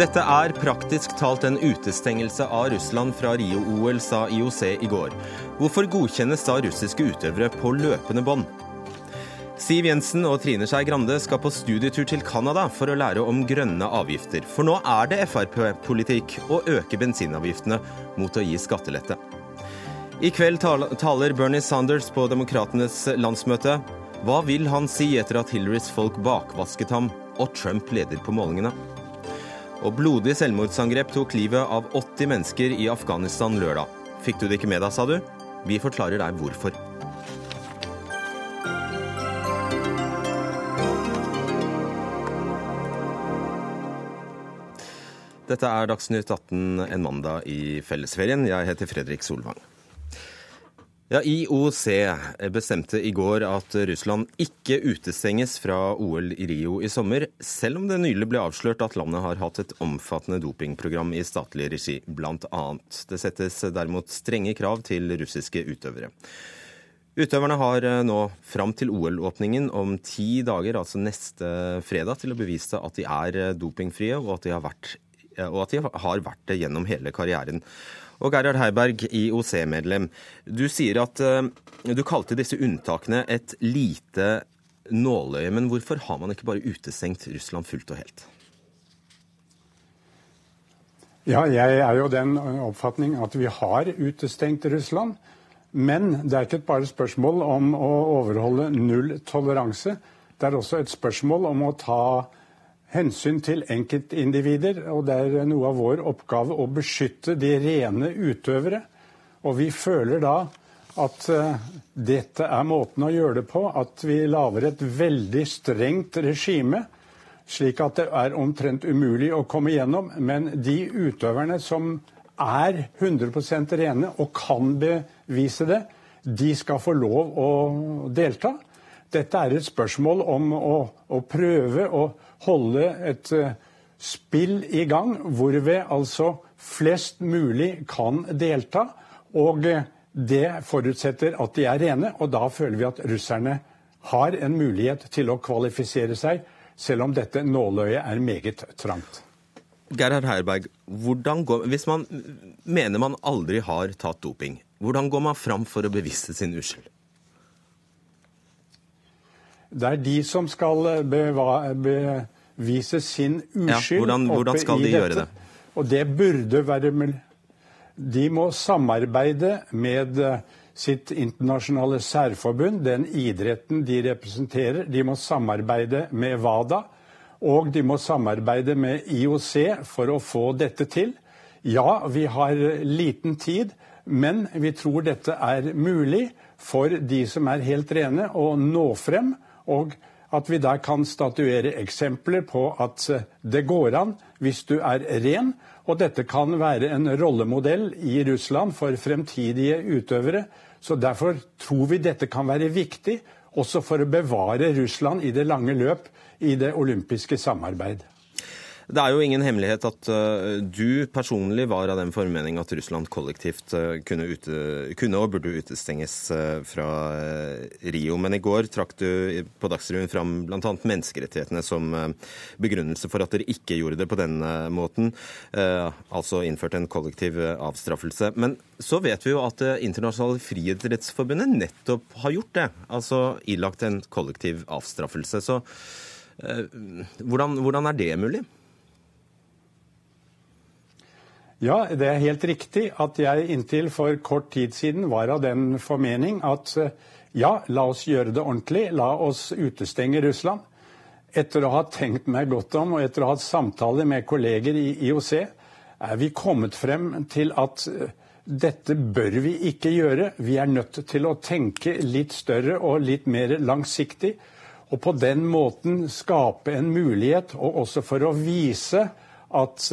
Dette 0.00 0.22
er 0.24 0.54
praktisk 0.56 1.12
talt 1.18 1.42
en 1.44 1.58
utestengelse 1.60 2.46
av 2.48 2.70
Russland 2.72 3.12
fra 3.18 3.34
Rio-OL, 3.36 3.98
sa 4.00 4.22
IOC 4.32 4.60
i 4.80 4.88
går. 4.88 5.12
Hvorfor 5.58 5.84
godkjennes 5.92 6.44
da 6.46 6.54
russiske 6.64 7.04
utøvere 7.10 7.50
på 7.52 7.74
løpende 7.76 8.22
bånd? 8.24 8.46
Siv 9.60 9.84
Jensen 9.90 10.24
og 10.24 10.38
Trine 10.40 10.64
Skei 10.70 10.86
Grande 10.88 11.18
skal 11.20 11.42
på 11.42 11.52
studietur 11.52 12.06
til 12.08 12.24
Canada 12.24 12.62
for 12.72 12.88
å 12.88 12.96
lære 12.96 13.20
om 13.28 13.42
grønne 13.44 13.90
avgifter. 13.98 14.46
For 14.48 14.64
nå 14.64 14.78
er 14.88 15.10
det 15.10 15.18
Frp-politikk 15.34 16.38
å 16.48 16.62
øke 16.78 16.96
bensinavgiftene 17.02 17.76
mot 18.16 18.40
å 18.40 18.46
gi 18.46 18.56
skattelette. 18.62 19.18
I 20.24 20.32
kveld 20.32 20.62
taler 20.64 21.36
Bernie 21.36 21.60
Sanders 21.60 22.08
på 22.14 22.24
Demokratenes 22.32 23.02
landsmøte. 23.20 23.76
Hva 24.24 24.40
vil 24.48 24.64
han 24.72 24.88
si 24.88 25.10
etter 25.20 25.42
at 25.42 25.52
Hillarys 25.52 25.92
folk 25.92 26.16
bakvasket 26.24 26.96
ham 26.96 27.12
og 27.36 27.52
Trump 27.52 27.92
leder 27.92 28.16
på 28.24 28.32
målingene? 28.32 28.72
Og 29.80 29.94
blodig 29.96 30.34
selvmordsangrep 30.36 31.08
tok 31.14 31.32
livet 31.32 31.64
av 31.64 31.86
80 31.96 32.28
mennesker 32.28 32.72
i 32.76 32.90
Afghanistan 32.92 33.54
lørdag. 33.56 33.88
Fikk 34.20 34.42
du 34.42 34.44
det 34.48 34.58
ikke 34.58 34.68
med 34.68 34.82
deg, 34.84 34.92
sa 34.92 35.06
du? 35.08 35.16
Vi 35.64 35.80
forklarer 35.80 36.20
deg 36.20 36.36
hvorfor. 36.36 36.76
Dette 45.48 45.66
er 45.66 45.88
Dagsnytt 45.90 46.28
18 46.28 46.84
en 46.84 47.02
mandag 47.02 47.48
i 47.48 47.80
fellesferien. 47.82 48.44
Jeg 48.46 48.68
heter 48.68 48.86
Fredrik 48.86 49.24
Solvang. 49.26 49.69
Ja, 51.10 51.18
IOC 51.26 51.88
bestemte 52.54 53.00
i 53.02 53.10
går 53.10 53.42
at 53.42 53.74
Russland 53.74 54.28
ikke 54.38 54.76
utestenges 54.92 55.56
fra 55.58 55.96
OL 55.98 56.28
i 56.36 56.46
Rio 56.46 56.76
i 56.78 56.90
sommer, 56.92 57.24
selv 57.42 57.80
om 57.80 57.88
det 57.90 57.96
nylig 57.98 58.28
ble 58.30 58.38
avslørt 58.38 58.84
at 58.86 58.94
landet 58.94 59.24
har 59.24 59.40
hatt 59.40 59.58
et 59.58 59.74
omfattende 59.82 60.38
dopingprogram 60.44 61.10
i 61.18 61.24
statlig 61.26 61.66
regi, 61.72 61.96
bl.a. 62.06 62.62
Det 63.10 63.18
settes 63.18 63.58
derimot 63.74 64.06
strenge 64.14 64.54
krav 64.54 64.84
til 64.86 65.10
russiske 65.18 65.64
utøvere. 65.72 66.12
Utøverne 67.18 67.56
har 67.58 67.88
nå 68.06 68.20
fram 68.46 68.70
til 68.78 68.94
OL-åpningen 68.94 69.66
om 69.74 69.96
ti 70.06 70.44
dager, 70.46 70.78
altså 70.78 71.02
neste 71.02 71.50
fredag, 71.90 72.20
til 72.22 72.36
å 72.36 72.38
bevise 72.38 72.78
at 72.78 73.02
de 73.02 73.08
er 73.10 73.40
dopingfrie, 73.58 74.14
og 74.14 74.36
at 74.36 74.46
de 74.46 74.54
har 74.54 74.62
vært, 74.62 74.94
at 75.42 75.74
de 75.74 75.82
har 75.82 76.22
vært 76.22 76.46
det 76.52 76.60
gjennom 76.62 76.86
hele 76.86 77.10
karrieren. 77.10 77.64
Og 78.20 78.34
Gerhard 78.34 78.58
Heiberg, 78.60 79.06
IOC-medlem. 79.08 80.10
Du 80.44 80.66
sier 80.68 81.00
at 81.02 81.22
uh, 81.24 81.48
du 81.88 82.02
kalte 82.04 82.36
disse 82.36 82.58
unntakene 82.60 83.24
et 83.32 83.54
lite 83.64 84.42
nåløye. 84.92 85.50
Men 85.54 85.70
hvorfor 85.72 86.02
har 86.04 86.20
man 86.20 86.34
ikke 86.34 86.48
bare 86.50 86.64
utestengt 86.64 87.26
Russland 87.32 87.68
fullt 87.68 87.94
og 87.94 88.02
helt? 88.02 88.26
Ja, 91.28 91.44
jeg 91.48 91.80
er 91.84 91.96
jo 91.98 92.08
den 92.10 92.36
oppfatning 92.40 93.18
at 93.22 93.36
vi 93.38 93.48
har 93.48 93.90
utestengt 93.96 94.66
Russland. 94.72 95.16
Men 95.72 96.12
det 96.24 96.34
er 96.34 96.48
ikke 96.48 96.64
bare 96.66 96.82
et 96.82 96.90
spørsmål 96.90 97.44
om 97.46 97.74
å 97.78 97.90
overholde 98.18 98.70
null 98.74 99.20
toleranse. 99.26 99.94
Det 100.40 100.48
er 100.48 100.56
også 100.58 100.80
et 100.80 100.90
spørsmål 100.90 101.46
om 101.52 101.62
å 101.68 101.74
ta 101.78 102.02
hensyn 102.94 103.40
til 103.44 103.64
enkeltindivider. 103.70 104.84
Og 104.92 105.04
det 105.08 105.18
er 105.18 105.48
noe 105.48 105.70
av 105.70 105.78
vår 105.80 106.04
oppgave 106.10 106.56
å 106.56 106.68
beskytte 106.70 107.36
de 107.38 107.54
rene 107.62 108.10
utøvere. 108.14 108.82
Og 109.46 109.56
vi 109.60 109.70
føler 109.72 110.22
da 110.22 110.36
at 111.00 111.26
uh, 111.32 111.68
dette 111.94 112.44
er 112.44 112.64
måten 112.66 113.06
å 113.06 113.12
gjøre 113.12 113.40
det 113.40 113.46
på. 113.50 113.64
At 113.68 114.04
vi 114.06 114.22
lager 114.28 114.70
et 114.70 114.82
veldig 114.82 115.44
strengt 115.48 116.18
regime, 116.20 116.84
slik 117.50 117.80
at 117.82 118.02
det 118.02 118.08
er 118.14 118.36
omtrent 118.38 118.84
umulig 118.86 119.30
å 119.34 119.46
komme 119.48 119.74
gjennom. 119.74 120.12
Men 120.18 120.50
de 120.62 120.82
utøverne 120.90 121.60
som 121.62 121.94
er 122.40 122.86
100% 122.98 123.76
rene 123.76 124.12
og 124.18 124.32
kan 124.36 124.74
bevise 124.80 125.66
det, 125.68 125.80
de 126.24 126.52
skal 126.56 126.80
få 126.82 126.92
lov 126.96 127.38
å 127.40 127.50
delta. 128.12 128.54
Dette 129.10 129.38
er 129.40 129.56
et 129.56 129.66
spørsmål 129.66 130.20
om 130.22 130.52
å, 130.54 130.74
å 131.10 131.20
prøve 131.26 131.86
å 131.88 132.04
holde 132.46 132.86
et 133.10 133.32
uh, 133.36 133.52
spill 134.00 134.62
i 134.64 134.86
gang, 134.88 135.16
hvorved 135.36 135.86
altså 135.90 136.32
flest 136.56 137.20
mulig 137.20 137.86
kan 137.90 138.24
delta. 138.38 138.86
Og 139.36 139.64
uh, 139.66 139.82
det 140.12 140.46
forutsetter 140.66 141.36
at 141.38 141.56
de 141.56 141.66
er 141.70 141.82
rene, 141.82 142.14
og 142.18 142.32
da 142.32 142.48
føler 142.50 142.78
vi 142.78 142.88
at 142.88 143.02
russerne 143.06 143.58
har 144.10 144.36
en 144.36 144.56
mulighet 144.56 145.06
til 145.12 145.30
å 145.30 145.38
kvalifisere 145.42 146.16
seg, 146.18 146.40
selv 146.80 147.04
om 147.04 147.14
dette 147.14 147.42
nåløyet 147.44 148.00
er 148.00 148.22
meget 148.24 148.64
trangt. 148.80 149.20
Gerhard 149.90 150.24
Herberg, 150.24 150.68
hvis 150.86 151.86
man 151.90 152.06
mener 152.64 153.02
man 153.02 153.18
aldri 153.26 153.60
har 153.66 153.92
tatt 153.98 154.22
doping, 154.22 154.60
hvordan 154.78 155.10
går 155.10 155.24
man 155.24 155.38
fram 155.38 155.66
for 155.68 155.84
å 155.84 155.92
bevise 155.92 156.34
sin 156.36 156.54
uskyld? 156.56 156.86
Det 159.70 159.86
er 159.86 160.00
de 160.02 160.16
som 160.26 160.48
skal 160.50 160.86
eh, 160.96 161.02
bevise 161.06 163.00
sin 163.00 163.40
uskyld. 163.54 163.70
Ja, 163.70 163.98
hvordan, 163.98 164.26
hvordan 164.26 164.58
skal 164.58 164.82
de 164.82 164.94
gjøre 164.94 165.18
det? 165.20 165.26
Og 165.78 165.90
det 165.90 166.06
burde 166.16 166.64
være 166.66 166.90
mulig. 166.90 167.20
De 168.00 168.30
må 168.32 168.48
samarbeide 168.56 169.60
med 169.70 170.18
eh, 170.18 170.40
sitt 170.74 171.12
internasjonale 171.12 172.00
særforbund, 172.02 172.80
den 172.84 173.04
idretten 173.06 173.84
de 173.86 174.00
representerer. 174.08 174.86
De 174.90 175.04
må 175.04 175.14
samarbeide 175.20 176.06
med 176.10 176.40
WADA, 176.40 176.82
og 177.40 177.70
de 177.72 177.82
må 177.86 177.98
samarbeide 178.00 178.74
med 178.74 179.06
IOC 179.12 179.84
for 179.88 180.10
å 180.10 180.18
få 180.22 180.50
dette 180.58 180.88
til. 180.90 181.14
Ja, 181.62 182.06
vi 182.08 182.24
har 182.26 182.56
liten 182.84 183.36
tid, 183.36 183.74
men 184.04 184.46
vi 184.56 184.72
tror 184.72 185.04
dette 185.04 185.36
er 185.36 185.70
mulig 185.76 186.30
for 186.60 186.88
de 186.88 187.22
som 187.28 187.48
er 187.52 187.64
helt 187.64 187.92
rene, 187.92 188.30
å 188.32 188.56
nå 188.56 188.88
frem 188.98 189.34
og 189.70 189.94
at 190.30 190.50
vi 190.50 190.60
der 190.62 190.78
kan 190.82 191.04
statuere 191.06 191.74
eksempler 191.80 192.44
på 192.46 192.68
at 192.78 193.06
eh, 193.10 193.26
det 193.42 193.66
går 193.66 193.96
an 193.98 194.14
hvis 194.42 194.62
du 194.68 194.78
er 194.78 195.02
ren. 195.24 195.54
Og 195.90 195.98
dette 195.98 196.22
kan 196.28 196.54
være 196.60 196.92
en 196.94 197.08
rollemodell 197.18 197.90
i 197.98 198.20
Russland 198.28 198.72
for 198.76 198.94
fremtidige 199.00 199.80
utøvere. 199.82 200.44
Så 200.80 200.94
derfor 200.96 201.34
tror 201.58 201.90
vi 201.90 201.98
dette 201.98 202.30
kan 202.30 202.46
være 202.46 202.70
viktig 202.70 203.18
også 203.58 203.82
for 203.82 204.02
å 204.02 204.10
bevare 204.10 204.70
Russland 204.76 205.24
i 205.26 205.34
det 205.34 205.48
lange 205.48 205.74
løp 205.74 206.06
i 206.46 206.54
det 206.54 206.72
olympiske 206.78 207.36
samarbeid. 207.40 208.04
Det 208.90 208.98
er 208.98 209.12
jo 209.14 209.20
ingen 209.22 209.42
hemmelighet 209.44 209.84
at 209.86 210.08
uh, 210.10 210.58
du 210.66 211.06
personlig 211.14 211.68
var 211.70 211.92
av 211.92 212.00
den 212.00 212.10
formening 212.14 212.56
at 212.58 212.72
Russland 212.74 213.06
kollektivt 213.12 213.70
uh, 213.76 214.00
kunne, 214.06 214.26
ute, 214.26 214.90
kunne, 214.98 215.20
og 215.20 215.36
burde 215.36 215.52
utestenges 215.60 216.14
uh, 216.34 216.58
fra 216.66 216.88
Rio. 217.94 218.18
Men 218.18 218.34
i 218.34 218.42
går 218.42 218.66
trakk 218.74 218.96
du 218.98 219.46
på 219.62 219.70
Dagsrevyen 219.70 220.10
fram 220.10 220.34
bl.a. 220.48 220.58
menneskerettighetene 220.82 221.62
som 221.62 221.94
begrunnelse 222.62 223.10
for 223.12 223.22
at 223.22 223.30
dere 223.34 223.46
ikke 223.50 223.78
gjorde 223.78 224.00
det 224.00 224.08
på 224.10 224.18
denne 224.18 224.50
måten. 224.74 225.10
Altså 225.52 226.42
innførte 226.46 226.80
en 226.80 226.88
kollektiv 226.90 227.38
avstraffelse. 227.38 228.32
Men 228.40 228.56
så 228.82 229.00
vet 229.02 229.26
vi 229.26 229.34
jo 229.34 229.42
at 229.44 229.60
Det 229.60 229.74
internasjonale 229.86 230.40
friidrettsforbundet 230.42 231.52
nettopp 231.52 232.16
har 232.22 232.34
gjort 232.34 232.54
det. 232.56 232.68
Altså 232.88 233.20
ilagt 233.50 233.84
en 233.86 234.00
kollektiv 234.08 234.64
avstraffelse. 234.70 235.42
Så 235.44 235.60
hvordan, 236.40 237.60
hvordan 237.60 237.90
er 237.90 238.00
det 238.00 238.14
mulig? 238.20 238.42
Ja, 241.60 241.82
det 241.92 242.06
er 242.08 242.22
helt 242.22 242.44
riktig 242.48 242.86
at 242.96 243.18
jeg 243.20 243.50
inntil 243.52 243.90
for 243.92 244.14
kort 244.24 244.46
tid 244.54 244.72
siden 244.72 245.10
var 245.12 245.28
av 245.28 245.42
den 245.44 245.74
formening 245.76 246.38
at 246.40 246.72
ja, 247.36 247.50
la 247.68 247.82
oss 247.92 248.06
gjøre 248.08 248.32
det 248.32 248.40
ordentlig. 248.40 248.86
La 248.96 249.10
oss 249.20 249.50
utestenge 249.52 250.22
Russland. 250.24 250.64
Etter 251.36 251.66
å 251.66 251.72
ha 251.74 251.82
tenkt 251.92 252.30
meg 252.32 252.48
godt 252.48 252.78
om 252.80 252.94
og 252.96 253.04
etter 253.04 253.22
å 253.22 253.28
ha 253.28 253.34
hatt 253.34 253.44
samtaler 253.44 254.08
med 254.08 254.24
kolleger 254.26 254.72
i 254.72 254.86
IOC, 255.10 255.34
er 256.00 256.16
vi 256.16 256.30
kommet 256.32 256.78
frem 256.80 257.26
til 257.28 257.52
at 257.60 257.84
dette 258.48 258.96
bør 258.96 259.36
vi 259.44 259.52
ikke 259.68 259.92
gjøre. 259.92 260.30
Vi 260.40 260.56
er 260.58 260.72
nødt 260.72 261.02
til 261.12 261.28
å 261.28 261.36
tenke 261.44 261.98
litt 262.00 262.32
større 262.32 262.80
og 262.80 263.04
litt 263.04 263.28
mer 263.28 263.58
langsiktig. 263.60 264.32
Og 264.90 265.04
på 265.04 265.12
den 265.12 265.44
måten 265.44 266.06
skape 266.08 266.72
en 266.72 266.88
mulighet, 266.88 267.52
og 267.60 267.84
også 267.84 268.00
for 268.00 268.24
å 268.26 268.32
vise 268.34 269.04
at 269.60 269.92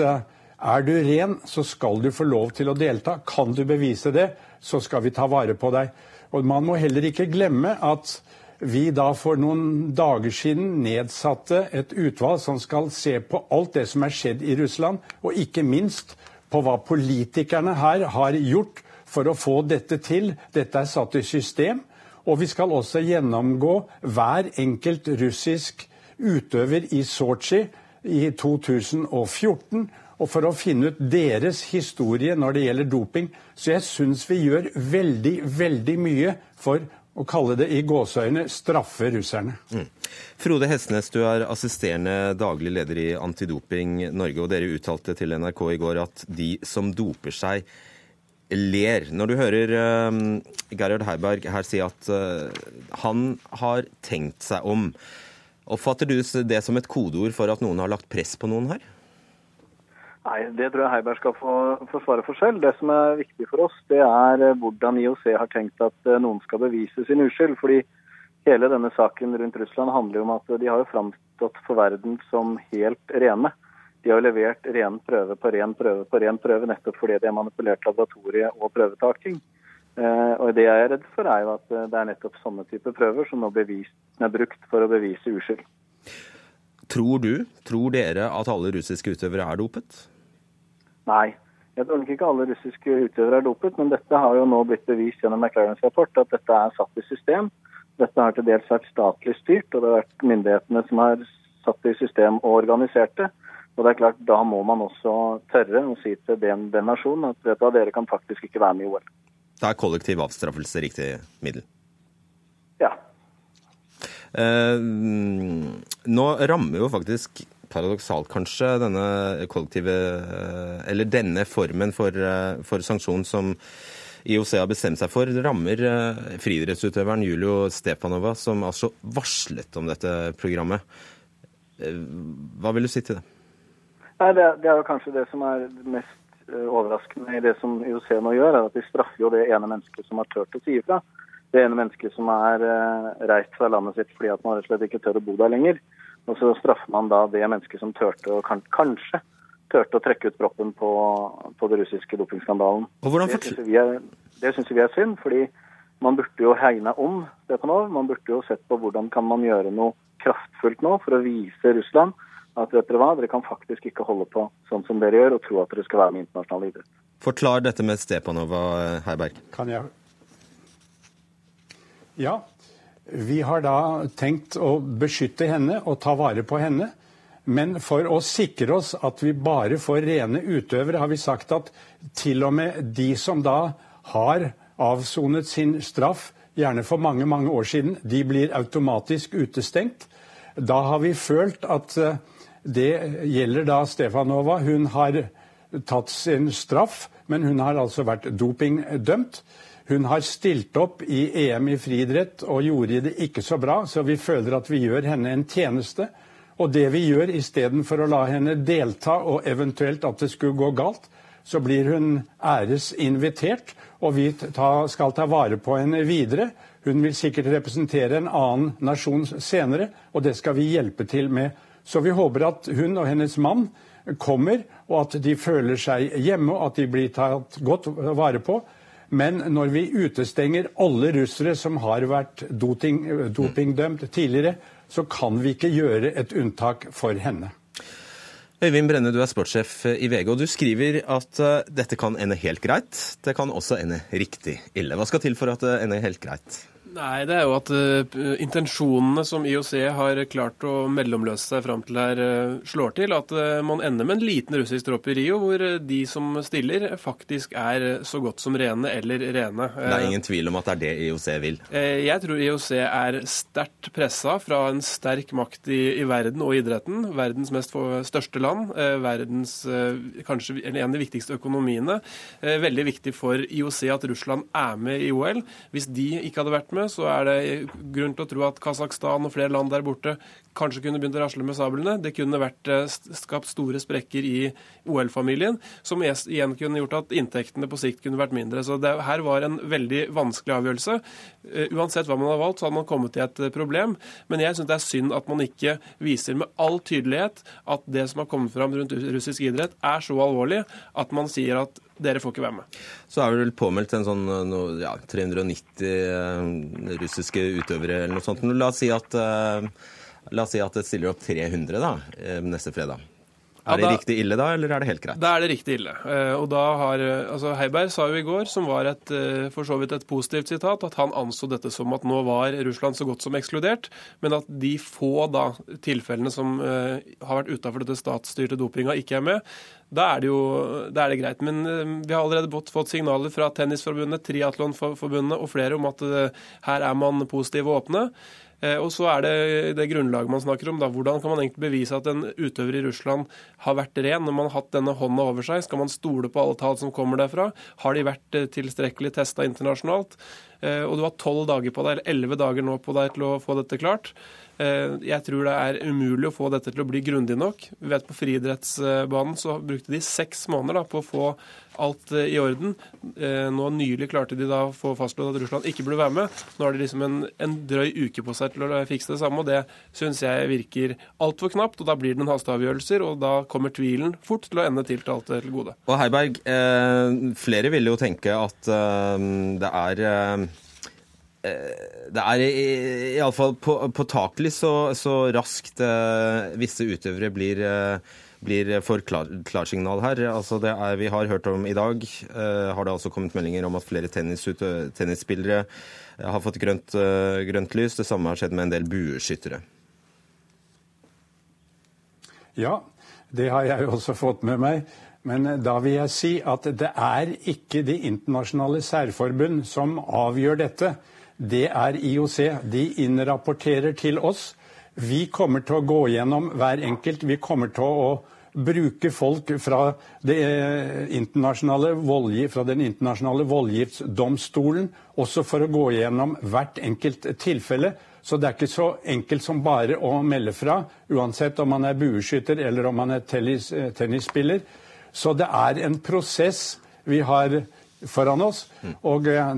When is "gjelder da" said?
193.30-193.84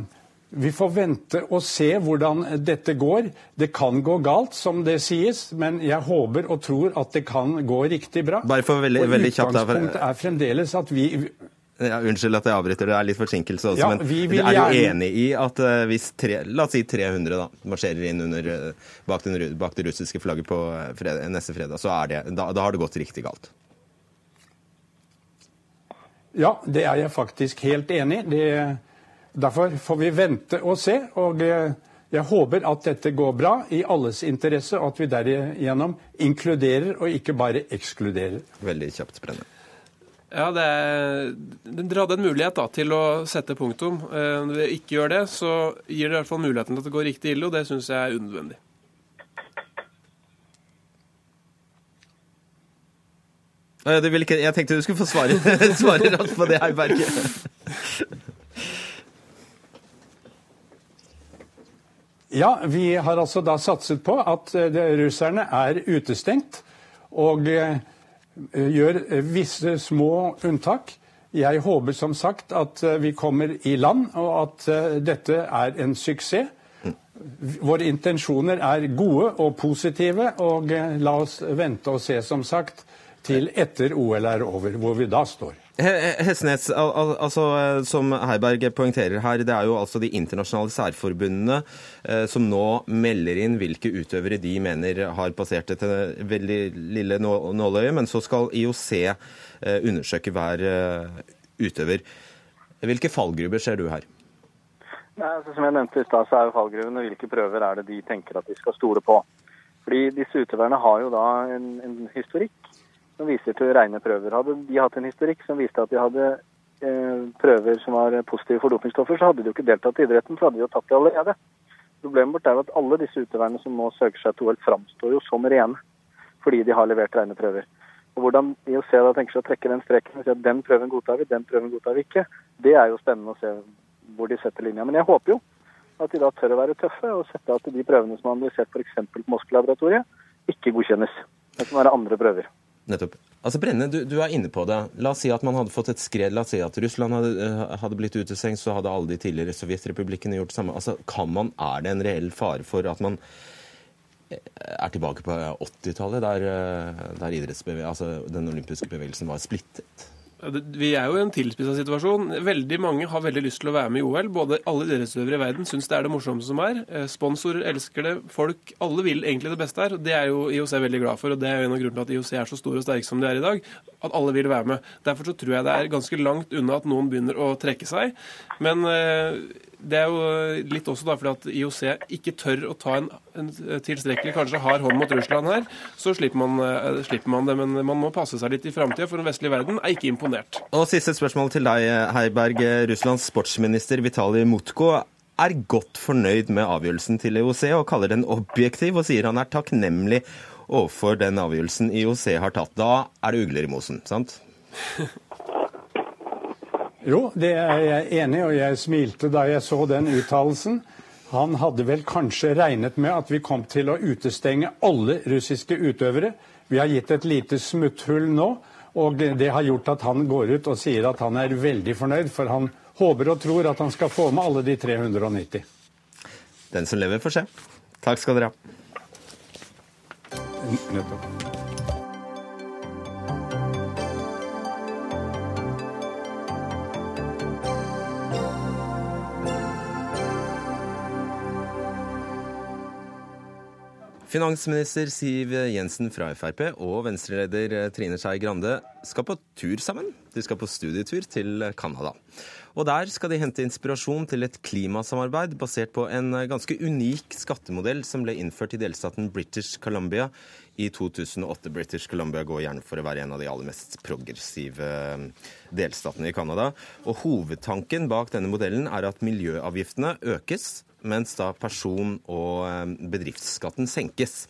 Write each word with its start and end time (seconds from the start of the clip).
vi 0.50 0.72
får 0.74 0.90
vente 0.96 1.44
og 1.54 1.62
se 1.62 1.92
hvordan 2.02 2.42
dette 2.66 2.96
går. 2.98 3.30
Det 3.60 3.70
kan 3.76 4.02
gå 4.06 4.18
galt, 4.26 4.56
som 4.58 4.82
det 4.84 4.98
sies, 5.06 5.52
men 5.54 5.78
jeg 5.86 6.02
håper 6.08 6.50
og 6.50 6.64
tror 6.66 6.98
at 6.98 7.14
det 7.14 7.26
kan 7.30 7.54
gå 7.70 7.84
riktig 7.92 8.26
bra. 8.26 8.42
Bare 8.42 8.66
for 8.66 8.82
veldig- 8.82 9.04
og 9.06 9.14
veldig 9.14 9.32
kjapt 9.36 9.54
Utgangspunktet 9.54 10.02
er 10.02 10.14
fremdeles 10.18 10.76
at 10.76 10.90
vi 10.92 11.06
Ja, 11.80 12.02
unnskyld 12.02 12.36
at 12.36 12.44
jeg 12.44 12.54
avbryter, 12.54 12.86
det 12.88 12.96
er 12.96 13.04
litt 13.08 13.16
forsinkelse 13.18 13.70
også. 13.70 13.78
Ja, 13.80 13.88
men 13.88 14.02
er 14.02 14.28
du 14.28 14.36
gjerne- 14.36 14.90
enig 14.92 15.16
i 15.16 15.34
at 15.34 15.60
eh, 15.60 15.86
hvis 15.88 16.12
tre, 16.18 16.44
la 16.44 16.64
oss 16.66 16.72
si 16.72 16.84
300 16.84 17.30
da, 17.30 17.48
marsjerer 17.64 18.04
inn 18.10 18.20
under, 18.20 18.40
eh, 18.40 18.74
bak, 19.08 19.24
den, 19.24 19.56
bak 19.56 19.76
det 19.76 19.86
russiske 19.86 20.20
flagget 20.20 20.46
på 20.46 20.58
eh, 20.76 20.92
fredag, 20.94 21.30
neste 21.32 21.54
fredag, 21.56 21.80
så 21.80 21.88
er 22.04 22.08
det, 22.08 22.36
da, 22.36 22.52
da 22.52 22.62
har 22.62 22.74
det 22.74 22.82
gått 22.82 22.98
riktig 23.00 23.24
galt? 23.24 23.48
Ja, 26.36 26.60
det 26.68 26.84
er 26.84 26.98
jeg 26.98 27.12
faktisk 27.12 27.64
helt 27.64 27.88
enig 27.96 28.26
i. 28.34 28.44
Derfor 29.34 29.76
får 29.78 29.96
vi 30.02 30.10
vente 30.10 30.62
og 30.64 30.78
se. 30.82 30.96
Og 31.22 31.42
eh, 31.46 31.76
jeg 32.10 32.26
håper 32.26 32.66
at 32.66 32.88
dette 32.90 33.12
går 33.14 33.36
bra 33.38 33.54
i 33.70 33.84
alles 33.86 34.24
interesse, 34.26 34.80
og 34.80 34.94
at 34.94 35.00
vi 35.04 35.10
derigjennom 35.12 35.94
inkluderer 36.26 36.96
og 36.98 37.14
ikke 37.14 37.36
bare 37.38 37.68
ekskluderer. 37.70 38.42
Veldig 38.66 38.92
kjapt 38.96 39.22
brennende. 39.22 39.56
Ja, 40.30 40.52
det 40.54 40.62
er, 40.62 41.30
Dere 41.66 42.04
hadde 42.04 42.16
en 42.20 42.26
mulighet 42.28 42.58
da, 42.60 42.68
til 42.74 42.94
å 42.94 43.04
sette 43.30 43.56
punktum. 43.58 43.96
Eh, 44.10 44.40
Når 44.46 44.56
dere 44.60 44.74
ikke 44.76 44.98
gjør 44.98 45.14
det, 45.16 45.22
så 45.34 45.54
gir 45.90 46.10
det 46.10 46.16
i 46.16 46.20
hvert 46.20 46.30
fall 46.30 46.44
muligheten 46.44 46.76
til 46.76 46.84
at 46.84 46.90
det 46.90 46.94
går 46.98 47.08
riktig 47.10 47.34
ille, 47.34 47.48
og 47.50 47.56
det 47.56 47.64
syns 47.70 47.90
jeg 47.90 47.98
er 47.98 48.18
unødvendig. 48.18 48.60
Eh, 53.86 54.02
det 54.02 54.12
vil 54.14 54.26
ikke, 54.26 54.38
jeg 54.42 54.54
tenkte 54.58 54.78
du 54.78 54.86
skulle 54.86 55.02
få 55.02 55.10
svare, 55.10 55.38
svare 55.82 56.14
raskt 56.18 56.38
på 56.38 56.50
det, 56.50 56.62
Heiberg. 56.62 56.98
Ja, 62.32 62.60
vi 62.66 62.96
har 62.96 63.18
altså 63.18 63.42
da 63.42 63.56
satset 63.58 64.04
på 64.06 64.20
at 64.22 64.52
eh, 64.54 64.76
russerne 65.00 65.48
er 65.50 65.80
utestengt, 65.88 66.62
og 67.10 67.48
eh, 67.50 67.80
gjør 68.54 69.00
eh, 69.02 69.32
visse 69.34 69.80
små 69.82 70.36
unntak. 70.46 70.94
Jeg 71.34 71.64
håper 71.66 71.98
som 71.98 72.14
sagt 72.14 72.54
at 72.54 72.82
vi 73.02 73.12
kommer 73.18 73.56
i 73.66 73.76
land, 73.78 74.08
og 74.18 74.30
at 74.42 75.02
dette 75.06 75.44
er 75.46 75.76
en 75.78 75.94
suksess. 75.94 76.50
Våre 77.62 77.86
intensjoner 77.86 78.62
er 78.66 78.88
gode 78.98 79.36
og 79.44 79.54
positive, 79.60 80.32
og 80.42 80.74
la 80.74 81.14
oss 81.22 81.38
vente 81.44 81.94
og 81.94 82.02
se, 82.02 82.18
som 82.26 82.42
sagt, 82.42 82.82
til 83.22 83.52
etter 83.54 83.94
OL 83.94 84.26
er 84.26 84.46
over, 84.46 84.78
hvor 84.82 84.98
vi 84.98 85.06
da 85.12 85.22
står. 85.28 85.69
He- 85.80 86.00
He- 86.04 86.24
Hesnes, 86.28 86.68
al 86.76 86.90
al 87.02 87.12
altså, 87.24 87.44
eh, 87.56 87.82
som 87.88 88.12
Heiberg 88.12 88.66
poengterer 88.76 89.22
her, 89.24 89.38
det 89.48 89.54
er 89.56 89.66
jo 89.70 89.78
altså 89.80 90.02
de 90.04 90.10
internasjonale 90.18 90.74
særforbundene 90.76 91.62
eh, 92.04 92.26
som 92.28 92.50
nå 92.52 92.84
melder 92.88 93.40
inn 93.46 93.56
hvilke 93.62 93.92
utøvere 93.96 94.40
de 94.44 94.58
mener 94.60 95.00
har 95.16 95.32
passert 95.38 95.72
dette 95.72 95.88
veldig 96.28 96.60
lille 97.00 97.20
nå 97.24 97.34
nåløyet, 97.56 97.94
men 97.96 98.10
så 98.12 98.20
skal 98.26 98.52
IOC 98.52 98.86
eh, 99.08 99.80
undersøke 99.80 100.32
hver 100.36 100.66
utøver. 101.60 102.04
Hvilke 102.84 103.10
fallgruber 103.12 103.60
ser 103.60 103.76
du 103.80 103.88
her? 103.92 104.04
Nei, 105.20 105.28
altså, 105.36 105.52
som 105.56 105.66
jeg 105.68 105.76
nevnte 105.76 106.00
i 106.00 106.08
stad, 106.08 106.28
så 106.30 106.38
er 106.40 106.48
jo 106.48 106.56
fallgruvene 106.56 107.02
hvilke 107.08 107.28
prøver 107.32 107.64
er 107.66 107.80
det 107.80 107.88
de 107.90 108.02
tenker 108.08 108.40
at 108.40 108.48
de 108.48 108.56
skal 108.60 108.76
stole 108.78 109.02
på. 109.04 109.18
Fordi 109.84 110.10
disse 110.16 110.44
utøverne 110.44 110.78
har 110.80 111.02
jo 111.04 111.10
da 111.12 111.26
en, 111.56 111.66
en 111.84 111.96
historikk 112.14 112.59
som 113.20 113.28
viser 113.28 113.56
til 113.60 113.74
rene 113.76 114.00
prøver. 114.00 114.32
Hadde 114.32 114.56
de 114.70 114.80
hatt 114.80 114.96
en 114.96 115.08
historikk 115.10 115.44
som 115.44 115.60
viste 115.60 115.84
at 115.84 115.92
de 115.92 116.00
hadde 116.00 116.28
eh, 116.32 117.24
prøver 117.42 117.82
som 117.84 117.98
var 117.98 118.16
positive 118.30 118.64
for 118.64 118.72
dopingstoffer, 118.72 119.20
så 119.20 119.30
hadde 119.30 119.44
de 119.44 119.52
jo 119.52 119.56
ikke 119.58 119.68
deltatt 119.68 120.00
i 120.00 120.06
idretten, 120.08 120.40
for 120.40 120.48
hadde 120.48 120.62
de 120.62 120.64
jo 120.64 120.72
tatt 120.72 120.88
det 120.88 120.96
allerede. 120.96 121.36
Problemet 122.00 122.38
vårt 122.38 122.48
er 122.48 122.56
jo 122.56 122.64
at 122.64 122.72
alle 122.80 123.02
disse 123.02 123.26
utøverne 123.26 123.60
som 123.60 123.76
nå 123.76 123.90
søker 123.98 124.24
seg 124.24 124.38
til 124.38 124.48
OL, 124.48 124.60
framstår 124.64 125.18
jo 125.18 125.20
som 125.28 125.48
rene 125.52 125.82
fordi 126.40 126.62
de 126.64 126.72
har 126.72 126.88
levert 126.88 127.18
rene 127.20 127.36
prøver. 127.36 127.66
Og 128.16 128.24
Hvordan 128.24 128.54
IOC 128.72 128.94
da 128.96 129.12
tenker 129.18 129.36
seg 129.36 129.42
å 129.44 129.48
trekke 129.50 129.72
den 129.74 129.82
streken 129.84 130.22
og 130.22 130.24
si 130.24 130.32
at 130.32 130.46
den 130.46 130.62
prøven 130.64 130.92
godtar 130.92 131.20
vi, 131.20 131.28
den 131.28 131.44
prøven 131.50 131.74
godtar 131.74 131.98
vi 131.98 132.06
ikke, 132.08 132.24
det 132.64 132.78
er 132.80 132.94
jo 132.94 133.02
spennende 133.02 133.36
å 133.36 133.40
se 133.42 133.52
hvor 134.16 134.32
de 134.32 134.38
setter 134.40 134.64
linja. 134.64 134.86
Men 134.88 134.96
jeg 135.02 135.08
håper 135.10 135.36
jo 135.36 135.42
at 136.00 136.16
de 136.16 136.24
da 136.24 136.32
tør 136.40 136.56
å 136.56 136.62
være 136.62 136.78
tøffe 136.80 137.12
og 137.12 137.28
sette 137.28 137.60
at 137.60 137.68
de 137.76 137.84
prøvene 137.84 138.16
som 138.22 138.32
har 138.32 138.40
analysert 138.40 138.72
f.eks. 138.72 138.96
på 139.12 139.26
Moskva-laboratoriet, 139.36 140.08
ikke 140.48 140.72
godkjennes. 140.80 141.20
Det 141.60 141.68
kan 141.68 141.82
være 141.82 141.92
andre 142.00 142.18
prøver. 142.24 142.48
Nettopp. 142.90 143.16
Altså 143.46 143.60
Brenne, 143.62 143.86
du, 143.92 144.02
du 144.10 144.18
er 144.20 144.34
inne 144.34 144.50
på 144.52 144.66
det. 144.68 144.80
La 145.00 145.14
oss 145.14 145.22
si 145.24 145.30
at 145.32 145.44
man 145.46 145.56
hadde 145.60 145.74
fått 145.74 145.92
et 145.94 146.02
skred. 146.02 146.34
La 146.34 146.42
oss 146.42 146.54
si 146.56 146.62
at 146.66 146.78
Russland 146.82 147.16
hadde, 147.16 147.32
eh, 147.46 147.76
hadde 147.84 148.00
blitt 148.00 148.18
utestengt, 148.18 148.60
så 148.62 148.76
hadde 148.78 148.92
alle 148.92 149.12
de 149.12 149.20
tidligere 149.22 149.56
sovjetrepublikkene 149.56 150.40
gjort 150.40 150.52
det 150.52 150.58
samme. 150.58 150.76
Altså, 150.76 150.98
kan 151.10 151.30
man, 151.32 151.54
Er 151.60 151.86
det 151.86 151.94
en 151.94 152.04
reell 152.06 152.32
fare 152.34 152.66
for 152.68 152.90
at 152.90 153.04
man 153.06 153.20
eh, 154.34 154.42
er 154.74 154.94
tilbake 154.94 155.24
på 155.26 155.38
80-tallet, 155.70 156.26
der, 156.26 156.48
eh, 156.50 157.04
der 157.22 157.86
altså, 157.88 158.12
den 158.28 158.50
olympiske 158.50 158.90
bevegelsen 158.90 159.30
var 159.30 159.40
splittet? 159.44 160.10
Vi 160.40 160.94
er 160.96 161.10
jo 161.10 161.18
i 161.18 161.22
en 161.26 161.32
tilspissa 161.36 161.74
situasjon. 161.76 162.30
Veldig 162.48 162.78
mange 162.80 163.08
har 163.12 163.24
veldig 163.26 163.42
lyst 163.44 163.60
til 163.60 163.72
å 163.72 163.76
være 163.76 163.92
med 163.92 164.00
i 164.00 164.06
OL. 164.08 164.30
Både 164.32 164.62
Alle 164.70 164.86
idrettsutøvere 164.88 165.36
i 165.36 165.42
verden 165.42 165.68
syns 165.68 165.90
det 165.92 165.98
er 165.98 166.08
det 166.08 166.12
morsomste 166.14 166.54
som 166.54 166.62
er. 166.64 166.80
Eh, 166.88 167.08
sponsorer 167.12 167.66
elsker 167.68 168.08
det. 168.08 168.14
Folk, 168.32 168.72
Alle 168.80 169.04
vil 169.04 169.26
egentlig 169.26 169.52
det 169.52 169.60
beste 169.60 169.84
her. 169.84 169.98
Det 170.00 170.16
er 170.16 170.30
jo 170.32 170.48
IOC 170.48 170.78
veldig 170.86 171.02
glad 171.04 171.20
for. 171.20 171.36
og 171.36 171.42
Det 171.42 171.50
er 171.50 171.60
jo 171.60 171.68
en 171.68 171.76
av 171.76 171.82
grunnene 171.84 172.00
til 172.00 172.08
at 172.08 172.14
IOC 172.16 172.32
er 172.40 172.52
så 172.54 172.60
stor 172.62 172.80
og 172.80 172.86
sterk 172.88 173.08
som 173.08 173.20
de 173.20 173.28
er 173.28 173.42
i 173.42 173.44
dag. 173.44 173.64
At 174.00 174.16
alle 174.16 174.36
vil 174.38 174.48
være 174.48 174.72
med. 174.72 174.92
Derfor 175.04 175.28
så 175.28 175.36
tror 175.36 175.58
jeg 175.58 175.68
det 175.68 175.76
er 175.76 175.92
ganske 175.92 176.24
langt 176.24 176.56
unna 176.56 176.80
at 176.80 176.88
noen 176.88 177.12
begynner 177.12 177.36
å 177.36 177.52
trekke 177.60 177.90
seg. 177.90 178.16
Men 178.64 178.88
eh, 178.88 179.44
det 179.80 180.00
er 180.02 180.10
jo 180.12 180.64
litt 180.74 180.88
også 180.92 181.08
da 181.08 181.16
fordi 181.20 181.32
at 181.32 181.46
IOC 181.52 182.10
ikke 182.20 182.34
tør 182.40 182.66
å 182.70 182.74
ta 182.80 182.98
en, 183.00 183.08
en 183.40 183.52
tilstrekkelig, 183.86 184.34
kanskje 184.36 184.62
hard 184.64 184.84
hånd 184.84 185.00
mot 185.00 185.14
Russland 185.16 185.48
her. 185.52 185.68
Så 186.00 186.14
slipper 186.18 186.42
man, 186.42 186.60
eh, 186.66 187.00
slipper 187.08 187.32
man 187.32 187.48
det. 187.48 187.56
Men 187.60 187.78
man 187.88 188.02
må 188.02 188.12
passe 188.16 188.40
seg 188.42 188.56
litt 188.56 188.68
i 188.68 188.74
framtida, 188.76 189.08
for 189.10 189.22
den 189.22 189.30
vestlige 189.30 189.54
verden 189.56 189.80
er 189.80 189.96
ikke 189.96 190.12
imponert. 190.12 190.62
Og 190.76 190.88
siste 190.92 191.16
spørsmål 191.16 191.54
til 191.56 191.70
deg, 191.70 191.88
Heiberg. 192.16 192.66
Russlands 192.92 193.30
sportsminister 193.32 194.04
Vitalij 194.04 194.48
Mutko 194.50 194.92
er 195.40 195.56
godt 195.72 196.00
fornøyd 196.00 196.52
med 196.52 196.68
avgjørelsen 196.68 197.20
til 197.22 197.40
IOC 197.40 197.64
og 197.78 197.88
kaller 197.90 198.12
den 198.12 198.26
objektiv, 198.28 199.00
og 199.00 199.08
sier 199.08 199.30
han 199.30 199.40
er 199.40 199.48
takknemlig 199.52 200.24
overfor 200.68 201.18
den 201.20 201.40
avgjørelsen 201.42 201.94
IOC 201.96 202.26
har 202.44 202.54
tatt. 202.56 202.76
Da 202.78 203.08
er 203.24 203.36
det 203.36 203.48
ugler 203.48 203.66
i 203.66 203.72
mosen, 203.72 204.04
sant? 204.10 204.40
Jo, 207.08 207.30
det 207.32 207.54
er 207.56 207.80
jeg 207.80 208.08
enig 208.24 208.40
i, 208.40 208.44
og 208.44 208.56
jeg 208.58 208.80
smilte 208.80 209.30
da 209.32 209.46
jeg 209.48 209.64
så 209.64 209.86
den 209.88 210.10
uttalelsen. 210.12 210.82
Han 211.30 211.56
hadde 211.62 211.86
vel 211.86 212.04
kanskje 212.08 212.56
regnet 212.58 212.98
med 212.98 213.14
at 213.14 213.30
vi 213.32 213.40
kom 213.46 213.64
til 213.70 213.92
å 213.94 214.00
utestenge 214.02 214.74
alle 214.84 215.20
russiske 215.30 215.78
utøvere. 215.78 216.34
Vi 216.68 216.82
har 216.82 216.90
gitt 216.92 217.12
et 217.14 217.28
lite 217.30 217.60
smutthull 217.62 218.28
nå, 218.34 218.50
og 219.00 219.20
det 219.20 219.52
har 219.54 219.68
gjort 219.68 219.94
at 219.94 220.06
han 220.10 220.26
går 220.28 220.56
ut 220.58 220.72
og 220.74 220.80
sier 220.82 221.08
at 221.08 221.22
han 221.24 221.38
er 221.40 221.56
veldig 221.56 221.96
fornøyd, 221.96 222.32
for 222.34 222.52
han 222.52 222.68
håper 223.00 223.32
og 223.32 223.44
tror 223.46 223.70
at 223.72 223.80
han 223.80 223.94
skal 223.96 224.12
få 224.12 224.30
med 224.34 224.44
alle 224.44 224.66
de 224.68 224.76
390. 224.82 225.64
Den 226.74 226.90
som 226.90 227.00
lever, 227.00 227.22
får 227.24 227.38
se. 227.38 227.46
Takk 228.04 228.22
skal 228.22 228.38
dere 228.38 228.52
ha. 228.52 228.76
Nettopp. 230.94 231.49
Finansminister 244.30 245.10
Siv 245.10 245.56
Jensen 245.74 246.12
fra 246.14 246.28
Frp 246.38 246.60
og 246.76 247.00
venstreleder 247.08 247.88
Trine 247.90 248.18
Skei 248.22 248.38
Grande 248.38 248.76
skal 249.02 249.26
på 249.26 249.34
tur 249.58 249.82
sammen. 249.82 250.12
De 250.36 250.44
skal 250.46 250.60
på 250.60 250.68
studietur 250.70 251.26
til 251.26 251.64
Canada. 251.74 252.12
Og 252.78 252.86
der 252.86 253.10
skal 253.10 253.32
de 253.34 253.40
hente 253.42 253.64
inspirasjon 253.66 254.28
til 254.30 254.46
et 254.46 254.60
klimasamarbeid 254.62 255.56
basert 255.58 255.96
på 255.96 256.06
en 256.14 256.36
ganske 256.52 256.78
unik 256.78 257.34
skattemodell 257.40 258.04
som 258.06 258.22
ble 258.22 258.36
innført 258.38 258.76
i 258.78 258.80
delstaten 258.84 259.32
British 259.34 259.82
Columbia 259.82 260.28
i 260.78 260.92
2008. 260.94 261.72
British 261.74 262.06
Columbia 262.12 262.46
går 262.46 262.62
gjerne 262.68 262.86
for 262.86 263.02
å 263.02 263.08
være 263.08 263.26
en 263.26 263.34
av 263.34 263.42
de 263.42 263.50
aller 263.50 263.66
mest 263.72 263.98
progressive 264.06 264.92
delstatene 265.74 266.30
i 266.30 266.36
Canada. 266.38 266.70
Og 267.10 267.18
hovedtanken 267.26 268.06
bak 268.14 268.30
denne 268.38 268.54
modellen 268.54 268.86
er 268.86 269.10
at 269.10 269.26
miljøavgiftene 269.26 270.20
økes 270.38 270.70
mens 271.02 271.36
da 271.40 271.52
person- 271.54 272.20
og 272.28 272.66
eh, 272.70 272.96
bedriftsskatten 273.12 273.90
senkes. 273.90 274.48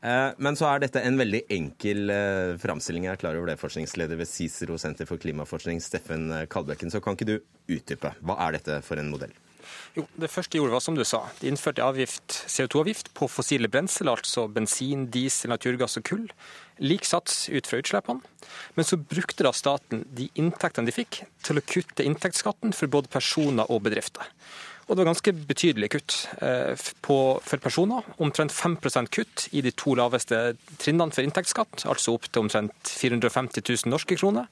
Eh, 0.00 0.30
men 0.40 0.56
så 0.56 0.70
er 0.70 0.84
dette 0.84 1.02
en 1.04 1.18
veldig 1.20 1.44
enkel 1.52 2.14
eh, 2.14 2.56
framstilling. 2.62 3.06
Jeg 3.06 3.18
er 3.18 3.22
klar 3.22 3.38
over 3.38 3.52
det, 3.52 3.60
forskningsleder 3.60 4.20
ved 4.20 4.30
CICERO 4.30 4.78
senter 4.80 5.08
for 5.08 5.20
klimaforskning, 5.20 5.82
Steffen 5.84 6.30
Kalbekken. 6.50 6.92
Så 6.92 7.02
kan 7.04 7.18
ikke 7.18 7.30
du 7.34 7.38
utdype? 7.70 8.14
Hva 8.24 8.40
er 8.46 8.58
dette 8.58 8.80
for 8.86 9.00
en 9.00 9.12
modell? 9.12 9.36
Jo, 9.94 10.04
Det 10.14 10.30
første 10.30 10.54
de 10.54 10.60
gjorde 10.60 10.74
var 10.74 10.82
som 10.84 10.96
du 10.96 11.04
sa. 11.04 11.24
De 11.40 11.50
innførte 11.50 11.82
CO2-avgift 11.82 13.12
på 13.16 13.28
fossile 13.30 13.68
brensel, 13.68 14.10
altså 14.12 14.46
bensin, 14.48 15.08
diesel, 15.10 15.50
naturgass 15.50 15.98
og 15.98 16.06
kull. 16.06 16.26
Lik 16.78 17.04
sats 17.04 17.48
ut 17.50 17.66
fra 17.66 17.80
utslippene. 17.82 18.22
Men 18.76 18.86
så 18.86 18.98
brukte 18.98 19.44
da 19.46 19.52
staten 19.52 20.04
de 20.16 20.30
inntektene 20.38 20.88
de 20.88 20.94
fikk, 20.94 21.24
til 21.44 21.60
å 21.60 21.66
kutte 21.66 22.06
inntektsskatten 22.06 22.74
for 22.76 22.92
både 22.92 23.10
personer 23.12 23.70
og 23.70 23.82
bedrifter. 23.88 24.30
Og 24.90 24.96
det 24.96 25.04
var 25.04 25.12
ganske 25.12 25.32
betydelige 25.46 25.94
kutt 25.94 26.14
eh, 26.42 26.74
på, 27.06 27.18
for 27.46 27.62
personer. 27.62 28.06
Omtrent 28.18 28.50
5% 28.50 29.12
kutt 29.14 29.46
i 29.54 29.62
de 29.62 29.70
to 29.70 29.94
laveste 29.94 30.40
trinnene 30.82 31.14
for 31.14 31.22
inntektsskatt, 31.22 31.86
altså 31.86 32.16
opp 32.16 32.26
til 32.26 32.42
omtrent 32.42 32.90
450 32.90 33.62
000 33.86 33.94
norske 33.94 34.18
kroner. 34.18 34.50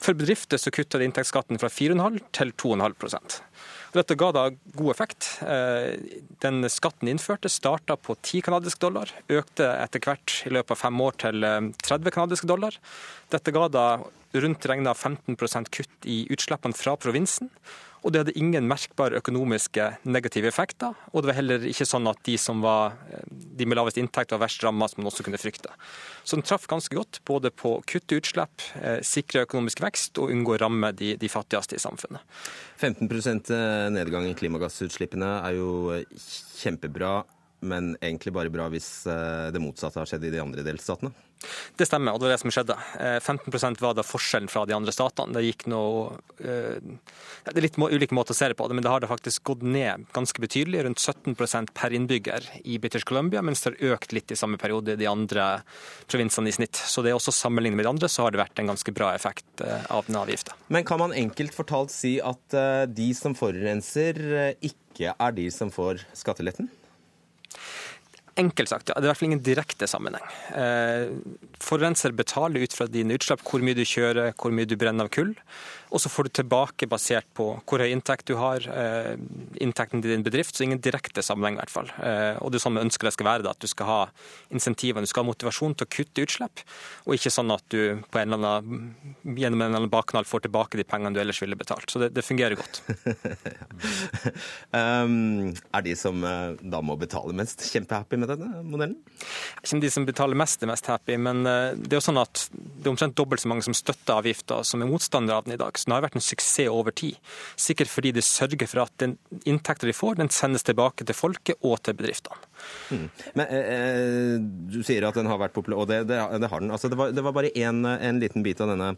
For 0.00 0.16
bedrifter 0.16 0.60
så 0.60 0.72
kutta 0.72 1.00
de 1.00 1.08
inntektsskatten 1.08 1.60
fra 1.60 1.68
4,5 1.72 2.22
til 2.36 2.56
2,5% 2.56 3.40
dette 3.96 4.16
ga 4.18 4.28
da 4.34 4.44
god 4.76 4.90
effekt. 4.92 5.28
Eh, 5.46 5.96
den 6.44 6.68
skatten 6.72 7.10
innførte, 7.10 7.50
starta 7.52 7.96
på 7.96 8.16
10 8.20 8.44
canadiske 8.46 8.82
dollar, 8.82 9.10
økte 9.32 9.68
etter 9.80 10.02
hvert 10.04 10.40
i 10.46 10.52
løpet 10.52 10.74
av 10.74 10.82
fem 10.82 11.02
år 11.02 11.18
til 11.24 11.48
30 11.86 12.14
canadiske 12.14 12.50
dollar. 12.50 12.76
Dette 13.32 13.54
ga 13.54 13.66
da 13.72 13.86
rundt 14.36 14.68
regna 14.68 14.92
15% 14.92 15.72
kutt 15.72 16.08
i 16.08 16.24
utslippene 16.32 16.76
fra 16.76 16.96
provinsen. 17.00 17.50
Og 18.06 18.12
det 18.14 18.20
hadde 18.22 18.36
ingen 18.38 18.68
merkbare 18.70 19.18
økonomiske 19.18 19.88
negative 20.06 20.46
effekter. 20.46 20.94
Og 21.10 21.24
det 21.24 21.32
var 21.32 21.38
heller 21.40 21.64
ikke 21.66 21.88
sånn 21.88 22.06
at 22.06 22.20
de 22.28 22.36
som 22.38 22.62
var 22.62 22.94
de 23.26 23.66
med 23.66 23.78
lavest 23.80 23.98
inntekt 23.98 24.30
var 24.30 24.44
verst 24.44 24.62
ramma, 24.62 24.86
som 24.86 25.02
man 25.02 25.10
også 25.10 25.26
kunne 25.26 25.40
frykte. 25.42 25.72
Så 26.22 26.38
den 26.38 26.46
traff 26.46 26.68
ganske 26.70 26.94
godt 26.94 27.18
både 27.26 27.50
på 27.50 27.76
å 27.76 27.82
kutte 27.88 28.20
utslipp, 28.20 28.62
eh, 28.78 29.00
sikre 29.02 29.42
økonomisk 29.48 29.82
vekst 29.82 30.20
og 30.22 30.30
unngå 30.30 30.54
å 30.54 30.60
ramme 30.62 30.92
de, 30.94 31.16
de 31.18 31.30
fattigste 31.32 31.74
i 31.74 31.82
samfunnet. 31.82 32.22
15 32.78 33.10
eh, 33.10 33.88
nedgang 33.90 34.28
i 34.30 34.36
klimagassutslippene 34.38 35.32
er 35.42 35.58
jo 35.58 35.70
kjempebra 36.62 37.24
men 37.60 37.94
egentlig 38.00 38.34
bare 38.36 38.52
bra 38.52 38.68
hvis 38.72 39.06
eh, 39.08 39.48
det 39.54 39.62
motsatte 39.62 40.00
har 40.00 40.08
skjedd 40.08 40.26
i 40.28 40.34
de 40.34 40.42
andre 40.42 40.64
delstatene? 40.66 41.12
Det 41.76 41.84
stemmer, 41.84 42.14
og 42.14 42.20
det 42.20 42.26
var 42.26 42.32
det 42.32 42.40
som 42.40 42.52
skjedde. 42.52 42.74
15 43.20 43.52
eh, 43.52 43.74
var 43.82 43.96
da 43.96 44.04
forskjellen 44.06 44.48
fra 44.50 44.64
de 44.68 44.74
andre 44.76 44.92
statene. 44.94 45.36
Det 45.36 45.44
gikk 45.44 45.66
noe 45.70 46.16
eh, 46.40 46.78
Det 47.44 47.52
er 47.52 47.64
litt 47.64 47.76
ulike 47.78 48.16
måter 48.16 48.32
å 48.34 48.38
se 48.38 48.48
det 48.50 48.56
på, 48.58 48.68
men 48.72 48.84
det 48.84 48.92
har 48.92 49.04
det 49.04 49.10
faktisk 49.10 49.44
gått 49.52 49.64
ned 49.64 50.06
ganske 50.16 50.42
betydelig. 50.42 50.84
Rundt 50.86 51.02
17% 51.02 51.74
per 51.76 51.96
innbygger 51.96 52.48
i 52.64 52.78
British 52.82 53.08
Columbia, 53.08 53.44
mens 53.44 53.62
det 53.62 53.74
har 53.74 53.96
økt 53.96 54.16
litt 54.16 54.32
i 54.32 54.38
samme 54.38 54.60
periode 54.60 54.96
i 54.96 55.00
de 55.00 55.10
andre 55.10 55.48
provinsene 56.10 56.50
i 56.50 56.56
snitt. 56.56 56.76
Så 56.76 57.04
det 57.04 57.12
er 57.12 57.20
også 57.20 57.34
sammenlignet 57.36 57.80
med 57.80 57.88
de 57.88 57.92
andre, 57.94 58.10
så 58.12 58.26
har 58.26 58.34
det 58.34 58.42
vært 58.42 58.62
en 58.62 58.72
ganske 58.72 58.96
bra 58.96 59.12
effekt 59.16 59.62
av 59.62 60.08
den 60.08 60.18
avgifta. 60.18 60.56
Men 60.72 60.88
kan 60.88 61.00
man 61.00 61.14
enkelt 61.16 61.54
fortalt 61.56 61.92
si 61.94 62.16
at 62.24 62.58
de 62.90 63.12
som 63.16 63.36
forurenser, 63.38 64.18
ikke 64.64 65.12
er 65.12 65.36
de 65.36 65.46
som 65.52 65.70
får 65.72 66.04
skatteletten? 66.16 66.72
Enkelt 68.36 68.68
sagt, 68.68 68.90
ja. 68.90 68.98
Det 68.98 69.06
er 69.06 69.08
i 69.08 69.10
hvert 69.12 69.20
fall 69.20 69.30
ingen 69.30 69.44
direkte 69.44 69.86
sammenheng. 69.88 70.24
Eh, 70.52 71.06
forurenser 71.64 72.12
betaler 72.12 72.66
ut 72.66 72.74
fra 72.76 72.84
dine 72.90 73.16
utslipp 73.16 73.44
hvor 73.48 73.64
mye 73.64 73.78
du 73.78 73.84
kjører, 73.88 74.34
hvor 74.36 74.52
mye 74.52 74.68
du 74.68 74.76
brenner 74.76 75.08
av 75.08 75.14
kull. 75.14 75.32
Og 75.94 76.02
så 76.02 76.10
får 76.10 76.26
du 76.26 76.32
tilbake 76.40 76.88
basert 76.90 77.28
på 77.36 77.48
hvor 77.66 77.82
høy 77.82 77.92
inntekt 77.92 78.26
du 78.26 78.34
har, 78.40 78.64
eh, 78.66 79.14
inntekten 79.62 80.02
til 80.02 80.12
din 80.12 80.24
bedrift. 80.26 80.56
Så 80.56 80.64
ingen 80.64 80.80
direkte 80.82 81.22
sammenheng, 81.22 81.56
i 81.56 81.62
hvert 81.62 81.72
fall. 81.72 81.90
Eh, 82.02 82.36
og 82.42 82.50
det 82.50 82.58
er 82.58 82.64
sånn 82.66 82.78
vi 82.78 82.84
ønsker 82.86 83.06
det 83.06 83.14
skal 83.14 83.28
være, 83.28 83.44
da, 83.46 83.54
at 83.54 83.62
du 83.62 83.68
skal 83.70 83.86
ha 83.86 84.00
insentiver, 84.50 85.00
du 85.00 85.06
skal 85.06 85.24
ha 85.24 85.30
motivasjon 85.30 85.76
til 85.76 85.86
å 85.86 85.92
kutte 85.96 86.26
utslipp. 86.26 86.64
Og 87.06 87.14
ikke 87.14 87.32
sånn 87.32 87.52
at 87.54 87.64
du 87.70 88.02
på 88.10 88.20
en 88.20 88.32
eller 88.34 88.60
annen, 88.60 88.94
gjennom 89.22 89.62
en 89.62 89.68
eller 89.68 89.82
annen 89.82 89.92
bakkanal 89.92 90.26
får 90.26 90.46
tilbake 90.48 90.80
de 90.80 90.84
pengene 90.84 91.14
du 91.14 91.20
ellers 91.22 91.40
ville 91.42 91.58
betalt. 91.58 91.88
Så 91.90 92.02
det, 92.02 92.12
det 92.16 92.26
fungerer 92.26 92.58
godt. 92.58 92.82
um, 94.72 95.54
er 95.76 95.86
de 95.86 95.94
som 95.98 96.24
eh, 96.24 96.58
da 96.62 96.82
må 96.82 96.98
betale 96.98 97.36
mest, 97.36 97.62
kjempehappy 97.70 98.18
med 98.18 98.34
denne 98.34 98.64
modellen? 98.66 98.98
Ikke 99.62 99.80
de 99.82 99.92
som 99.92 100.06
betaler 100.08 100.38
mest, 100.38 100.62
er 100.62 100.70
mest 100.70 100.86
happy, 100.90 101.16
men 101.20 101.44
det 101.44 101.92
er 101.92 101.98
jo 101.98 102.04
sånn 102.04 102.20
at 102.20 102.46
det 102.52 102.86
er 102.86 102.92
omtrent 102.92 103.16
dobbelt 103.18 103.42
så 103.42 103.50
mange 103.50 103.64
som 103.66 103.74
støtter 103.76 104.16
avgifta 104.16 104.62
som 104.66 104.82
er 104.82 104.90
motstandere 104.90 105.38
av 105.38 105.46
den 105.46 105.56
i 105.56 105.60
dag. 105.60 105.75
Den 105.84 105.94
har 105.96 106.04
vært 106.06 106.16
en 106.16 106.24
suksess 106.24 106.70
over 106.72 106.94
tid. 106.96 107.18
Sikkert 107.60 107.90
fordi 107.92 108.14
de 108.16 108.24
sørger 108.24 108.70
for 108.70 108.86
at 108.86 108.94
den 109.02 109.16
inntekten 109.44 109.90
de 109.90 109.96
får, 109.96 110.16
den 110.20 110.32
sendes 110.32 110.64
tilbake 110.66 111.04
til 111.04 111.16
folket 111.16 111.60
og 111.60 111.78
til 111.84 111.98
bedriftene. 111.98 112.40
Mm. 112.90 113.06
Men 113.36 113.46
eh, 113.46 113.70
eh, 113.76 114.34
Du 114.72 114.80
sier 114.86 115.04
at 115.08 115.18
den 115.18 115.28
har 115.30 115.40
vært 115.42 115.54
populær, 115.56 115.84
og 115.84 115.90
det, 115.90 116.04
det, 116.08 116.18
det 116.40 116.50
har 116.50 116.64
den. 116.64 116.72
Altså, 116.74 116.90
det, 116.92 116.98
var, 116.98 117.12
det 117.12 117.24
var 117.26 117.36
bare 117.36 117.52
en 117.52 118.20
liten 118.22 118.44
bit 118.46 118.60
av 118.64 118.72
denne 118.72 118.94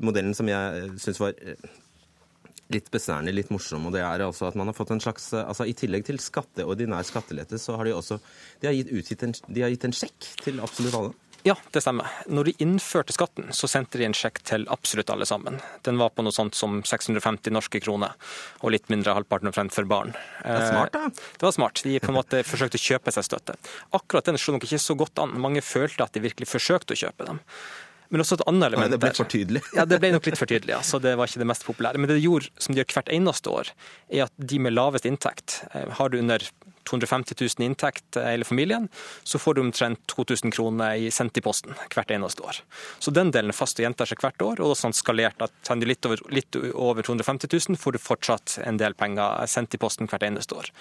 modellen 0.00 0.34
som 0.36 0.48
jeg 0.48 0.92
syns 1.02 1.20
var 1.20 1.36
eh, 1.36 1.70
litt 2.72 2.88
besnærende, 2.92 3.34
litt 3.34 3.50
morsom. 3.52 3.86
og 3.88 3.96
det 3.96 4.02
er 4.04 4.24
altså 4.24 4.48
at 4.48 4.56
man 4.58 4.70
har 4.70 4.76
fått 4.76 4.94
en 4.94 5.02
slags, 5.02 5.32
altså 5.36 5.66
I 5.68 5.76
tillegg 5.76 6.06
til 6.08 6.20
skatte, 6.22 6.64
ordinær 6.64 7.04
skattelette, 7.06 7.60
så 7.60 7.76
har 7.76 7.88
de 7.88 7.96
også 7.96 8.18
de 8.62 8.70
har 8.70 8.76
gitt, 8.78 9.26
en, 9.26 9.34
de 9.48 9.64
har 9.64 9.72
gitt 9.72 9.84
en 9.88 9.96
sjekk 9.96 10.30
til 10.44 10.62
absolutt 10.64 10.96
alle. 10.98 11.12
Ja, 11.42 11.56
det 11.74 11.80
stemmer. 11.82 12.06
Når 12.30 12.44
de 12.48 12.52
innførte 12.62 13.14
skatten, 13.14 13.48
så 13.50 13.66
sendte 13.70 13.98
de 13.98 14.06
en 14.06 14.14
sjekk 14.14 14.38
til 14.46 14.66
absolutt 14.70 15.10
alle 15.10 15.26
sammen. 15.26 15.58
Den 15.82 15.98
var 15.98 16.12
på 16.14 16.22
noe 16.22 16.34
sånt 16.34 16.54
som 16.54 16.80
650 16.86 17.50
norske 17.54 17.80
kroner, 17.82 18.14
og 18.62 18.74
litt 18.74 18.86
mindre 18.92 19.16
halvparten 19.16 19.50
omtrent 19.50 19.74
for 19.74 19.88
barn. 19.90 20.14
Det 20.14 20.54
var 20.54 20.68
smart, 20.70 20.94
da. 20.94 21.08
Eh, 21.10 21.32
det 21.40 21.48
var 21.48 21.56
smart. 21.58 21.82
De 21.82 21.98
på 21.98 22.12
en 22.12 22.18
måte 22.20 22.44
forsøkte 22.52 22.78
å 22.78 22.84
kjøpe 22.86 23.14
seg 23.16 23.26
støtte. 23.26 23.58
Akkurat 23.98 24.30
den 24.30 24.38
slo 24.38 24.54
nok 24.54 24.68
ikke 24.68 24.82
så 24.82 24.94
godt 24.98 25.18
an. 25.24 25.34
Mange 25.42 25.64
følte 25.66 26.06
at 26.06 26.14
de 26.14 26.22
virkelig 26.22 26.50
forsøkte 26.52 26.94
å 26.94 27.02
kjøpe 27.06 27.26
dem. 27.32 27.42
Men 28.12 28.24
også 28.24 28.36
et 28.36 28.44
annet 28.50 28.68
element 28.68 28.92
det 28.92 29.00
ble 29.00 29.12
for 29.16 29.30
tydelig. 29.32 29.62
ja, 29.78 29.86
det 29.88 29.98
ble 30.02 30.12
nok 30.12 30.26
litt 30.28 30.40
for 30.40 30.50
tydelig. 30.50 30.76
altså 30.76 30.98
så 30.98 31.04
det 31.06 31.14
var 31.16 31.30
ikke 31.30 31.40
det 31.40 31.48
mest 31.48 31.64
populære. 31.64 32.00
Men 32.00 32.10
det 32.10 32.18
de 32.18 32.26
gjorde, 32.26 32.52
som 32.60 32.74
de 32.74 32.82
gjør 32.82 32.98
hvert 32.98 33.14
eneste 33.16 33.52
år, 33.52 33.72
er 34.12 34.26
at 34.26 34.34
de 34.52 34.58
med 34.60 34.76
lavest 34.76 35.08
inntekt, 35.08 35.62
eh, 35.72 35.88
har 35.96 36.12
du 36.12 36.18
under 36.20 36.44
250 36.88 37.34
000 37.40 37.64
i 37.64 37.70
inntekt 37.70 38.16
eh, 38.16 38.28
hele 38.34 38.44
familien, 38.44 38.88
så 39.24 39.38
får 39.38 39.54
du 39.54 39.62
omtrent 39.62 40.02
2000 40.12 40.52
kroner 40.52 41.00
i 41.00 41.10
sendt 41.14 41.38
i 41.38 41.44
posten 41.44 41.76
hvert 41.94 42.12
eneste 42.12 42.44
år. 42.44 42.60
Så 42.98 43.14
den 43.14 43.32
delen 43.34 43.56
fast 43.56 43.80
og 43.80 43.86
gjentar 43.86 44.10
seg 44.10 44.20
hvert 44.22 44.44
år, 44.44 44.62
og 44.64 44.76
sånn 44.78 44.96
skalert 44.96 45.40
at 45.44 45.54
tar 45.64 45.80
du 45.80 45.88
litt 45.88 46.04
over, 46.08 46.20
litt 46.34 46.58
over 46.72 47.06
250 47.06 47.48
000, 47.48 47.80
får 47.80 47.96
du 47.96 48.02
fortsatt 48.02 48.58
en 48.66 48.80
del 48.80 48.98
penger 48.98 49.46
sendt 49.48 49.78
i 49.78 49.80
posten 49.80 50.10
hvert 50.10 50.26
eneste 50.26 50.58
år. 50.58 50.72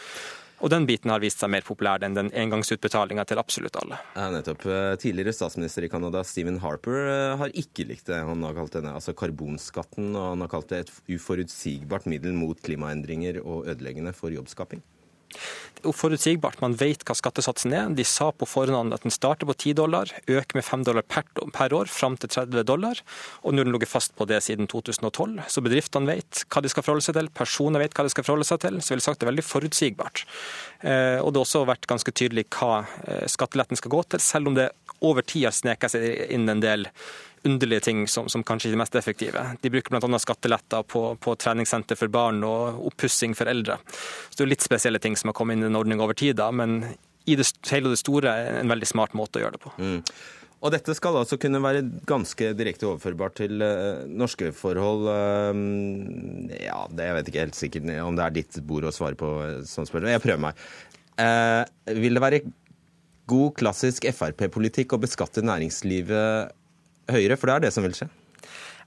Og 0.61 0.69
den 0.69 0.85
biten 0.85 1.09
har 1.09 1.21
vist 1.23 1.41
seg 1.41 1.49
mer 1.49 1.65
populær 1.65 2.03
enn 2.05 2.13
den 2.13 2.29
engangsutbetalinga 2.37 3.25
til 3.29 3.41
absolutt 3.41 3.79
alle. 3.81 3.97
Ja, 4.13 4.27
nettopp. 4.33 4.67
Eh, 4.69 4.93
tidligere 5.01 5.33
statsminister 5.33 5.87
i 5.87 5.89
Canada, 5.89 6.21
Stephen 6.27 6.59
Harper, 6.61 6.99
eh, 7.09 7.37
har 7.41 7.55
ikke 7.57 7.87
likt 7.89 8.11
det 8.11 8.21
han 8.27 8.45
har 8.45 8.53
kalt 8.57 8.77
denne, 8.77 8.93
altså 8.93 9.15
karbonskatten, 9.17 10.13
og 10.13 10.35
han 10.35 10.45
har 10.45 10.51
kalt 10.53 10.69
det 10.69 10.83
et 10.85 10.93
uforutsigbart 11.17 12.05
middel 12.05 12.37
mot 12.37 12.61
klimaendringer 12.61 13.41
og 13.41 13.65
ødeleggende 13.73 14.13
for 14.13 14.29
jobbskaping. 14.29 14.85
Det 15.81 15.89
er 15.89 15.97
forutsigbart. 15.97 16.59
Man 16.61 16.75
vet 16.77 17.01
hva 17.07 17.15
skattesatsen 17.17 17.73
er. 17.73 17.89
De 17.97 18.05
sa 18.05 18.29
på 18.31 18.45
forhånd 18.45 18.93
at 18.93 19.05
den 19.05 19.13
starter 19.13 19.49
på 19.49 19.55
10 19.55 19.73
dollar, 19.79 20.11
øker 20.29 20.59
med 20.59 20.65
5 20.67 20.83
dollar 20.85 21.05
per, 21.07 21.25
per 21.55 21.73
år 21.73 21.89
fram 21.89 22.17
til 22.21 22.29
30 22.29 22.67
dollar. 22.69 23.01
Og 23.41 23.55
nå 23.55 23.63
har 23.63 23.69
den 23.69 23.73
ligget 23.73 23.89
fast 23.89 24.13
på 24.17 24.27
det 24.29 24.43
siden 24.45 24.69
2012. 24.69 25.41
Så 25.49 25.63
bedriftene 25.65 26.13
vet 26.13 26.43
hva 26.53 26.61
de 26.61 26.69
skal 26.69 26.85
forholde 26.85 27.07
seg 27.07 27.17
til, 27.17 27.31
personer 27.33 27.81
vet 27.81 27.97
hva 27.97 28.05
de 28.05 28.13
skal 28.13 28.27
forholde 28.27 28.47
seg 28.47 28.61
til. 28.61 28.77
Så 28.77 28.93
jeg 28.93 29.01
vil 29.01 29.07
sagt 29.07 29.23
det 29.23 29.27
er 29.27 29.31
veldig 29.31 29.47
forutsigbart. 29.47 30.23
Eh, 30.85 31.17
og 31.17 31.33
det 31.33 31.41
har 31.41 31.47
også 31.47 31.65
vært 31.69 31.89
ganske 31.89 32.13
tydelig 32.13 32.45
hva 32.53 32.83
eh, 33.07 33.25
skatteletten 33.31 33.79
skal 33.81 33.95
gå 33.95 34.05
til, 34.13 34.21
selv 34.21 34.51
om 34.51 34.59
det 34.59 34.69
over 35.01 35.25
tid 35.25 35.47
har 35.49 35.57
sneket 35.57 35.95
seg 35.95 36.07
inn 36.29 36.49
en 36.51 36.61
del 36.61 36.85
underlige 37.43 37.85
ting 37.87 38.03
som, 38.07 38.27
som 38.29 38.43
kanskje 38.45 38.69
ikke 38.69 38.77
er 38.77 38.81
mest 38.83 38.97
effektive. 38.99 39.45
De 39.61 39.71
bruker 39.73 39.93
bl.a. 39.93 40.19
skatteletter 40.21 40.83
på, 40.87 41.03
på, 41.21 41.35
treningssenter 41.41 41.97
for 41.99 42.11
barn 42.13 42.43
og 42.47 42.81
oppussing 42.91 43.33
for 43.37 43.49
eldre. 43.51 43.79
Så 44.29 44.41
det 44.41 44.45
er 44.45 44.53
litt 44.53 44.65
spesielle 44.65 45.01
ting 45.01 45.17
som 45.17 45.31
har 45.31 45.37
kommet 45.37 45.57
inn 45.57 45.65
i 45.65 45.71
en 45.71 45.79
ordning 45.79 46.03
over 46.03 46.17
tid, 46.17 46.37
da, 46.41 46.51
men 46.53 46.83
i 47.29 47.37
det 47.37 47.47
hele 47.69 47.89
og 47.89 47.95
det 47.95 48.01
store 48.01 48.29
er 48.33 48.61
en 48.61 48.71
veldig 48.71 48.89
smart 48.89 49.17
måte 49.17 49.39
å 49.39 49.45
gjøre 49.45 49.57
det 49.57 49.63
på. 49.65 49.73
Mm. 49.81 49.99
Og 50.61 50.69
dette 50.75 50.93
skal 50.93 51.17
altså 51.17 51.39
kunne 51.41 51.61
være 51.63 51.81
ganske 52.05 52.51
direkte 52.53 52.85
overførbart 52.85 53.39
til 53.39 53.63
uh, 53.65 54.05
norske 54.05 54.51
forhold. 54.53 55.07
Uh, 55.09 56.53
ja, 56.53 56.83
det 56.93 57.07
jeg 57.07 57.17
vet 57.17 57.31
ikke 57.31 57.45
helt 57.47 57.57
sikkert 57.57 57.91
om 58.05 58.17
det 58.17 58.25
er 58.27 58.35
ditt 58.37 58.61
bord 58.69 58.85
å 58.85 58.93
svare 58.93 59.17
på 59.17 59.31
sånn 59.65 59.89
spørsmål. 59.89 60.13
Jeg 60.13 60.25
prøver 60.25 60.43
meg. 60.45 60.65
Uh, 61.17 61.65
vil 61.97 62.17
det 62.17 62.23
være 62.23 62.43
god 63.31 63.55
klassisk 63.57 64.05
Frp-politikk 64.13 64.93
å 64.93 65.01
beskatte 65.01 65.43
næringslivet 65.45 66.53
høyere, 67.13 67.39
for 67.39 67.51
det 67.51 67.57
er 67.57 67.67
det 67.67 67.73
som 67.75 67.85
vil 67.85 67.97
skje? 67.97 68.09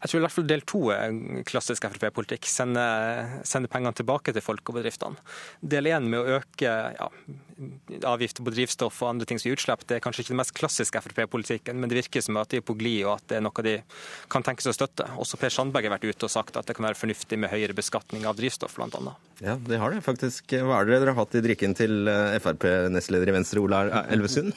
Jeg 0.04 0.10
tror 0.10 0.20
i 0.20 0.24
hvert 0.26 0.34
fall 0.34 0.44
del 0.44 0.62
to 0.68 0.80
er 0.92 1.14
klassisk 1.48 1.86
Frp-politikk. 1.88 2.44
Sende, 2.50 2.82
sende, 3.48 3.70
pengene 3.72 3.96
tilbake 3.96 4.34
til 4.36 4.44
folk 4.44 4.68
og 4.68 4.76
bedriftene. 4.76 5.16
Del 5.64 5.88
én 5.88 6.10
med 6.12 6.20
å 6.20 6.40
øke 6.40 6.68
ja, 6.68 7.06
avgifter 8.10 8.44
på 8.44 8.52
drivstoff 8.52 8.98
og 9.00 9.14
andre 9.14 9.28
ting 9.30 9.40
som 9.40 9.54
utslipp, 9.54 9.86
det 9.88 9.96
er 9.96 10.04
kanskje 10.04 10.26
ikke 10.26 10.34
den 10.34 10.40
mest 10.42 10.52
klassiske 10.58 11.00
Frp-politikken, 11.06 11.80
men 11.80 11.88
det 11.88 12.02
virker 12.02 12.26
som 12.26 12.36
at 12.42 12.52
de 12.52 12.60
er 12.60 12.66
på 12.68 12.76
glid 12.76 13.06
og 13.06 13.14
at 13.14 13.30
det 13.32 13.38
er 13.38 13.46
noe 13.46 13.64
de 13.64 13.78
kan 14.28 14.44
tenke 14.44 14.66
seg 14.66 14.74
å 14.74 14.78
støtte. 14.82 15.08
Også 15.24 15.40
Per 15.40 15.56
Sandberg 15.56 15.88
har 15.88 15.96
vært 15.96 16.04
ute 16.10 16.28
og 16.28 16.34
sagt 16.36 16.60
at 16.60 16.68
det 16.68 16.76
kan 16.76 16.84
være 16.90 17.00
fornuftig 17.00 17.40
med 17.40 17.54
høyere 17.54 17.78
beskatning 17.80 18.28
av 18.28 18.36
drivstoff, 18.36 18.76
bl.a. 18.76 19.16
Ja, 19.40 19.56
det 19.56 19.80
har 19.80 19.96
det 19.96 20.04
faktisk. 20.04 20.52
Hva 20.52 20.82
er 20.82 20.90
det 20.90 21.00
dere 21.00 21.16
har 21.16 21.22
hatt 21.24 21.40
i 21.40 21.44
drikken 21.48 21.72
til 21.80 22.12
eh, 22.12 22.36
Frp-nestleder 22.44 23.32
i 23.32 23.38
Venstre, 23.40 23.64
Ola 23.64 23.86
Elvesund? 24.04 24.52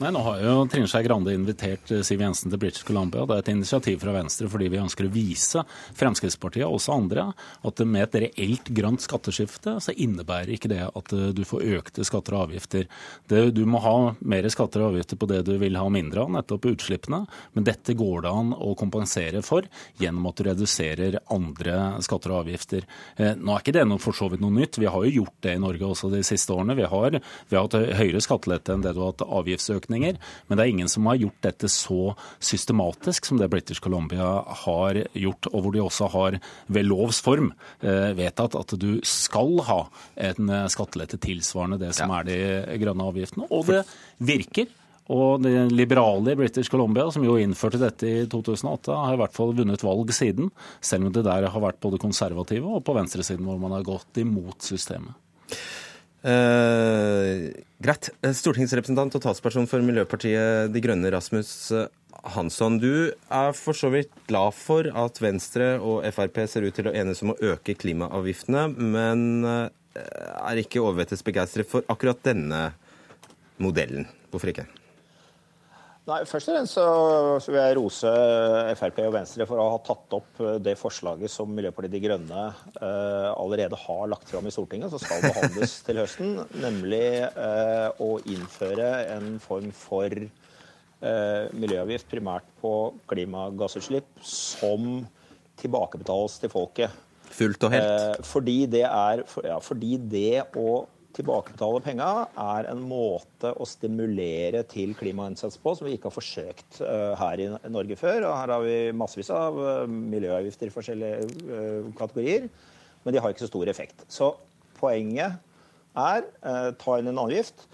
Nei, 0.00 0.08
Nå 0.16 0.20
har 0.24 0.38
jo 0.40 0.52
Trine 0.72 0.88
Skei 0.88 1.04
Grande 1.04 1.34
invitert 1.36 1.90
eh, 1.92 1.98
Siv 2.00 2.22
Jensen 2.24 2.48
til 2.48 2.56
British 2.62 2.86
Columbia. 2.88 3.26
Det 3.28 3.34
er 3.34 3.42
et 3.42 3.48
initiativ 3.52 3.98
fra 4.00 4.14
Venstre 4.14 4.46
fordi 4.48 4.70
vi 4.72 4.78
ønsker 4.80 5.04
å 5.04 5.10
vise 5.12 5.60
Fremskrittspartiet 5.98 6.64
og 6.64 6.78
også 6.78 6.94
andre 6.94 7.26
at 7.68 7.82
med 7.84 8.06
et 8.06 8.16
reelt 8.24 8.70
grønt 8.72 9.04
skatteskifte 9.04 9.74
så 9.84 9.92
innebærer 9.92 10.54
ikke 10.54 10.70
det 10.72 10.86
at 10.88 11.12
eh, 11.12 11.26
du 11.36 11.42
får 11.44 11.66
økte 11.76 12.06
skatter 12.08 12.32
og 12.38 12.46
avgifter. 12.46 12.86
Det, 13.28 13.42
du 13.52 13.60
må 13.68 13.82
ha 13.84 13.92
mer 14.24 14.48
skatter 14.48 14.86
og 14.86 14.94
avgifter 14.94 15.20
på 15.20 15.28
det 15.34 15.42
du 15.50 15.52
vil 15.60 15.76
ha 15.76 15.84
mindre 15.92 16.24
av, 16.24 16.32
nettopp 16.38 16.70
utslippene. 16.72 17.20
Men 17.52 17.68
dette 17.68 17.92
går 18.00 18.24
det 18.24 18.32
an 18.40 18.56
å 18.56 18.72
kompensere 18.80 19.44
for 19.44 19.68
gjennom 20.00 20.30
at 20.32 20.40
du 20.40 20.48
reduserer 20.48 21.20
andre 21.28 21.76
skatter 22.08 22.32
og 22.38 22.46
avgifter. 22.46 22.88
Eh, 23.18 23.34
nå 23.36 23.52
er 23.52 23.66
ikke 23.66 23.76
det 23.76 23.84
noe, 23.92 24.00
for 24.00 24.16
så 24.16 24.32
vidt 24.32 24.40
noe 24.46 24.56
nytt. 24.62 24.80
Vi 24.80 24.88
har 24.88 25.04
jo 25.10 25.12
gjort 25.20 25.36
det 25.44 25.58
i 25.58 25.62
Norge 25.68 25.92
også 25.92 26.08
de 26.16 26.24
siste 26.24 26.56
årene. 26.56 26.80
Vi 26.80 26.88
har, 26.88 27.20
vi 27.20 27.60
har 27.60 27.68
hatt 27.68 28.00
høyere 28.00 28.24
skattelette 28.24 28.72
enn 28.72 28.88
det 28.88 28.96
du 28.96 29.04
har 29.04 29.12
hatt 29.12 29.28
avgiftsøkning 29.28 29.89
betraktninger. 29.90 30.18
Men 30.48 30.58
det 30.58 30.64
er 30.64 30.70
ingen 30.70 30.88
som 30.88 31.06
har 31.06 31.16
gjort 31.16 31.42
dette 31.42 31.68
så 31.68 32.14
systematisk 32.38 33.26
som 33.26 33.38
det 33.38 33.50
British 33.50 33.80
Columbia 33.80 34.44
har 34.64 35.04
gjort, 35.12 35.46
og 35.52 35.62
hvor 35.62 35.72
de 35.72 35.80
også 35.82 36.10
har 36.10 36.40
ved 36.66 36.86
lovs 36.86 37.20
form 37.20 37.52
eh, 37.82 38.14
vedtatt 38.14 38.54
at 38.54 38.76
du 38.78 39.00
skal 39.02 39.60
ha 39.66 39.80
en 40.16 40.48
eh, 40.50 40.68
skattelette 40.68 41.18
tilsvarende 41.20 41.80
det 41.80 41.94
som 41.94 42.10
er 42.10 42.24
de 42.24 42.38
grønne 42.80 43.08
avgiftene. 43.10 43.48
Og 43.50 43.66
det 43.66 43.84
virker. 44.18 44.68
Og 45.10 45.42
det 45.42 45.72
liberale 45.72 46.36
i 46.36 46.38
British 46.38 46.70
Columbia, 46.70 47.08
som 47.10 47.24
jo 47.26 47.34
innførte 47.34 47.80
dette 47.80 48.06
i 48.06 48.26
2008, 48.30 48.94
har 48.94 49.16
i 49.16 49.18
hvert 49.18 49.34
fall 49.34 49.56
vunnet 49.58 49.82
valg 49.82 50.12
siden, 50.14 50.52
selv 50.80 51.08
om 51.08 51.14
det 51.16 51.24
der 51.26 51.48
har 51.50 51.64
vært 51.64 51.80
både 51.82 51.98
konservative 51.98 52.76
og 52.76 52.84
på 52.86 52.94
venstresiden 52.94 53.48
hvor 53.48 53.58
man 53.58 53.74
har 53.74 53.88
gått 53.88 54.22
imot 54.22 54.62
systemet. 54.62 55.18
Eh, 56.20 57.48
greit. 57.80 58.10
Eh, 58.20 58.34
stortingsrepresentant 58.36 59.14
og 59.16 59.22
talsperson 59.24 59.68
for 59.70 59.84
Miljøpartiet 59.84 60.72
De 60.72 60.82
Grønne, 60.84 61.08
Rasmus 61.14 61.52
eh, 61.72 61.86
Hansson. 62.34 62.76
Du 62.82 63.08
er 63.08 63.54
for 63.56 63.76
så 63.76 63.88
vidt 63.94 64.12
glad 64.28 64.52
for 64.58 64.90
at 65.04 65.20
Venstre 65.22 65.72
og 65.78 66.04
Frp 66.12 66.42
ser 66.44 66.66
ut 66.68 66.76
til 66.76 66.90
å 66.90 66.94
enes 66.96 67.24
om 67.24 67.32
å 67.32 67.38
øke 67.54 67.76
klimaavgiftene, 67.80 68.66
men 68.76 69.46
er 69.48 70.60
ikke 70.60 70.82
overvettes 70.84 71.24
begeistret 71.26 71.68
for 71.70 71.88
akkurat 71.90 72.20
denne 72.28 72.68
modellen. 73.60 74.04
Hvorfor 74.30 74.52
ikke? 74.52 74.68
Nei, 76.08 76.22
Først 76.24 76.48
og 76.48 76.56
fremst 76.56 76.76
så, 76.78 77.50
vil 77.52 77.58
jeg 77.60 77.76
rose 77.76 78.10
Frp 78.80 79.00
og 79.04 79.12
Venstre 79.14 79.46
for 79.48 79.60
å 79.60 79.66
ha 79.74 79.80
tatt 79.84 80.16
opp 80.16 80.40
eh, 80.40 80.56
det 80.62 80.74
forslaget 80.80 81.30
som 81.32 81.50
Miljøpartiet 81.52 81.92
De 81.92 82.00
Grønne 82.02 82.44
eh, 82.80 83.28
allerede 83.34 83.78
har 83.78 84.08
lagt 84.10 84.32
fram 84.32 84.48
i 84.48 84.54
Stortinget, 84.54 84.90
som 84.92 85.02
skal 85.02 85.22
behandles 85.26 85.76
til 85.86 86.00
høsten. 86.00 86.38
Nemlig 86.62 87.04
eh, 87.28 87.88
å 88.00 88.10
innføre 88.24 88.88
en 89.12 89.36
form 89.44 89.68
for 89.76 90.16
eh, 90.16 91.44
miljøavgift 91.52 92.08
primært 92.10 92.48
på 92.64 92.74
klimagassutslipp 93.10 94.24
som 94.24 95.04
tilbakebetales 95.60 96.40
til 96.40 96.52
folket. 96.52 96.96
Fullt 97.30 97.68
og 97.68 97.76
helt? 97.76 97.92
Eh, 97.92 98.24
fordi 98.26 98.58
det 98.72 98.86
er 98.88 99.22
ja, 99.46 99.60
fordi 99.62 99.98
det 100.10 100.42
å 100.58 100.80
tilbakebetale 101.16 101.80
penga 101.84 102.08
er 102.38 102.68
en 102.70 102.82
måte 102.86 103.50
å 103.56 103.66
stimulere 103.68 104.62
til 104.70 104.92
klimainnsats 104.98 105.58
på 105.60 105.74
som 105.76 105.88
vi 105.88 105.96
ikke 105.96 106.10
har 106.10 106.16
forsøkt 106.16 106.80
uh, 106.84 107.14
her 107.18 107.42
i 107.42 107.48
Norge 107.72 107.98
før. 107.98 108.26
Og 108.28 108.36
her 108.36 108.54
har 108.54 108.64
vi 108.64 108.76
massevis 108.96 109.32
av 109.34 109.58
uh, 109.58 109.84
miljøavgifter 109.90 110.70
i 110.70 110.74
forskjellige 110.74 111.30
uh, 111.50 111.90
kategorier, 111.98 112.48
men 113.04 113.16
de 113.16 113.22
har 113.22 113.32
ikke 113.32 113.46
så 113.46 113.50
stor 113.50 113.72
effekt. 113.72 114.04
Så 114.12 114.32
poenget 114.80 115.40
er 115.98 116.22
ta 116.78 116.96
inn 117.00 117.10
en 117.10 117.18
avgift 117.18 117.64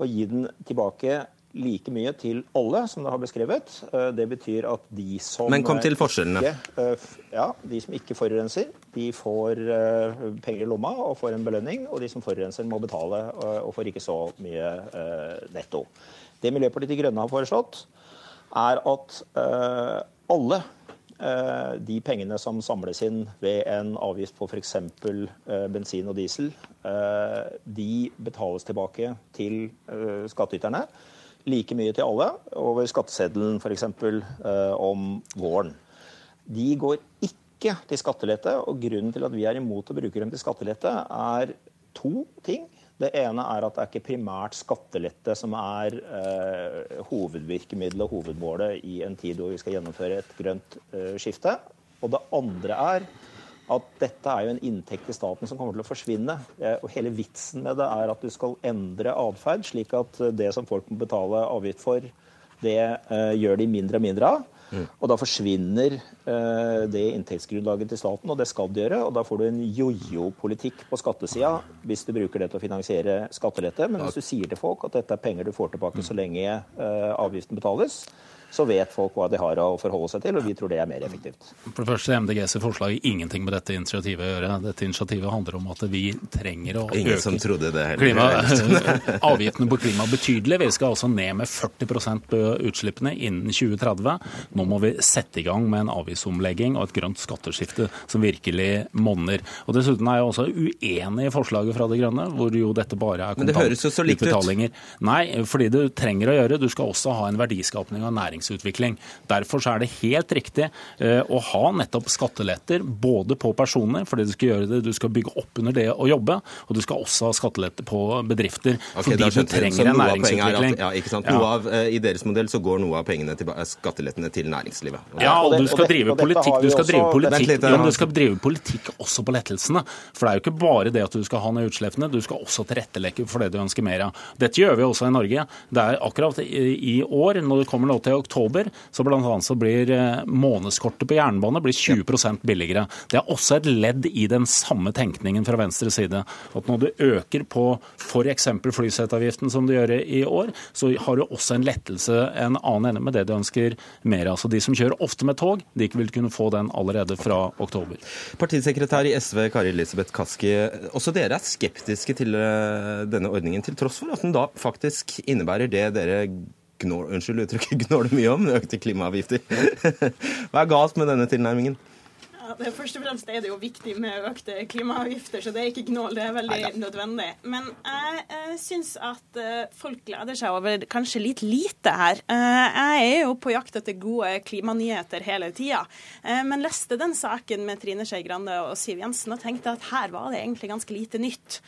og 0.00 0.08
gi 0.10 0.24
den 0.28 0.48
tilbake 0.66 1.20
like 1.58 1.90
mye 1.90 2.12
til 2.18 2.42
alle, 2.56 2.84
som 2.90 3.04
det 3.04 3.12
har 3.12 3.20
beskrevet. 3.22 3.72
Eh, 3.90 4.08
det 4.14 4.26
betyr 4.30 4.68
at 4.70 4.84
de 4.94 5.18
som 5.22 5.50
Men 5.50 5.64
kom 5.66 5.80
til 5.82 5.96
forskjellene. 5.98 6.42
Ikke, 6.44 6.84
eh, 6.84 7.06
ja, 7.32 7.50
de 7.62 7.80
som 7.82 7.94
ikke 7.94 8.14
forurenser, 8.14 8.70
de 8.94 9.10
får 9.12 9.58
eh, 9.58 10.24
penger 10.44 10.62
i 10.62 10.70
lomma 10.70 10.92
og 10.94 11.18
får 11.18 11.34
en 11.34 11.44
belønning. 11.44 11.88
Og 11.90 12.00
de 12.00 12.08
som 12.08 12.22
forurenser, 12.22 12.64
må 12.64 12.78
betale 12.78 13.22
og 13.64 13.74
får 13.74 13.90
ikke 13.90 14.02
så 14.02 14.30
mye 14.42 14.68
netto. 15.54 15.86
Det 16.40 16.52
Miljøpartiet 16.52 16.90
De 16.94 17.02
Grønne 17.02 17.20
har 17.20 17.30
foreslått, 17.30 17.86
er 18.56 18.80
at 18.86 19.22
alle 20.30 20.62
de 21.86 21.98
pengene 22.00 22.38
som 22.40 22.62
samles 22.64 23.02
inn 23.04 23.26
ved 23.42 23.66
en 23.68 23.92
avgift 24.00 24.38
på 24.38 24.48
f.eks. 24.48 24.74
bensin 25.70 26.08
og 26.08 26.16
diesel, 26.16 26.48
de 27.64 28.10
betales 28.16 28.64
tilbake 28.64 29.12
til 29.36 29.68
skattyterne 30.32 30.86
like 31.50 31.76
mye 31.76 31.94
til 31.96 32.06
alle 32.06 32.30
over 32.58 32.88
skatteseddelen 32.90 33.60
f.eks. 33.60 33.86
Eh, 33.86 34.74
om 34.76 35.20
våren. 35.38 35.74
De 36.50 36.68
går 36.80 36.98
ikke 37.26 37.76
til 37.88 38.00
skattelette, 38.00 38.56
og 38.64 38.80
grunnen 38.82 39.12
til 39.14 39.26
at 39.26 39.34
vi 39.34 39.46
er 39.46 39.60
imot 39.60 39.90
å 39.92 39.96
bruke 39.96 40.22
dem 40.22 40.32
til 40.32 40.40
skattelette, 40.40 40.92
er 41.10 41.54
to 41.96 42.24
ting. 42.46 42.68
Det 43.00 43.12
ene 43.16 43.44
er 43.54 43.64
at 43.64 43.76
det 43.76 43.82
er 43.82 43.88
ikke 43.88 44.08
primært 44.10 44.56
skattelette 44.58 45.34
som 45.38 45.54
er 45.56 45.96
eh, 45.96 46.98
hovedvirkemiddelet 47.08 48.04
og 48.04 48.18
hovedmålet 48.18 48.84
i 48.84 49.00
en 49.06 49.16
tid 49.16 49.40
hvor 49.40 49.54
vi 49.54 49.60
skal 49.60 49.78
gjennomføre 49.78 50.20
et 50.20 50.34
grønt 50.36 50.76
eh, 50.92 51.14
skifte. 51.20 51.56
Og 52.00 52.12
det 52.12 52.20
andre 52.36 52.76
er 52.96 53.06
at 53.70 53.90
dette 54.00 54.32
er 54.32 54.46
jo 54.46 54.54
en 54.54 54.62
inntekt 54.66 55.06
til 55.08 55.16
staten 55.16 55.48
som 55.48 55.58
kommer 55.58 55.76
til 55.76 55.84
å 55.84 55.86
forsvinne. 55.86 56.36
Og 56.82 56.88
Hele 56.94 57.12
vitsen 57.14 57.62
med 57.66 57.78
det 57.78 57.86
er 57.86 58.10
at 58.12 58.24
du 58.24 58.30
skal 58.32 58.56
endre 58.66 59.14
atferd, 59.14 59.62
slik 59.68 59.94
at 59.94 60.18
det 60.34 60.50
som 60.56 60.66
folk 60.68 60.88
må 60.90 60.98
betale 61.04 61.44
avgift 61.46 61.84
for, 61.84 62.08
det 62.60 62.80
uh, 63.10 63.32
gjør 63.36 63.60
de 63.60 63.68
mindre 63.70 64.00
og 64.00 64.04
mindre 64.04 64.32
av. 64.36 64.48
Og 64.70 65.08
da 65.10 65.16
forsvinner 65.18 65.96
uh, 65.98 66.86
det 66.90 67.02
inntektsgrunnlaget 67.16 67.90
til 67.90 67.98
staten, 67.98 68.30
og 68.30 68.38
det 68.38 68.46
skal 68.46 68.70
det 68.70 68.84
gjøre. 68.84 69.00
Og 69.08 69.14
da 69.16 69.24
får 69.26 69.40
du 69.40 69.46
en 69.48 69.62
jojo-politikk 69.80 70.84
på 70.90 71.00
skattesida 71.00 71.56
hvis 71.88 72.04
du 72.06 72.14
bruker 72.14 72.44
det 72.44 72.52
til 72.52 72.60
å 72.60 72.62
finansiere 72.62 73.16
skattelette. 73.34 73.88
Men 73.90 74.04
hvis 74.04 74.20
du 74.20 74.24
sier 74.24 74.50
til 74.50 74.60
folk 74.60 74.86
at 74.86 75.00
dette 75.00 75.16
er 75.16 75.24
penger 75.24 75.48
du 75.48 75.56
får 75.56 75.74
tilbake 75.74 76.04
så 76.06 76.16
lenge 76.16 76.60
uh, 76.78 77.12
avgiften 77.16 77.58
betales, 77.58 78.04
så 78.50 78.64
vet 78.68 78.92
folk 78.92 79.16
hva 79.18 79.28
de 79.30 79.38
har 79.40 79.60
å 79.62 79.76
forholde 79.80 80.10
seg 80.12 80.24
til, 80.24 80.38
og 80.38 80.46
vi 80.46 80.54
tror 80.58 80.72
det 80.72 80.80
er 80.82 80.88
mer 80.90 81.04
effektivt. 81.06 81.52
For 81.68 81.82
det 81.82 81.88
første, 81.92 82.16
MDGs 82.24 82.56
forslag 82.62 82.98
ingenting 83.06 83.44
med 83.46 83.54
dette 83.56 83.76
initiativet 83.76 84.24
å 84.24 84.30
gjøre. 84.30 84.52
Dette 84.64 84.86
initiativet 84.86 85.30
handler 85.32 85.58
om 85.60 85.68
at 85.74 85.84
vi 85.92 86.02
trenger 86.32 86.80
å 86.82 86.86
Ingen 86.96 87.14
øke 87.14 87.24
som 87.24 87.38
trodde 87.40 87.72
det 87.74 87.86
heller. 87.92 88.02
klima, 88.02 89.18
avgiftene 89.32 89.70
på 89.70 89.80
klima 89.84 90.06
betydelig. 90.10 90.60
Vi 90.64 90.70
skal 90.76 90.94
altså 90.94 91.10
ned 91.12 91.40
med 91.42 91.50
40% 91.50 92.26
på 92.30 92.42
utslippene 92.70 93.14
innen 93.14 93.54
2030. 93.54 94.26
Nå 94.58 94.66
må 94.68 94.80
vi 94.82 94.94
sette 95.04 95.42
i 95.42 95.46
gang 95.46 95.68
med 95.70 95.86
en 95.86 95.94
avgiftsomlegging 95.94 96.78
og 96.78 96.88
et 96.88 96.96
grønt 96.96 97.20
skatteskifte 97.20 97.90
som 98.10 98.24
virkelig 98.24 98.70
monner. 98.92 99.44
Og 99.66 99.76
Dessuten 99.76 100.08
er 100.10 100.20
jeg 100.20 100.28
også 100.30 100.48
uenig 100.50 101.28
i 101.28 101.34
forslaget 101.34 101.76
fra 101.76 101.88
De 101.90 102.00
Grønne, 102.00 102.26
hvor 102.34 102.54
jo 102.56 102.74
dette 102.76 102.98
bare 102.98 103.30
er 103.30 103.38
Men 103.40 103.50
det 103.50 103.56
høres 103.58 103.84
jo 103.86 103.92
så 103.94 104.04
likt 104.06 104.22
ut. 104.24 104.30
kontantutbetalinger. 104.30 104.70
Nei, 105.06 105.44
fordi 105.48 105.68
du 105.72 105.80
trenger 105.94 106.30
å 106.32 106.36
gjøre. 106.36 106.58
Du 106.60 106.68
skal 106.72 106.90
også 106.92 107.14
ha 107.16 107.28
en 107.30 107.38
verdiskapning 107.40 108.04
og 108.06 108.14
næringsutvikling. 108.40 108.96
Derfor 109.28 109.60
så 109.60 109.74
er 109.74 109.80
det 109.84 109.90
helt 110.00 110.32
riktig 110.32 110.68
eh, 110.98 111.22
å 111.28 111.40
ha 111.40 111.70
nettopp 111.72 112.08
skatteletter 112.10 112.82
både 112.82 113.36
på 113.36 113.52
personer, 113.56 114.04
fordi 114.08 114.26
du 114.26 114.32
skal 114.32 114.48
gjøre 114.48 114.68
det, 114.70 114.80
du 114.84 114.92
skal 114.92 115.10
bygge 115.10 115.34
opp 115.36 115.60
under 115.60 115.72
det 115.76 115.88
å 115.92 116.08
jobbe, 116.08 116.40
og 116.40 116.76
du 116.76 116.80
skal 116.84 117.04
også 117.04 117.28
ha 117.30 117.36
skatteletter 117.36 117.84
på 117.84 118.00
bedrifter, 118.28 118.78
Okay, 119.00 119.16
fordi 119.16 119.30
du 119.30 119.48
trenger 119.48 119.90
en 119.90 119.98
næringsutvikling. 120.00 120.74
At, 120.74 120.80
ja, 120.82 120.90
ikke 120.96 121.12
sant? 121.12 121.28
Ja. 121.28 121.36
Noe 121.36 121.50
av, 121.56 121.68
eh, 121.68 121.88
I 121.96 122.00
deres 122.02 122.24
modell 122.24 122.48
så 122.50 122.60
går 122.62 122.80
noe 122.82 123.00
av 123.00 123.06
pengene 123.08 123.36
til 123.38 123.50
eh, 123.52 123.62
skattelettene 123.68 124.30
til 124.34 124.48
næringslivet. 124.50 125.16
Ja, 125.20 125.40
Og 125.42 125.54
og 125.54 125.64
du 125.64 125.68
skal 125.70 125.88
drive 125.90 126.16
politikk 126.16 126.60
du 126.60 126.70
skal 126.70 126.86
drive 126.88 127.10
politikk, 127.12 127.46
litt, 127.48 127.64
ja, 127.64 127.76
men 127.76 127.86
du 127.88 127.94
skal 127.94 128.10
drive 128.14 128.38
politikk 128.40 128.90
også 128.98 129.24
på 129.26 129.34
lettelsene. 129.34 129.82
For 130.16 130.26
det 130.26 130.30
er 130.30 130.38
jo 130.38 130.44
ikke 130.44 130.56
bare 130.60 130.92
det 130.94 131.04
at 131.04 131.16
du 131.16 131.24
skal 131.26 131.42
ha 131.44 131.52
ned 131.56 131.70
utslippene, 131.70 132.10
du 132.12 132.20
skal 132.24 132.42
også 132.44 132.64
tilrettelegge 132.68 133.26
for 133.30 133.42
det 133.42 133.50
du 133.54 133.60
ønsker 133.62 133.84
mer 133.86 134.06
av. 134.08 134.24
Dette 134.40 134.60
gjør 134.62 134.78
vi 134.78 134.86
også 134.86 135.08
i 135.08 135.14
Norge. 135.14 135.46
Det 135.70 135.84
er 135.84 136.00
akkurat 136.04 136.40
i, 136.42 136.64
i 136.94 136.96
år, 137.04 137.40
når 137.44 137.62
det 137.62 137.70
kommer 137.70 137.90
nå 137.90 137.98
til 138.04 138.18
oktober, 138.30 138.70
så 138.90 139.02
annet 139.02 139.44
så 139.44 139.54
blir 139.58 139.90
eh, 139.90 140.24
månedskortet 140.26 141.08
på 141.08 141.16
jernbane 141.18 141.60
blir 141.60 141.74
20% 141.74 142.44
billigere. 142.46 142.86
Det 143.10 143.18
er 143.18 143.30
også 143.30 143.58
et 143.58 143.66
ledd 143.66 144.06
i 144.06 144.26
den 144.30 144.46
samme 144.46 144.92
tenkningen 144.92 145.44
fra 145.44 145.58
venstre 145.58 145.90
side. 145.90 146.22
At 146.54 146.68
når 146.70 146.78
du 146.78 146.88
øker 147.10 147.44
på 147.44 147.64
f.eks. 147.98 148.48
flyseteavgiften 148.62 149.50
som 149.50 149.66
du 149.66 149.74
gjør 149.74 149.96
i 150.00 150.22
år, 150.24 150.52
så 150.72 150.92
har 150.94 151.18
du 151.18 151.26
også 151.26 151.58
en 151.58 151.66
lettelse 151.66 152.20
en 152.38 152.58
annen 152.62 152.92
ende 152.92 153.02
med 153.04 153.16
det 153.16 153.26
du 153.28 153.34
ønsker 153.34 153.76
mer 154.02 154.30
av. 154.30 154.38
Så 154.40 154.50
de 154.50 154.60
som 154.62 154.76
kjører 154.76 155.02
ofte 155.02 155.26
med 155.26 155.38
tog, 155.40 155.64
de 155.74 155.90
vil 155.90 156.12
kunne 156.14 156.32
få 156.32 156.50
den 156.54 156.70
allerede 156.76 157.18
fra 157.20 157.42
oktober. 157.58 157.98
Partisekretær 158.40 159.08
i 159.08 159.16
SV 159.18 159.48
Kari 159.52 159.74
Elisabeth 159.74 160.14
Kaski, 160.14 160.54
også 160.94 161.14
dere 161.16 161.38
er 161.38 161.46
skeptiske 161.46 162.16
til 162.22 162.38
eh, 162.38 163.04
denne 163.10 163.32
ordningen, 163.32 163.64
til 163.66 163.78
tross 163.78 164.00
for 164.02 164.14
at 164.14 164.24
den 164.24 164.34
da 164.36 164.46
faktisk 164.60 165.18
innebærer 165.26 165.70
det 165.70 165.86
dere 165.96 166.24
gnår, 166.84 167.12
unnskyld 167.14 167.44
uttrykket, 167.44 167.78
gnåler 167.86 168.14
mye 168.16 168.32
om, 168.32 168.48
økte 168.56 168.80
klimaavgifter. 168.82 169.42
Hva 170.50 170.64
er 170.64 170.70
galt 170.70 171.00
med 171.00 171.10
denne 171.10 171.28
tilnærmingen? 171.30 171.78
Ja, 172.50 172.56
det, 172.58 172.72
først 172.74 172.96
og 172.98 173.04
fremst 173.04 173.28
er 173.30 173.44
det 173.44 173.46
jo 173.46 173.56
viktig 173.60 173.92
med 174.02 174.24
økte 174.26 174.64
klimaavgifter, 174.66 175.42
så 175.44 175.52
det 175.54 175.60
er 175.62 175.68
ikke 175.70 175.84
gnål, 175.86 176.16
det 176.18 176.22
er 176.24 176.32
veldig 176.34 176.70
nødvendig. 176.82 177.28
Men 177.46 177.68
jeg 177.86 178.24
eh, 178.26 178.54
syns 178.58 178.96
at 178.98 179.38
eh, 179.38 179.68
folk 179.78 180.00
gleder 180.08 180.34
seg 180.34 180.56
over 180.56 180.82
kanskje 180.90 181.22
litt 181.22 181.44
lite 181.46 181.92
her. 181.94 182.18
Eh, 182.26 182.80
jeg 182.80 183.04
er 183.04 183.22
jo 183.28 183.36
på 183.38 183.52
jakt 183.54 183.78
etter 183.78 183.94
gode 184.02 184.32
klimanyheter 184.48 185.22
hele 185.28 185.52
tida, 185.54 185.84
eh, 186.24 186.40
men 186.48 186.64
leste 186.64 186.98
den 186.98 187.14
saken 187.14 187.62
med 187.68 187.84
Trine 187.84 188.08
Skei 188.08 188.24
Grande 188.26 188.56
og 188.64 188.74
Siv 188.80 188.98
Jensen 188.98 189.36
og 189.36 189.44
tenkte 189.44 189.76
at 189.76 189.86
her 189.92 190.10
var 190.10 190.34
det 190.34 190.42
egentlig 190.42 190.72
ganske 190.72 190.96
lite 190.96 191.22
nytt. 191.22 191.60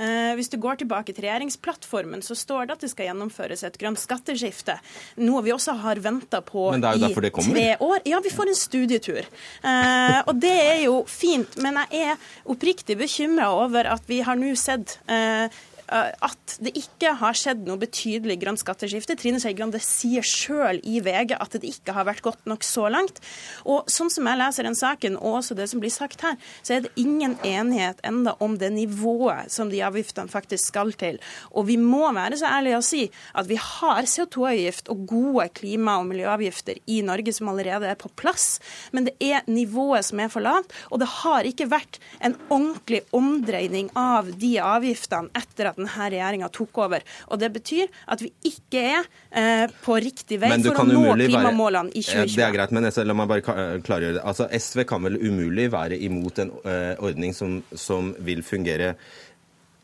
Eh, 0.00 0.32
hvis 0.40 0.48
du 0.48 0.56
går 0.62 0.80
tilbake 0.80 1.12
til 1.12 1.26
regjeringsplattformen, 1.26 2.24
så 2.24 2.38
står 2.38 2.70
det 2.70 2.78
at 2.78 2.86
det 2.86 2.92
skal 2.94 3.10
gjennomføres 3.10 3.66
et 3.68 3.76
grønt 3.76 4.00
skatteskifte. 4.00 4.78
Noe 5.20 5.44
vi 5.44 5.52
også 5.52 5.76
har 5.84 6.00
venta 6.00 6.40
på 6.40 6.70
i 6.72 6.80
tre 6.80 7.68
år. 7.76 8.08
Ja, 8.08 8.24
vi 8.24 8.32
får 8.32 8.54
en 8.54 8.60
studietur. 8.64 9.28
Eh, 9.60 10.18
og 10.30 10.38
det 10.42 10.54
er 10.54 10.80
jo 10.84 11.00
fint, 11.10 11.56
men 11.62 11.80
jeg 11.90 12.12
er 12.12 12.30
oppriktig 12.50 12.96
bekymra 13.00 13.50
over 13.50 13.88
at 13.90 14.06
vi 14.10 14.20
har 14.22 14.38
nå 14.38 14.52
sett 14.58 14.98
eh, 15.10 15.50
at 15.90 16.56
det 16.62 16.72
ikke 16.78 17.14
har 17.18 17.36
skjedd 17.36 17.64
noe 17.66 17.80
betydelig 17.80 18.36
grønt 18.42 18.62
skatteskifte. 18.62 19.16
Trine 19.18 19.40
Skei 19.42 19.54
Grande 19.58 19.80
sier 19.82 20.24
sjøl 20.26 20.78
i 20.86 21.00
VG 21.02 21.34
at 21.34 21.56
det 21.58 21.66
ikke 21.66 21.94
har 21.96 22.06
vært 22.06 22.22
godt 22.24 22.46
nok 22.50 22.64
så 22.66 22.86
langt. 22.92 23.18
Og 23.66 23.90
sånn 23.90 24.12
som 24.12 24.28
jeg 24.30 24.38
leser 24.40 24.66
den 24.66 24.78
saken, 24.78 25.18
og 25.18 25.40
også 25.40 25.56
det 25.58 25.66
som 25.72 25.82
blir 25.82 25.92
sagt 25.94 26.22
her, 26.26 26.38
så 26.62 26.76
er 26.76 26.84
det 26.84 26.92
ingen 27.00 27.36
enighet 27.46 28.02
enda 28.06 28.36
om 28.44 28.56
det 28.60 28.70
nivået 28.74 29.50
som 29.52 29.72
de 29.72 29.82
avgiftene 29.86 30.30
faktisk 30.30 30.70
skal 30.70 30.94
til. 31.00 31.18
Og 31.50 31.66
vi 31.70 31.78
må 31.80 32.04
være 32.14 32.38
så 32.38 32.50
ærlige 32.50 32.78
å 32.78 32.86
si 32.86 33.02
at 33.34 33.50
vi 33.50 33.58
har 33.60 34.06
CO2-avgift 34.06 34.92
og 34.92 35.06
gode 35.10 35.48
klima- 35.56 35.98
og 36.00 36.08
miljøavgifter 36.12 36.78
i 36.90 37.00
Norge 37.06 37.34
som 37.34 37.50
allerede 37.50 37.90
er 37.90 37.98
på 37.98 38.12
plass, 38.20 38.60
men 38.94 39.08
det 39.08 39.16
er 39.20 39.46
nivået 39.50 40.06
som 40.06 40.22
er 40.22 40.30
for 40.32 40.44
lavt. 40.44 40.74
Og 40.90 41.02
det 41.02 41.10
har 41.20 41.48
ikke 41.48 41.70
vært 41.70 41.98
en 42.22 42.36
ordentlig 42.48 43.02
omdreining 43.16 43.90
av 43.98 44.30
de 44.40 44.54
avgiftene 44.62 45.32
etter 45.36 45.72
at 45.72 45.79
denne 45.80 46.10
regjeringa 46.14 46.50
tok 46.54 46.82
over. 46.84 47.04
Og 47.30 47.40
det 47.40 47.50
betyr 47.54 47.88
at 48.10 48.22
vi 48.24 48.32
ikke 48.50 48.84
er 48.96 49.08
eh, 49.30 49.64
på 49.84 49.98
riktig 50.02 50.40
vei 50.42 50.52
for 50.60 50.82
å 50.82 50.86
nå 50.88 51.16
klimamålene 51.20 51.94
i 51.94 52.04
2020. 52.04 52.36
Det 52.36 52.46
er 52.46 52.54
greit, 52.56 52.74
men 52.76 52.88
la 52.90 53.16
meg 53.16 53.30
bare 53.30 53.58
klargjøre 53.86 54.18
det. 54.18 54.24
Altså, 54.26 54.48
SV 54.50 54.84
kan 54.90 55.04
vel 55.06 55.18
umulig 55.20 55.70
være 55.72 55.98
imot 55.98 56.42
en 56.42 56.54
eh, 56.64 56.94
ordning 57.00 57.34
som, 57.36 57.60
som 57.74 58.14
vil 58.24 58.44
fungere 58.46 58.94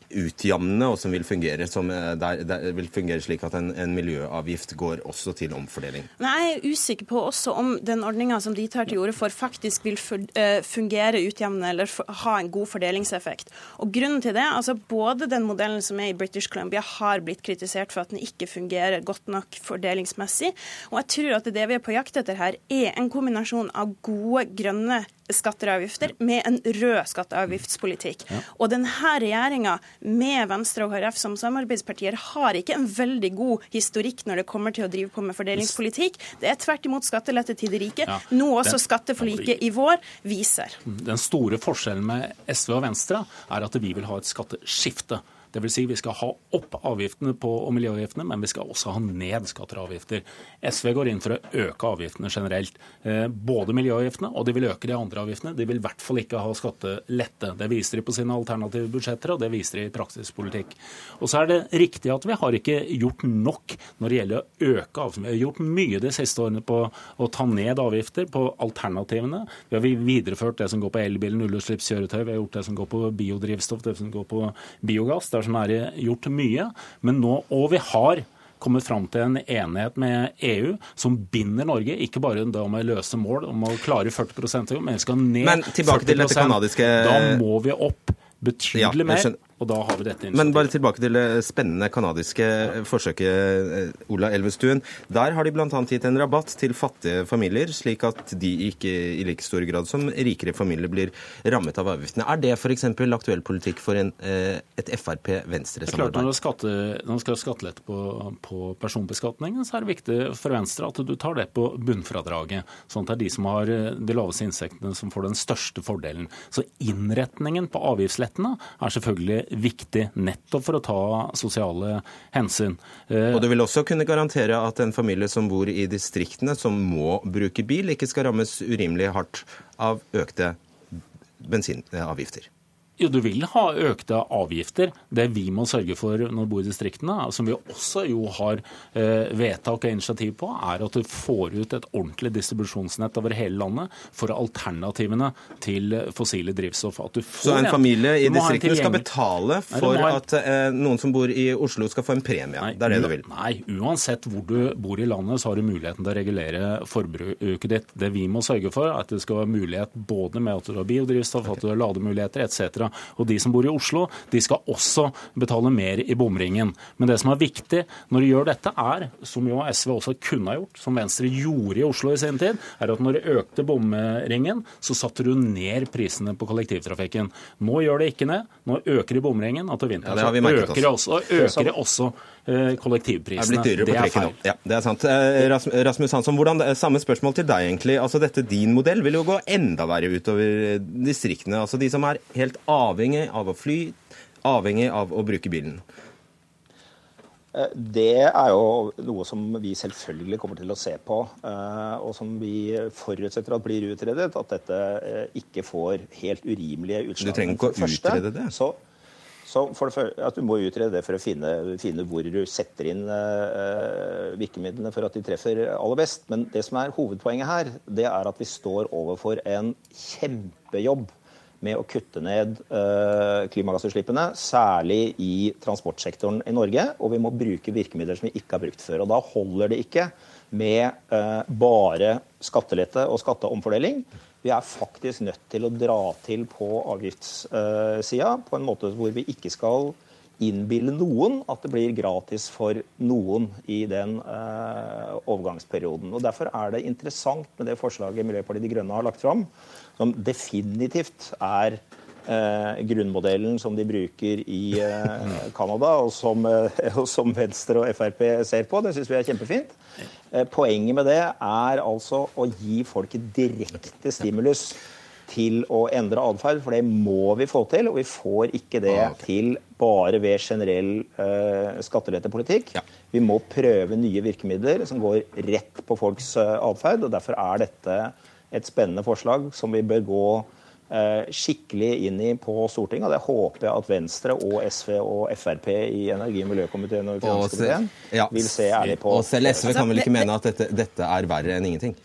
utjamnende, 0.09 0.87
og 0.93 0.99
som 1.01 1.13
vil 1.13 1.25
fungere, 1.27 1.67
som, 1.69 1.89
eh, 1.91 2.13
der, 2.19 2.43
der, 2.47 2.71
vil 2.77 2.89
fungere 2.93 3.23
slik 3.23 3.43
at 3.43 3.55
en, 3.57 3.71
en 3.75 3.95
miljøavgift 3.95 4.75
går 4.79 5.03
også 5.07 5.33
til 5.37 5.55
omfordeling. 5.57 6.07
Men 6.21 6.27
jeg 6.29 6.53
er 6.53 6.67
usikker 6.71 7.09
på 7.09 7.21
også 7.27 7.55
om 7.57 7.73
den 7.83 8.03
ordninga 8.07 8.39
som 8.43 8.55
de 8.57 8.67
tar 8.71 8.87
til 8.89 9.01
orde 9.03 9.15
for, 9.17 9.33
faktisk 9.33 9.85
vil 9.87 9.99
eh, 10.35 10.61
fungere 10.65 11.23
utjevnende 11.27 11.73
eller 11.73 11.91
ha 12.23 12.37
en 12.39 12.51
god 12.53 12.71
fordelingseffekt. 12.73 13.51
Og 13.83 13.91
grunnen 13.93 14.23
til 14.23 14.35
det, 14.37 14.45
altså 14.45 14.77
Både 14.87 15.27
den 15.27 15.43
modellen 15.43 15.81
som 15.83 15.99
er 15.99 16.13
i 16.13 16.15
British 16.17 16.47
Columbia, 16.47 16.79
har 16.79 17.19
blitt 17.25 17.41
kritisert 17.43 17.91
for 17.91 18.05
at 18.05 18.13
den 18.13 18.21
ikke 18.23 18.47
fungerer 18.47 19.03
godt 19.05 19.27
nok 19.27 19.57
fordelingsmessig. 19.63 20.53
Og 20.91 21.01
jeg 21.01 21.09
tror 21.15 21.37
at 21.39 21.49
det 21.53 21.67
vi 21.67 21.75
er 21.75 21.83
på 21.83 21.95
jakt 21.95 22.17
etter 22.19 22.37
her, 22.39 22.55
er 22.71 22.93
en 22.95 23.09
kombinasjon 23.11 23.71
av 23.75 23.91
gode 24.05 24.45
grønne 24.57 25.03
skatter 25.33 25.71
og 25.71 25.81
avgifter 25.81 26.13
med 26.23 26.45
en 26.47 26.59
rød 26.63 26.99
skatteavgiftspolitikk. 27.11 28.25
Og 28.57 28.71
denne 28.71 28.91
regjeringa 29.21 29.77
med 30.01 30.47
Venstre 30.51 30.87
og 30.87 30.95
KrF 30.95 31.19
som 31.19 31.37
samarbeidspartier 31.39 32.17
har 32.33 32.57
ikke 32.57 32.75
en 32.77 32.87
veldig 32.87 33.31
god 33.37 33.67
historikk 33.73 34.25
når 34.27 34.41
det 34.41 34.47
kommer 34.49 34.75
til 34.75 34.87
å 34.87 34.91
drive 34.91 35.11
på 35.13 35.23
med 35.25 35.37
fordelingspolitikk. 35.37 36.19
Det 36.41 36.51
er 36.51 36.59
tvert 36.61 36.85
imot 36.87 37.07
skattelette 37.07 37.57
til 37.57 37.73
de 37.73 37.81
rike, 37.87 38.05
Ja, 38.07 38.19
noe 38.31 38.61
også 38.61 38.79
skatteforliket 38.79 39.63
i 39.63 39.71
vår 39.73 39.97
viser. 40.27 40.77
Den 40.85 41.19
store 41.19 41.59
forskjellen 41.61 42.05
med 42.07 42.47
SV 42.47 42.77
og 42.77 42.85
Venstre 42.87 43.23
er 43.51 43.65
at 43.67 43.81
vi 43.81 43.93
vil 43.97 44.07
ha 44.07 44.19
et 44.21 44.29
skatteskifte. 44.29 45.19
Vil 45.57 45.71
si 45.73 45.85
vi 45.89 45.95
skal 45.97 46.15
ha 46.19 46.29
opp 46.57 46.75
avgiftene 46.85 47.33
på, 47.37 47.49
og 47.65 47.73
miljøavgiftene, 47.75 48.25
men 48.27 48.43
vi 48.43 48.49
skal 48.51 48.69
også 48.69 48.93
ha 48.95 49.01
ned 49.01 49.47
skatter 49.49 49.79
og 49.79 49.89
avgifter. 49.89 50.23
SV 50.61 50.91
går 50.93 51.11
inn 51.11 51.21
for 51.23 51.35
å 51.35 51.39
øke 51.65 51.91
avgiftene 51.91 52.31
generelt. 52.33 52.77
Eh, 53.03 53.25
både 53.27 53.75
miljøavgiftene 53.77 54.31
og 54.33 54.45
de 54.47 54.55
vil 54.57 54.67
øke 54.69 54.89
de 54.89 54.95
andre 54.97 55.23
avgiftene. 55.23 55.55
De 55.57 55.65
vil 55.67 55.79
i 55.79 55.83
hvert 55.83 56.03
fall 56.03 56.21
ikke 56.21 56.41
ha 56.43 56.53
skattelette. 56.57 57.53
Det 57.57 57.69
viser 57.71 57.99
de 57.99 58.05
på 58.05 58.15
sine 58.15 58.35
alternative 58.35 58.91
budsjetter, 58.93 59.33
og 59.33 59.41
det 59.41 59.51
viser 59.53 59.81
de 59.81 59.87
i 59.87 59.93
praktisk 59.93 60.37
politikk. 60.37 60.75
Og 61.21 61.31
så 61.31 61.41
er 61.41 61.51
det 61.51 61.59
riktig 61.81 62.13
at 62.13 62.27
vi 62.27 62.37
har 62.37 62.59
ikke 62.59 62.77
gjort 62.97 63.25
nok 63.27 63.77
når 64.01 64.09
det 64.09 64.19
gjelder 64.19 64.43
å 64.43 64.71
øke 64.73 65.05
avgiftene. 65.05 65.27
Vi 65.27 65.35
har 65.35 65.43
gjort 65.45 65.63
mye 65.79 66.03
de 66.03 66.13
siste 66.15 66.43
årene 66.43 66.63
på 66.65 66.79
å 66.87 67.31
ta 67.33 67.47
ned 67.49 67.81
avgifter 67.81 68.29
på 68.31 68.43
alternativene. 68.67 69.43
Vi 69.69 69.79
har 69.79 69.87
videreført 70.07 70.61
det 70.61 70.69
som 70.71 70.83
går 70.83 70.93
på 70.93 71.03
elbil, 71.03 71.37
nullutslippskjøretøy. 71.41 72.21
Vi 72.23 72.33
har 72.33 72.41
gjort 72.41 72.59
det 72.59 72.65
som 72.67 72.77
går 72.77 72.91
på 72.91 73.03
biodrivstoff, 73.17 73.83
det 73.85 73.97
som 73.99 74.11
går 74.13 74.27
på 74.29 74.43
biogass. 74.85 75.31
Der 75.37 75.45
som 75.45 75.59
er 75.61 75.75
gjort 75.95 76.27
mye. 76.33 76.71
Men 77.05 77.21
nå, 77.23 77.37
og 77.53 77.69
vi 77.73 77.81
har 77.91 78.25
kommet 78.59 78.85
fram 78.87 79.05
til 79.13 79.21
en 79.21 79.37
enighet 79.37 79.97
med 80.01 80.31
EU 80.41 80.75
som 80.97 81.17
binder 81.31 81.67
Norge, 81.69 81.93
ikke 82.07 82.21
bare 82.23 82.45
da 82.49 82.63
med 82.71 82.87
løse 82.89 83.19
mål 83.19 83.45
om 83.51 83.67
å 83.69 83.75
klare 83.83 84.13
40 84.13 84.81
men 84.81 84.97
vi 84.97 85.03
skal 85.03 85.19
ned 85.21 85.45
Men 85.45 85.65
tilbake 85.67 86.07
til 86.07 86.17
dette 86.23 86.33
kanadiske- 86.33 87.03
Da 87.05 87.37
må 87.37 87.61
vi 87.61 87.71
opp 87.71 88.15
betydelig 88.43 89.05
ja, 89.05 89.11
mer. 89.13 89.35
Og 89.57 89.65
da 89.69 89.77
har 89.87 89.97
vi 89.97 90.05
dette 90.05 90.29
Men 90.37 90.51
bare 90.53 90.69
tilbake 90.69 91.01
til 91.01 91.15
det 91.17 91.41
spennende 91.45 91.89
kanadiske 91.89 92.45
forsøket, 92.85 93.71
eh, 93.77 94.11
Ola 94.13 94.29
Elvestuen. 94.35 94.83
Der 95.09 95.33
har 95.33 95.47
de 95.47 95.53
bl.a. 95.55 95.65
gitt 95.89 96.05
en 96.05 96.19
rabatt 96.21 96.53
til 96.59 96.75
fattige 96.77 97.25
familier, 97.25 97.71
slik 97.73 98.05
at 98.05 98.35
de 98.37 98.51
ikke 98.69 98.91
i 99.17 99.25
like 99.25 99.41
stor 99.41 99.65
grad 99.65 99.89
som 99.89 100.05
rikere 100.13 100.53
familier 100.53 100.91
blir 100.91 101.13
rammet 101.45 101.77
av 101.81 101.89
avgiftene. 101.95 102.27
Er 102.29 102.37
det 102.43 102.53
f.eks. 102.53 102.85
aktuell 103.17 103.41
politikk 103.41 103.81
for 103.81 103.97
en, 103.97 104.13
eh, 104.21 104.61
et 104.77 104.93
Frp-Venstre-samarbeid? 104.93 106.21
Når, 106.27 106.37
skatte, 106.37 106.75
når 107.07 107.17
du 107.17 107.25
skal 107.25 107.37
ha 107.37 107.41
skattelette 107.41 107.85
på, 107.87 107.97
på 108.45 108.61
personbeskatningen, 108.77 109.65
så 109.65 109.79
er 109.79 109.87
det 109.87 109.93
viktig 109.95 110.19
for 110.37 110.53
Venstre 110.53 110.91
at 110.91 111.01
du 111.01 111.15
tar 111.17 111.33
det 111.39 111.47
på 111.57 111.71
bunnfradraget. 111.81 112.77
Sånn 112.93 113.07
at 113.07 113.15
det 113.15 113.17
er 113.17 113.23
de 113.25 113.33
som 113.39 113.49
har 113.49 113.73
eh, 113.73 113.89
de 113.97 114.19
laveste 114.21 114.45
inntektene 114.45 114.93
som 114.93 115.09
får 115.13 115.31
den 115.31 115.41
største 115.41 115.81
fordelen. 115.81 116.29
Så 116.53 116.67
innretningen 116.77 117.71
på 117.73 117.81
avgiftslettene 117.95 118.53
er 118.53 118.93
selvfølgelig 118.93 119.46
viktig 119.51 120.09
nettopp 120.15 120.63
for 120.65 120.77
å 120.77 120.83
ta 120.83 120.99
sosiale 121.37 122.01
hensyn. 122.35 122.77
Eh, 123.07 123.33
Og 123.35 123.41
du 123.41 123.47
vil 123.47 123.63
også 123.63 123.85
kunne 123.87 124.07
garantere 124.07 124.57
at 124.59 124.79
en 124.83 124.91
familie 124.95 125.29
som 125.31 125.47
bor 125.47 125.69
i 125.69 125.87
distriktene, 125.87 126.55
som 126.55 126.75
må 126.75 127.21
bruke 127.23 127.63
bil, 127.67 127.93
ikke 127.95 128.07
skal 128.07 128.29
rammes 128.29 128.59
urimelig 128.61 129.13
hardt 129.15 129.43
av 129.79 130.01
økte 130.13 130.55
bensinavgifter? 131.39 132.49
Jo, 132.97 133.11
du 133.13 133.19
vil 133.21 133.43
ha 133.45 133.65
økte 133.77 134.17
avgifter. 134.33 134.89
Det 135.13 135.27
vi 135.35 135.47
må 135.53 135.67
sørge 135.69 135.93
for 135.97 136.17
når 136.17 136.47
du 136.47 136.49
bor 136.49 136.63
i 136.63 136.65
distriktene, 136.65 137.17
som 137.33 137.45
vi 137.45 137.53
også 137.53 138.07
jo 138.09 138.23
har 138.39 138.57
eh, 138.97 139.29
vedtak 139.37 139.85
og 139.85 139.91
initiativ 139.91 140.33
på, 140.39 140.49
er 140.49 140.81
at 140.81 140.97
du 140.97 141.05
får 141.05 141.59
ut 141.59 141.75
et 141.77 141.85
ordentlig 141.91 142.31
distribusjonsnett 142.39 143.19
over 143.21 143.35
hele 143.37 143.59
landet 143.61 143.93
for 144.17 144.33
alternativene 144.33 145.29
til 145.61 145.93
fossile 146.17 146.55
drivstoff. 146.57 146.97
Så 147.37 147.53
en 147.53 147.69
familie 147.69 148.15
i 148.23 148.31
distriktene 148.33 148.79
skal 148.79 148.95
betale 148.95 149.59
for 149.61 149.93
nei, 149.93 150.09
at 150.17 150.33
eh, 150.39 150.73
noen 150.73 150.97
som 150.97 151.13
bor 151.13 151.29
i 151.29 151.51
Oslo 151.53 151.85
skal 151.93 152.07
få 152.07 152.17
en 152.17 152.25
premie? 152.25 152.57
Nei, 152.57 152.73
det 152.79 152.89
er 152.89 152.95
det 152.95 153.01
du 153.05 153.09
vil? 153.13 153.25
Nei, 153.29 153.53
uansett 153.77 154.25
hvor 154.25 154.41
du 154.49 154.73
bor 154.73 154.97
i 154.97 155.05
landet, 155.05 155.43
så 155.43 155.51
har 155.51 155.61
du 155.61 155.67
muligheten 155.69 156.01
til 156.01 156.15
å 156.15 156.17
regulere 156.17 156.73
forbruket 156.89 157.69
ditt. 157.75 157.93
Det 157.93 158.09
vi 158.17 158.25
må 158.31 158.41
sørge 158.45 158.73
for, 158.73 158.89
er 158.89 159.05
at 159.05 159.13
det 159.13 159.21
skal 159.21 159.43
være 159.43 159.53
mulighet 159.53 159.93
både 160.09 160.41
med 160.41 160.63
at 160.63 160.73
du 160.73 160.81
har 160.81 160.89
biodrivstoff, 160.89 161.53
at 161.53 161.61
du 161.61 161.69
har 161.69 161.81
lademuligheter 161.85 162.47
etc 162.47 162.86
og 162.89 163.27
de 163.29 163.39
som 163.41 163.53
bor 163.53 163.65
i 163.65 163.71
Oslo, 163.71 164.05
de 164.31 164.41
skal 164.43 164.63
også 164.69 165.09
betale 165.39 165.71
mer 165.73 166.01
i 166.03 166.17
bomringen. 166.17 166.73
Men 166.97 167.11
det 167.11 167.19
som 167.21 167.33
er 167.33 167.41
viktig 167.41 167.83
når 168.13 168.23
de 168.23 168.31
gjør 168.31 168.49
dette, 168.51 168.73
er, 168.77 169.07
som 169.27 169.47
jo 169.49 169.63
SV 169.65 169.93
også 169.97 170.15
kunne 170.29 170.53
ha 170.53 170.59
gjort, 170.59 170.81
som 170.81 170.97
Venstre 170.97 171.31
gjorde 171.31 171.81
i 171.81 171.87
Oslo 171.87 172.13
i 172.13 172.21
sin 172.21 172.39
tid, 172.41 172.61
er 172.79 172.93
at 172.93 173.03
når 173.03 173.17
de 173.17 173.35
økte 173.37 173.65
bomringen, 173.67 174.63
så 174.79 174.97
satte 174.97 175.25
du 175.27 175.33
ned 175.37 175.89
prisene 175.93 176.35
på 176.37 176.47
kollektivtrafikken. 176.49 177.31
Nå 177.67 177.83
gjør 177.85 178.03
det 178.03 178.13
ikke 178.13 178.29
ned. 178.29 178.47
Nå 178.67 178.81
øker 178.85 179.17
de 179.17 179.23
bomringen, 179.23 179.69
og 179.71 179.79
til 179.81 179.93
vinteren 179.95 180.19
ja, 180.19 180.31
så 180.31 180.37
øker 180.37 180.75
det 180.75 180.89
også, 180.89 181.21
øker 181.41 181.69
det 181.69 181.77
også 181.77 182.11
kollektivprisene. 182.47 183.59
Det 183.63 183.73
er, 183.73 183.83
det 183.83 183.95
er 183.99 184.11
feil. 184.13 184.31
Ja, 184.47 184.53
det 184.63 184.77
er 184.77 184.83
sant. 184.85 185.03
Eh, 185.03 185.81
Rasmus 185.83 186.15
Hansson, 186.15 186.37
hvordan, 186.39 186.63
samme 186.79 187.01
spørsmål 187.03 187.35
til 187.35 187.47
deg, 187.49 187.67
egentlig. 187.67 187.97
Altså, 187.99 188.21
dette 188.23 188.45
Din 188.47 188.75
modell 188.77 189.03
vil 189.03 189.19
jo 189.19 189.25
gå 189.27 189.39
enda 189.57 189.87
verre 189.89 190.11
utover 190.13 190.79
distriktene. 190.79 191.59
Altså 191.65 191.79
De 191.81 191.91
som 191.91 192.07
er 192.07 192.21
helt 192.37 192.59
avhengig 192.71 193.27
av 193.35 193.51
å 193.51 193.57
fly, 193.57 193.79
avhengig 194.47 194.87
av 194.95 195.11
å 195.11 195.25
bruke 195.27 195.51
bilen. 195.51 195.81
Eh, 197.51 197.75
det 197.75 198.29
er 198.29 198.49
jo 198.55 198.95
noe 199.03 199.27
som 199.27 199.43
vi 199.59 199.75
selvfølgelig 199.75 200.39
kommer 200.39 200.63
til 200.63 200.71
å 200.71 200.79
se 200.79 200.95
på, 201.03 201.21
og 201.43 202.11
som 202.15 202.35
vi 202.39 202.77
forutsetter 202.95 203.57
at 203.57 203.67
blir 203.67 203.91
utredet. 203.91 204.31
At 204.31 204.55
dette 204.55 205.29
ikke 205.43 205.67
får 205.67 206.07
helt 206.23 206.47
urimelige 206.47 207.09
utslag. 207.11 207.33
Du 207.33 207.41
trenger 207.41 207.59
ikke 207.59 207.73
å 207.75 207.91
utrede 207.91 208.37
det? 208.39 208.51
Så, 208.55 208.71
så 209.47 209.63
for 209.77 209.91
det, 209.91 210.09
at 210.19 210.35
Du 210.35 210.43
må 210.43 210.59
utrede 210.59 210.91
det 210.91 211.03
for 211.07 211.15
å 211.15 211.21
finne, 211.21 211.77
finne 211.79 212.03
hvor 212.07 212.27
du 212.27 212.41
setter 212.49 212.89
inn 212.91 213.05
uh, 213.07 214.35
virkemidlene 214.39 214.91
for 214.91 215.07
at 215.07 215.15
de 215.15 215.23
treffer 215.23 215.63
aller 215.71 216.01
best. 216.01 216.27
Men 216.31 216.47
det 216.51 216.65
som 216.67 216.81
er 216.81 216.91
hovedpoenget 216.95 217.47
her, 217.47 217.71
det 217.87 218.09
er 218.09 218.27
at 218.27 218.41
vi 218.41 218.49
står 218.49 218.91
overfor 218.95 219.39
en 219.47 219.71
kjempejobb 219.95 221.07
med 221.65 221.79
å 221.79 221.85
kutte 221.89 222.21
ned 222.21 222.59
uh, 222.69 223.47
klimagassutslippene, 223.53 224.29
særlig 224.37 225.15
i 225.23 225.53
transportsektoren 225.63 226.43
i 226.45 226.53
Norge. 226.53 226.83
Og 226.99 227.15
vi 227.15 227.21
må 227.23 227.31
bruke 227.33 227.73
virkemidler 227.73 228.19
som 228.19 228.27
vi 228.27 228.35
ikke 228.37 228.57
har 228.57 228.65
brukt 228.67 228.83
før. 228.83 229.05
Og 229.05 229.11
da 229.13 229.21
holder 229.31 229.73
det 229.73 229.81
ikke 229.87 230.09
med 230.57 230.91
uh, 231.13 231.47
bare 231.47 232.17
skattelette 232.43 233.07
og 233.09 233.23
skatteomfordeling. 233.23 234.03
Vi 234.47 234.51
er 234.55 234.63
faktisk 234.63 235.25
nødt 235.27 235.41
til 235.51 235.67
å 235.67 235.73
dra 235.75 236.01
til 236.23 236.45
på 236.47 236.67
avgiftssida 236.93 238.29
på 238.47 238.55
en 238.55 238.63
måte 238.63 238.93
hvor 238.95 239.11
vi 239.11 239.25
ikke 239.33 239.51
skal 239.51 239.89
innbille 240.39 240.93
noen 240.95 241.41
at 241.51 241.65
det 241.65 241.71
blir 241.73 241.95
gratis 241.97 242.45
for 242.53 242.77
noen 243.01 243.49
i 243.67 243.81
den 243.89 244.21
uh, 244.21 245.17
overgangsperioden. 245.25 246.13
Og 246.13 246.23
Derfor 246.23 246.47
er 246.53 246.77
det 246.77 246.85
interessant 246.87 247.49
med 247.59 247.67
det 247.67 247.75
forslaget 247.81 248.27
Miljøpartiet 248.29 248.63
De 248.63 248.71
Grønne 248.71 248.95
har 248.95 249.07
lagt 249.09 249.19
fram, 249.19 249.43
som 249.97 250.13
definitivt 250.15 251.33
er 251.41 251.81
uh, 252.27 252.77
grunnmodellen 252.87 253.57
som 253.61 253.75
de 253.77 253.85
bruker 253.87 254.43
i 254.45 254.79
eh, 254.83 255.37
Canada, 255.55 255.93
og 256.03 256.11
som, 256.13 256.45
eh, 256.45 256.99
som 257.15 257.33
Venstre 257.35 257.83
og 257.83 257.95
Frp 257.97 258.21
ser 258.47 258.67
på. 258.69 258.81
Det 258.83 258.93
syns 258.95 259.09
vi 259.11 259.17
er 259.19 259.25
kjempefint. 259.27 259.73
Eh, 260.31 260.45
poenget 260.51 260.97
med 260.97 261.09
det 261.09 261.21
er 261.23 261.83
altså 261.83 262.27
å 262.35 262.47
gi 262.59 262.83
folk 262.87 263.17
direkte 263.35 264.13
stimulus 264.13 264.69
til 265.27 265.65
å 265.73 265.87
endre 265.91 266.23
atferd, 266.23 266.61
for 266.63 266.71
det 266.71 266.85
må 266.87 267.33
vi 267.39 267.49
få 267.49 267.65
til. 267.71 267.89
Og 267.91 267.97
vi 267.99 268.05
får 268.07 268.53
ikke 268.55 268.79
det 268.83 268.95
ah, 269.03 269.15
til 269.19 269.57
bare 269.77 270.21
ved 270.23 270.39
generell 270.39 270.91
uh, 271.19 271.75
skattelettepolitikk. 271.83 272.71
Ja. 272.77 272.85
Vi 273.11 273.19
må 273.19 273.35
prøve 273.51 273.99
nye 273.99 274.23
virkemidler 274.23 274.85
som 274.87 275.03
går 275.03 275.25
rett 275.49 275.83
på 275.83 275.99
folks 275.99 276.31
uh, 276.39 276.55
atferd. 276.69 277.03
Og 277.03 277.11
derfor 277.11 277.35
er 277.43 277.65
dette 277.65 277.97
et 278.55 278.69
spennende 278.69 279.03
forslag 279.03 279.49
som 279.51 279.75
vi 279.75 279.83
bør 279.83 280.07
gå 280.07 280.29
Eh, 280.47 280.56
skikkelig 280.87 281.89
inn 282.07 282.21
i 282.23 282.29
på 282.39 282.53
Stortinget. 282.71 283.09
og 283.09 283.15
Det 283.15 283.23
håper 283.25 283.65
jeg 283.67 283.73
at 283.73 283.89
Venstre 283.89 284.35
og 284.37 284.61
SV 284.63 284.93
og 285.01 285.33
Frp 285.35 285.67
i 285.73 286.05
energi- 286.13 286.45
og 286.45 286.53
miljøkomiteen 286.53 287.09
og 287.11 287.19
finanskomiteen 287.19 287.89
ja. 288.15 288.29
vil 288.31 288.47
se 288.47 288.69
ærlig 288.71 288.95
på. 289.01 289.17
Og 289.17 289.25
selv 289.27 289.51
SV 289.51 289.73
kan 289.75 289.89
vel 289.89 290.03
ikke 290.03 290.15
mene 290.15 290.37
at 290.39 290.47
dette, 290.47 290.69
dette 290.71 291.03
er 291.03 291.27
verre 291.27 291.57
enn 291.57 291.67
ingenting? 291.67 291.97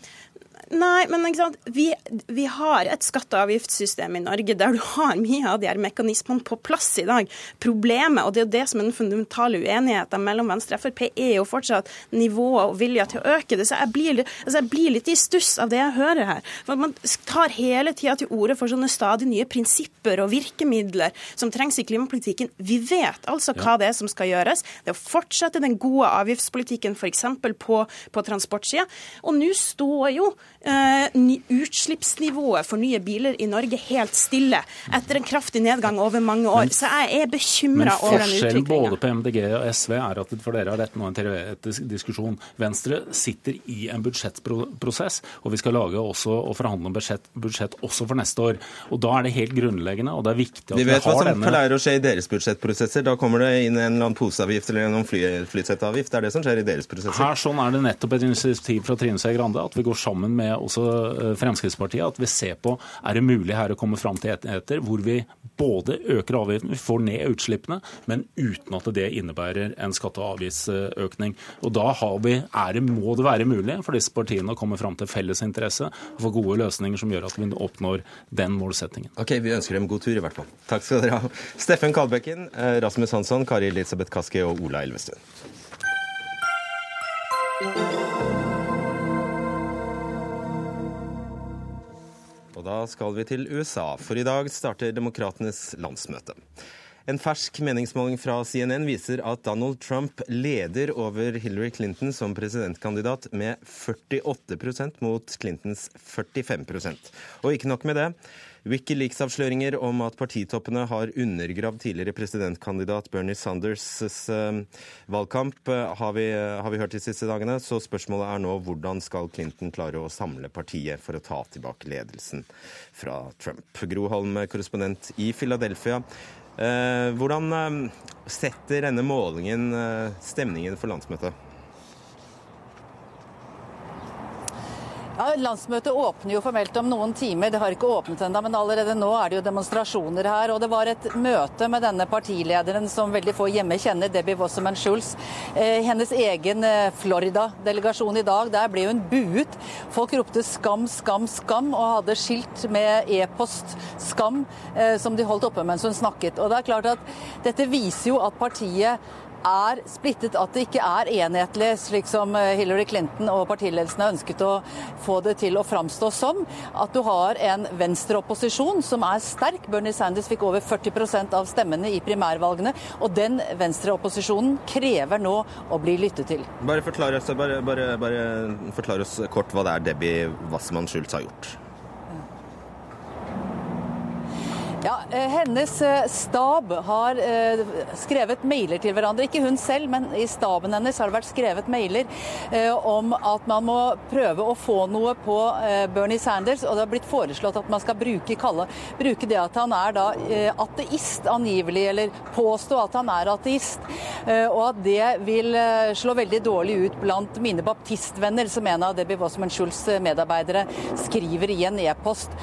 Nei, 0.73 1.05
men 1.09 1.35
vi, 1.65 1.93
vi, 2.27 2.45
har 2.49 2.87
et 2.89 3.05
skatte- 3.05 3.37
og 3.37 3.47
avgiftssystem 3.47 4.15
i 4.17 4.21
Norge 4.23 4.55
der 4.57 4.73
du 4.73 4.79
har 4.81 5.15
mye 5.19 5.45
av 5.49 5.59
de 5.61 5.67
her 5.69 5.79
mekanismene 5.81 6.41
på 6.45 6.57
plass 6.65 6.87
i 7.01 7.05
dag. 7.05 7.29
Problemet, 7.61 8.23
og 8.23 8.33
det 8.33 8.41
er 8.41 8.47
jo 8.47 8.53
det 8.55 8.63
som 8.71 8.81
er 8.81 8.87
den 8.87 8.95
fundamentale 8.95 9.61
uenigheten 9.61 10.23
mellom 10.25 10.49
Venstre 10.49 10.79
og 10.79 10.83
Frp, 10.83 11.03
er 11.13 11.35
jo 11.37 11.45
fortsatt 11.47 11.91
nivået 12.15 12.71
og 12.71 12.77
vilja 12.79 13.05
til 13.11 13.21
å 13.21 13.35
øke 13.35 13.59
det. 13.59 13.67
Så 13.69 13.77
jeg 13.77 13.91
blir, 13.93 14.23
altså 14.23 14.59
jeg 14.59 14.69
blir 14.71 14.95
litt 14.95 15.11
i 15.11 15.17
stuss 15.19 15.51
av 15.61 15.69
det 15.73 15.81
jeg 15.81 15.97
hører 15.99 16.29
her. 16.31 16.41
For 16.65 16.81
Man 16.83 16.95
tar 17.29 17.53
hele 17.53 17.93
tida 17.97 18.17
til 18.19 18.33
orde 18.33 18.57
for 18.57 18.71
sånne 18.71 18.89
stadig 18.91 19.29
nye 19.29 19.47
prinsipper 19.49 20.23
og 20.23 20.31
virkemidler 20.33 21.13
som 21.35 21.53
trengs 21.53 21.77
i 21.81 21.87
klimapolitikken. 21.87 22.49
Vi 22.57 22.79
vet 22.89 23.29
altså 23.29 23.53
hva 23.57 23.77
det 23.81 23.91
er 23.91 23.97
som 23.97 24.09
skal 24.11 24.31
gjøres. 24.31 24.65
Det 24.81 24.93
er 24.93 24.97
å 24.97 25.03
fortsette 25.03 25.61
den 25.63 25.77
gode 25.81 26.09
avgiftspolitikken 26.09 26.97
f.eks. 26.97 27.25
på, 27.61 27.83
på 27.85 28.25
transportsida. 28.25 28.87
Og 29.23 29.37
nå 29.37 29.53
står 29.57 30.09
jo 30.17 30.33
utslippsnivået 30.63 32.65
for 32.67 32.77
nye 32.79 32.99
biler 33.03 33.35
i 33.41 33.45
Norge 33.49 33.77
helt 33.89 34.15
stille 34.15 34.61
etter 34.93 35.15
en 35.19 35.25
kraftig 35.27 35.61
nedgang 35.63 35.99
over 35.99 36.19
mange 36.23 36.49
år. 36.49 36.67
Så 36.73 36.85
jeg 36.87 37.21
er 37.21 37.27
bekymra 37.31 37.97
over 37.99 38.17
den 38.23 38.29
utviklinga. 38.29 38.29
Men 38.29 38.29
forskjellen 38.29 38.65
både 38.69 38.97
på 39.01 39.07
MDG 39.19 39.37
og 39.57 39.63
SV 39.75 39.91
er 39.99 40.15
at 40.23 40.29
for 40.43 40.51
dere 40.57 40.73
er 40.73 40.79
dette 40.83 40.99
nå 40.99 41.05
en 41.09 41.17
teoretisk 41.17 41.79
diskusjon. 41.89 42.35
Venstre 42.61 42.95
sitter 43.15 43.53
i 43.71 43.89
en 43.93 44.03
budsjettprosess, 44.05 45.15
og 45.43 45.49
vi 45.53 45.57
skal 45.61 45.73
lage 45.77 45.97
også 45.99 46.31
og 46.33 46.53
forhandle 46.57 46.87
om 46.91 46.95
budsjett, 46.95 47.25
budsjett, 47.35 47.73
også 47.83 48.03
for 48.09 48.15
neste 48.19 48.39
år. 48.47 48.55
Og 48.91 48.97
Da 49.03 49.09
er 49.17 49.23
det 49.27 49.33
helt 49.35 49.53
grunnleggende, 49.57 50.11
og 50.15 50.21
det 50.23 50.31
er 50.31 50.39
viktig 50.39 50.71
at 50.71 50.77
vi, 50.77 50.83
vi 50.87 50.93
har 50.93 50.93
denne 50.93 50.93
Vi 50.93 50.93
vet 50.93 51.03
hva 51.03 51.15
som 51.19 51.43
pleier 51.43 51.71
å 51.75 51.79
skje 51.81 51.97
i 51.97 52.03
deres 52.03 52.29
budsjettprosesser. 52.31 53.01
Da 53.03 53.17
kommer 53.19 53.43
det 53.43 53.51
inn 53.65 53.75
en 53.75 53.83
eller 53.83 54.07
annen 54.07 54.17
poseavgift 54.17 54.71
eller 54.71 54.87
en 54.87 55.07
fly, 55.07 55.21
flysettavgift. 55.51 56.13
Det 56.13 56.21
er 56.21 56.27
det 56.27 56.33
som 56.35 56.45
skjer 56.45 56.63
i 56.63 56.65
deres 56.67 56.87
prosesser. 56.89 57.19
Her 57.19 57.39
sånn 57.39 57.59
er 57.59 57.75
det 57.75 57.83
nettopp 57.83 58.15
et 58.17 58.25
initiativ 58.29 58.87
fra 58.87 58.97
Trine 58.99 59.19
Skei 59.21 59.35
Grande 59.35 59.63
at 59.63 59.75
vi 59.77 59.85
går 59.85 59.99
sammen 59.99 60.35
med 60.37 60.52
også 60.61 60.83
eh, 60.89 61.33
Fremskrittspartiet, 61.39 62.05
at 62.05 62.19
vi 62.21 62.29
ser 62.29 62.57
på 62.61 62.75
er 63.03 63.17
det 63.17 63.25
mulig 63.25 63.55
her 63.57 63.73
å 63.73 63.79
komme 63.79 63.99
fram 63.99 64.19
til 64.19 64.33
etter 64.33 64.81
hvor 64.83 65.03
vi 65.03 65.21
både 65.59 65.99
øker 66.15 66.39
avgiftene, 66.39 66.73
vi 66.73 66.81
får 66.81 67.03
ned 67.05 67.33
utslippene, 67.33 67.79
men 68.09 68.25
uten 68.39 68.77
at 68.77 68.89
det 68.95 69.09
innebærer 69.19 69.75
en 69.77 69.93
skatte- 69.93 70.21
og 70.23 70.37
avgiftsøkning. 70.37 71.35
Og 71.61 71.73
Da 71.73 71.93
vi, 72.23 72.35
det, 72.73 72.83
må 72.83 73.15
det 73.15 73.25
være 73.25 73.45
mulig 73.49 73.79
for 73.85 73.95
disse 73.97 74.13
partiene 74.13 74.53
å 74.53 74.59
komme 74.59 74.77
fram 74.81 74.97
til 74.99 75.07
felles 75.07 75.43
interesse 75.45 75.89
og 75.89 76.21
få 76.21 76.33
gode 76.33 76.59
løsninger 76.63 76.99
som 76.99 77.11
gjør 77.13 77.29
at 77.29 77.37
vi 77.37 77.49
oppnår 77.53 78.03
den 78.29 78.57
målsettingen. 78.57 79.11
Ok, 79.17 79.37
Vi 79.43 79.53
ønsker 79.53 79.77
dem 79.77 79.87
god 79.87 80.01
tur, 80.01 80.15
i 80.17 80.23
hvert 80.23 80.37
fall. 80.37 80.49
Takk 80.69 80.83
skal 80.85 81.03
dere 81.03 81.23
ha. 81.23 81.33
Steffen 81.57 81.93
Kalbekken, 81.93 82.49
eh, 82.55 82.79
Rasmus 82.83 83.11
Hansson, 83.11 83.45
Kari 83.45 83.67
Elisabeth 83.73 84.11
Kaski 84.13 84.41
og 84.41 84.61
Ola 84.63 84.83
Elvestuen. 84.83 85.19
Og 92.63 92.69
da 92.69 92.83
skal 92.87 93.11
vi 93.11 93.23
til 93.27 93.41
USA, 93.51 93.97
for 93.99 94.15
i 94.15 94.23
dag 94.23 94.47
starter 94.47 94.93
demokratenes 94.95 95.73
landsmøte. 95.83 96.31
En 97.11 97.17
fersk 97.19 97.57
meningsmåling 97.59 98.15
fra 98.15 98.37
CNN 98.47 98.85
viser 98.87 99.19
at 99.27 99.41
Donald 99.43 99.81
Trump 99.83 100.23
leder 100.31 100.93
over 100.95 101.35
Hillary 101.43 101.73
Clinton 101.75 102.13
som 102.15 102.31
presidentkandidat 102.31 103.27
med 103.35 103.59
48% 103.67 105.03
mot 105.03 105.35
Clintons 105.35 105.89
45% 105.99 107.11
Og 107.43 107.51
ikke 107.51 107.67
nok 107.67 107.83
med 107.83 107.99
det. 107.99 108.07
Wikileaks-avsløringer 108.63 109.75
om 109.83 109.99
at 110.05 110.15
partitoppene 110.15 110.85
har 110.87 111.11
undergravd 111.19 111.81
tidligere 111.83 112.15
presidentkandidat 112.15 113.09
Bernie 113.11 113.35
Sanders' 113.35 114.07
eh, 114.31 114.61
valgkamp, 115.11 115.67
eh, 115.67 115.91
har 115.99 116.13
vi, 116.15 116.29
har 116.31 116.71
vi 116.71 116.79
hørt 116.79 116.95
de 116.95 117.01
siste 117.03 117.27
dagene. 117.27 117.57
Så 117.59 117.81
spørsmålet 117.83 118.29
er 118.29 118.43
nå 118.45 118.55
hvordan 118.63 119.03
skal 119.03 119.27
Clinton 119.35 119.73
klare 119.75 119.99
å 119.99 120.11
samle 120.11 120.47
partiet 120.47 121.03
for 121.03 121.19
å 121.19 121.23
ta 121.23 121.41
tilbake 121.51 121.91
ledelsen 121.91 122.45
fra 122.95 123.19
Trump. 123.35 123.67
Gro 123.91 124.07
Holm, 124.13 124.39
korrespondent 124.47 125.11
i 125.19 125.33
Philadelphia. 125.35 125.99
Eh, 126.55 127.11
hvordan 127.19 127.89
setter 128.31 128.87
denne 128.87 129.03
målingen 129.03 129.73
stemningen 130.23 130.79
for 130.79 130.93
landsmøtet? 130.93 131.42
Ja, 135.13 135.27
Landsmøtet 135.37 135.93
åpner 135.93 136.33
jo 136.33 136.39
formelt 136.41 136.77
om 136.79 136.87
noen 136.89 137.11
timer. 137.13 137.51
Det 137.53 137.59
har 137.61 137.75
ikke 137.75 137.85
åpnet 137.85 138.21
ennå, 138.25 138.39
men 138.41 138.55
allerede 138.57 138.95
nå 138.97 139.11
er 139.13 139.29
det 139.29 139.37
jo 139.37 139.43
demonstrasjoner 139.45 140.25
her. 140.25 140.49
Og 140.49 140.57
det 140.63 140.69
var 140.71 140.89
et 140.89 141.05
møte 141.13 141.67
med 141.69 141.83
denne 141.85 142.07
partilederen 142.09 142.87
som 142.89 143.13
veldig 143.13 143.35
få 143.37 143.45
hjemme 143.53 143.77
kjenner, 143.77 144.09
Debbie 144.09 144.39
Wasserman 144.39 144.73
Schulz. 144.73 145.11
Eh, 145.53 145.85
hennes 145.85 146.09
egen 146.17 146.65
eh, 146.65 146.89
Florida-delegasjon 147.03 148.17
i 148.17 148.25
dag, 148.25 148.49
der 148.55 148.71
ble 148.73 148.87
hun 148.87 149.03
buet. 149.11 149.53
Folk 149.93 150.15
ropte 150.17 150.41
'skam, 150.41 150.87
skam, 150.89 151.29
skam' 151.29 151.75
og 151.77 151.99
hadde 151.99 152.17
skilt 152.17 152.65
med 152.73 153.05
e-post 153.05 153.77
'skam' 154.01 154.47
eh, 154.73 154.97
som 154.97 155.13
de 155.13 155.29
holdt 155.29 155.45
oppe 155.45 155.61
mens 155.61 155.85
hun 155.85 155.93
snakket. 155.93 156.41
Og 156.41 156.49
det 156.49 156.57
er 156.57 156.71
klart 156.71 156.89
at 156.95 157.13
Dette 157.45 157.69
viser 157.69 158.15
jo 158.15 158.17
at 158.25 158.33
partiet 158.41 158.97
er 159.47 159.81
splittet, 159.89 160.37
at 160.39 160.55
det 160.55 160.65
ikke 160.67 160.83
er 160.83 161.11
enhetlig, 161.23 161.69
slik 161.81 162.09
som 162.09 162.35
eh, 162.39 162.53
Hillary 162.59 162.85
Clinton 162.89 163.29
og 163.31 163.45
partiledelsen 163.51 164.03
har 164.03 164.13
ønsket 164.15 164.43
å 164.45 164.53
få 165.05 165.19
det 165.25 165.37
til 165.43 165.57
å 165.59 165.65
framstå 165.67 166.09
som. 166.13 166.43
At 166.73 166.95
du 166.95 167.01
har 167.05 167.39
en 167.51 167.67
venstreopposisjon 167.79 168.83
som 168.85 169.05
er 169.07 169.23
sterk. 169.23 169.67
Bernie 169.71 169.95
Sanders 169.95 170.29
fikk 170.31 170.45
over 170.47 170.63
40% 170.63 171.35
av 171.37 171.49
stemmene 171.49 171.91
i 171.93 172.01
primærvalgene. 172.03 172.73
Og 173.01 173.13
den 173.15 173.39
venstreopposisjonen 173.59 174.59
krever 174.69 175.21
nå 175.21 175.35
å 175.43 175.81
bli 175.83 175.97
lyttet 176.01 176.31
til. 176.33 176.45
Bare 176.67 176.85
forklar 176.85 177.19
oss, 177.19 177.31
bare, 177.37 177.59
bare, 177.65 177.93
bare 178.01 178.23
forklar 178.75 179.03
oss 179.03 179.19
kort 179.33 179.53
hva 179.53 179.67
det 179.67 179.75
er 179.75 179.91
Debbie 179.91 180.31
Wassmann 180.53 180.89
Schultz 180.89 181.15
har 181.17 181.27
gjort. 181.27 181.53
Ja, 184.85 184.99
eh, 185.11 185.17
Hennes 185.17 185.81
eh, 185.81 186.07
stab 186.07 186.71
har 186.71 187.15
eh, 187.15 187.59
skrevet 187.95 188.41
mailer 188.43 188.81
til 188.83 188.91
hverandre. 188.91 189.29
Ikke 189.29 189.39
hun 189.39 189.55
selv, 189.55 189.87
men 189.87 190.09
i 190.19 190.25
staben 190.27 190.75
hennes 190.75 190.97
har 190.99 191.07
det 191.07 191.15
vært 191.15 191.29
skrevet 191.29 191.69
mailer 191.71 192.09
om 192.83 193.13
at 193.15 193.45
man 193.47 193.63
må 193.65 193.77
prøve 194.11 194.43
å 194.43 194.55
få 194.59 194.83
noe 194.91 195.13
på 195.23 195.37
Bernie 195.95 196.19
Sanders. 196.19 196.65
Og 196.67 196.75
det 196.75 196.83
har 196.83 196.91
blitt 196.91 197.07
foreslått 197.07 197.57
at 197.61 197.69
man 197.71 197.81
skal 197.81 197.95
bruke, 197.97 198.35
kalle, 198.39 198.65
bruke 198.99 199.27
det 199.29 199.37
at 199.39 199.55
han 199.57 199.73
er 199.75 199.95
da 199.95 200.05
ateist, 200.65 201.27
angivelig, 201.31 201.85
eller 201.93 202.13
påstå 202.35 202.81
at 202.81 202.97
han 202.99 203.11
er 203.13 203.31
ateist. 203.33 203.87
Og 204.27 204.59
at 204.65 204.81
det 204.85 205.09
vil 205.25 205.57
slå 205.97 206.15
veldig 206.19 206.41
dårlig 206.45 206.77
ut 206.83 206.99
blant 207.01 207.39
mine 207.43 207.65
baptistvenner, 207.65 208.51
som 208.51 208.67
en 208.69 208.87
av 208.89 208.97
Debbie 208.99 209.19
Wasserman 209.21 209.53
Schulz' 209.53 209.85
medarbeidere 210.03 210.65
skriver 211.05 211.55
i 211.55 211.59
en 211.69 211.81
e-post. 211.87 212.35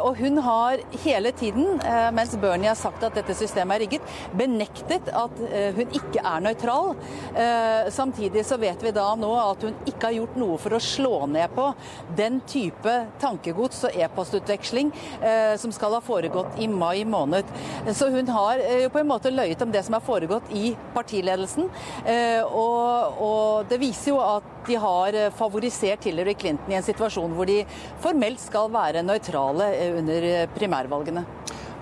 Og 0.00 0.20
hun 0.22 0.40
har 0.48 0.82
hele 1.04 1.34
tiden 1.36 1.73
Eh, 1.82 2.12
mens 2.12 2.36
Bernie 2.36 2.68
har 2.68 2.78
sagt 2.78 3.02
at 3.04 3.16
dette 3.18 3.34
systemet 3.36 3.76
er 3.76 3.84
rigget, 3.84 4.14
benektet 4.36 5.10
at 5.14 5.40
eh, 5.48 5.74
hun 5.76 5.94
ikke 5.96 6.22
er 6.22 6.44
nøytral. 6.44 6.94
Eh, 7.34 7.90
samtidig 7.94 8.44
så 8.46 8.58
vet 8.60 8.82
vi 8.84 8.92
da 8.94 9.06
nå 9.18 9.32
at 9.40 9.64
hun 9.66 9.76
ikke 9.88 10.08
har 10.08 10.16
gjort 10.18 10.38
noe 10.40 10.58
for 10.60 10.76
å 10.76 10.82
slå 10.82 11.24
ned 11.30 11.54
på 11.56 11.68
den 12.16 12.40
type 12.50 12.94
tankegods 13.22 13.84
og 13.88 13.96
e-postutveksling 13.98 14.90
som 15.60 15.72
skal 15.74 15.94
ha 15.96 16.00
foregått 16.04 16.58
i 16.62 16.66
mai 16.70 17.04
måned. 17.08 17.48
Så 17.96 18.08
hun 18.12 18.28
har 18.32 18.60
jo 18.82 18.90
på 18.92 19.00
en 19.00 19.08
måte 19.08 19.32
løyet 19.32 19.62
om 19.64 19.72
det 19.72 19.82
som 19.86 19.96
har 19.96 20.04
foregått 20.04 20.50
i 20.54 20.72
partiledelsen. 20.94 21.68
Og, 22.50 23.22
og 23.24 23.70
det 23.70 23.80
viser 23.82 24.12
jo 24.12 24.20
at 24.22 24.46
de 24.68 24.78
har 24.80 25.18
favorisert 25.38 26.06
Hillary 26.08 26.36
Clinton 26.38 26.72
i 26.72 26.78
en 26.78 26.86
situasjon 26.86 27.34
hvor 27.36 27.48
de 27.48 27.62
formelt 28.04 28.42
skal 28.42 28.72
være 28.74 29.04
nøytrale 29.06 29.70
under 30.00 30.28
primærvalgene. 30.56 31.24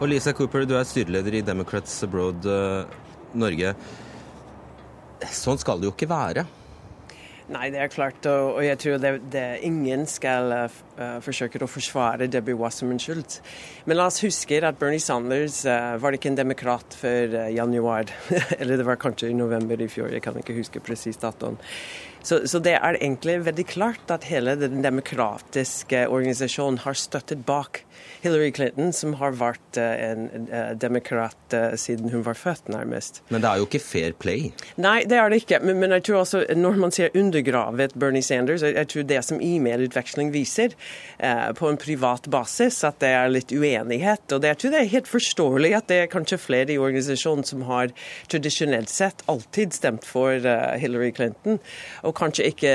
Og 0.02 0.08
Lisa 0.10 0.32
Cooper, 0.34 0.64
du 0.66 0.72
er 0.74 0.82
styreleder 0.82 1.36
i 1.38 1.44
Democrats 1.46 1.92
Abroad 2.02 2.42
uh, 2.50 2.90
Norge. 3.38 3.70
Sånn 5.30 5.60
skal 5.62 5.78
det 5.78 5.86
jo 5.86 5.92
ikke 5.94 6.08
være. 6.10 6.42
Nei, 7.52 7.68
det 7.70 7.78
er 7.84 7.90
klart, 7.92 8.26
og, 8.26 8.58
jeg 8.64 8.80
tror 8.82 8.98
det, 8.98 9.12
det 9.30 9.44
ingen 9.68 10.02
skal 10.10 10.50
uh, 10.64 10.74
forsøke 11.22 11.60
å 11.62 11.70
forsvare 11.70 12.26
Debbie 12.26 12.58
Wasserman 12.58 12.98
Schultz. 13.02 13.38
Men 13.86 14.00
la 14.00 14.08
oss 14.10 14.18
huske 14.24 14.58
at 14.66 14.80
Bernie 14.80 15.02
Sanders 15.02 15.60
uh, 15.70 15.94
var 16.02 16.18
ikke 16.18 16.32
en 16.32 16.38
demokrat 16.40 16.98
før 16.98 17.36
uh, 17.36 17.50
januar. 17.54 18.10
Eller 18.58 18.82
det 18.82 18.88
var 18.88 18.98
kanskje 18.98 19.30
i 19.30 19.38
november 19.38 19.78
i 19.78 19.90
fjor, 19.92 20.10
jeg 20.10 20.24
kan 20.26 20.42
ikke 20.42 20.58
huske 20.58 20.82
presis 20.82 21.22
datoen. 21.22 21.62
Så, 22.22 22.42
så, 22.46 22.60
det 22.62 22.76
er 22.78 22.98
egentlig 23.00 23.40
veldig 23.46 23.66
klart 23.66 24.10
at 24.14 24.28
hele 24.30 24.54
den 24.58 24.82
demokratiske 24.84 26.06
organisasjonen 26.08 26.78
har 26.84 26.98
støttet 26.98 27.42
bak 27.46 27.82
Hillary 28.22 28.52
Clinton, 28.54 28.92
som 28.94 29.16
har 29.18 29.34
vært 29.34 29.78
eh, 29.80 30.02
en 30.12 30.28
uh, 30.46 30.72
demokrat 30.78 31.54
uh, 31.56 31.72
siden 31.78 32.12
hun 32.12 32.22
var 32.22 32.38
født, 32.38 32.68
nærmest. 32.70 33.18
Men 33.34 33.42
det 33.42 33.50
er 33.50 33.58
jo 33.58 33.66
ikke 33.66 33.80
fair 33.82 34.14
play? 34.14 34.52
Nei, 34.78 35.02
det 35.10 35.18
er 35.18 35.32
det 35.32 35.40
ikke. 35.42 35.58
Men, 35.66 35.80
men 35.82 35.94
jeg 35.96 36.04
tror 36.06 36.20
også, 36.22 36.44
når 36.54 36.78
man 36.84 36.94
ser 36.94 37.14
undergravet 37.18 37.96
Bernie 37.98 38.22
Sanders, 38.22 38.62
jeg, 38.62 38.76
jeg 38.78 38.90
tror 38.92 39.08
det 39.10 39.20
som 39.26 39.42
e-mailutveksling 39.42 40.30
viser, 40.34 40.76
eh, 41.18 41.48
på 41.58 41.70
en 41.70 41.80
privat 41.82 42.28
basis, 42.30 42.78
at 42.86 43.00
det 43.02 43.10
er 43.10 43.32
litt 43.32 43.54
uenighet. 43.54 44.24
Og 44.30 44.42
det, 44.42 44.54
jeg 44.54 44.60
tror 44.62 44.74
det 44.76 44.82
er 44.84 44.92
helt 44.94 45.10
forståelig 45.10 45.74
at 45.80 45.90
det 45.90 46.00
er 46.04 46.12
kanskje 46.14 46.40
flere 46.42 46.76
i 46.76 46.78
organisasjonen 46.78 47.46
som 47.46 47.66
har 47.66 47.90
tradisjonelt 48.30 48.92
sett 48.92 49.26
alltid 49.30 49.74
stemt 49.74 50.06
for 50.06 50.38
Hillary 50.78 51.10
Clinton, 51.16 51.58
og 52.06 52.11
kanskje 52.16 52.48
ikke 52.52 52.72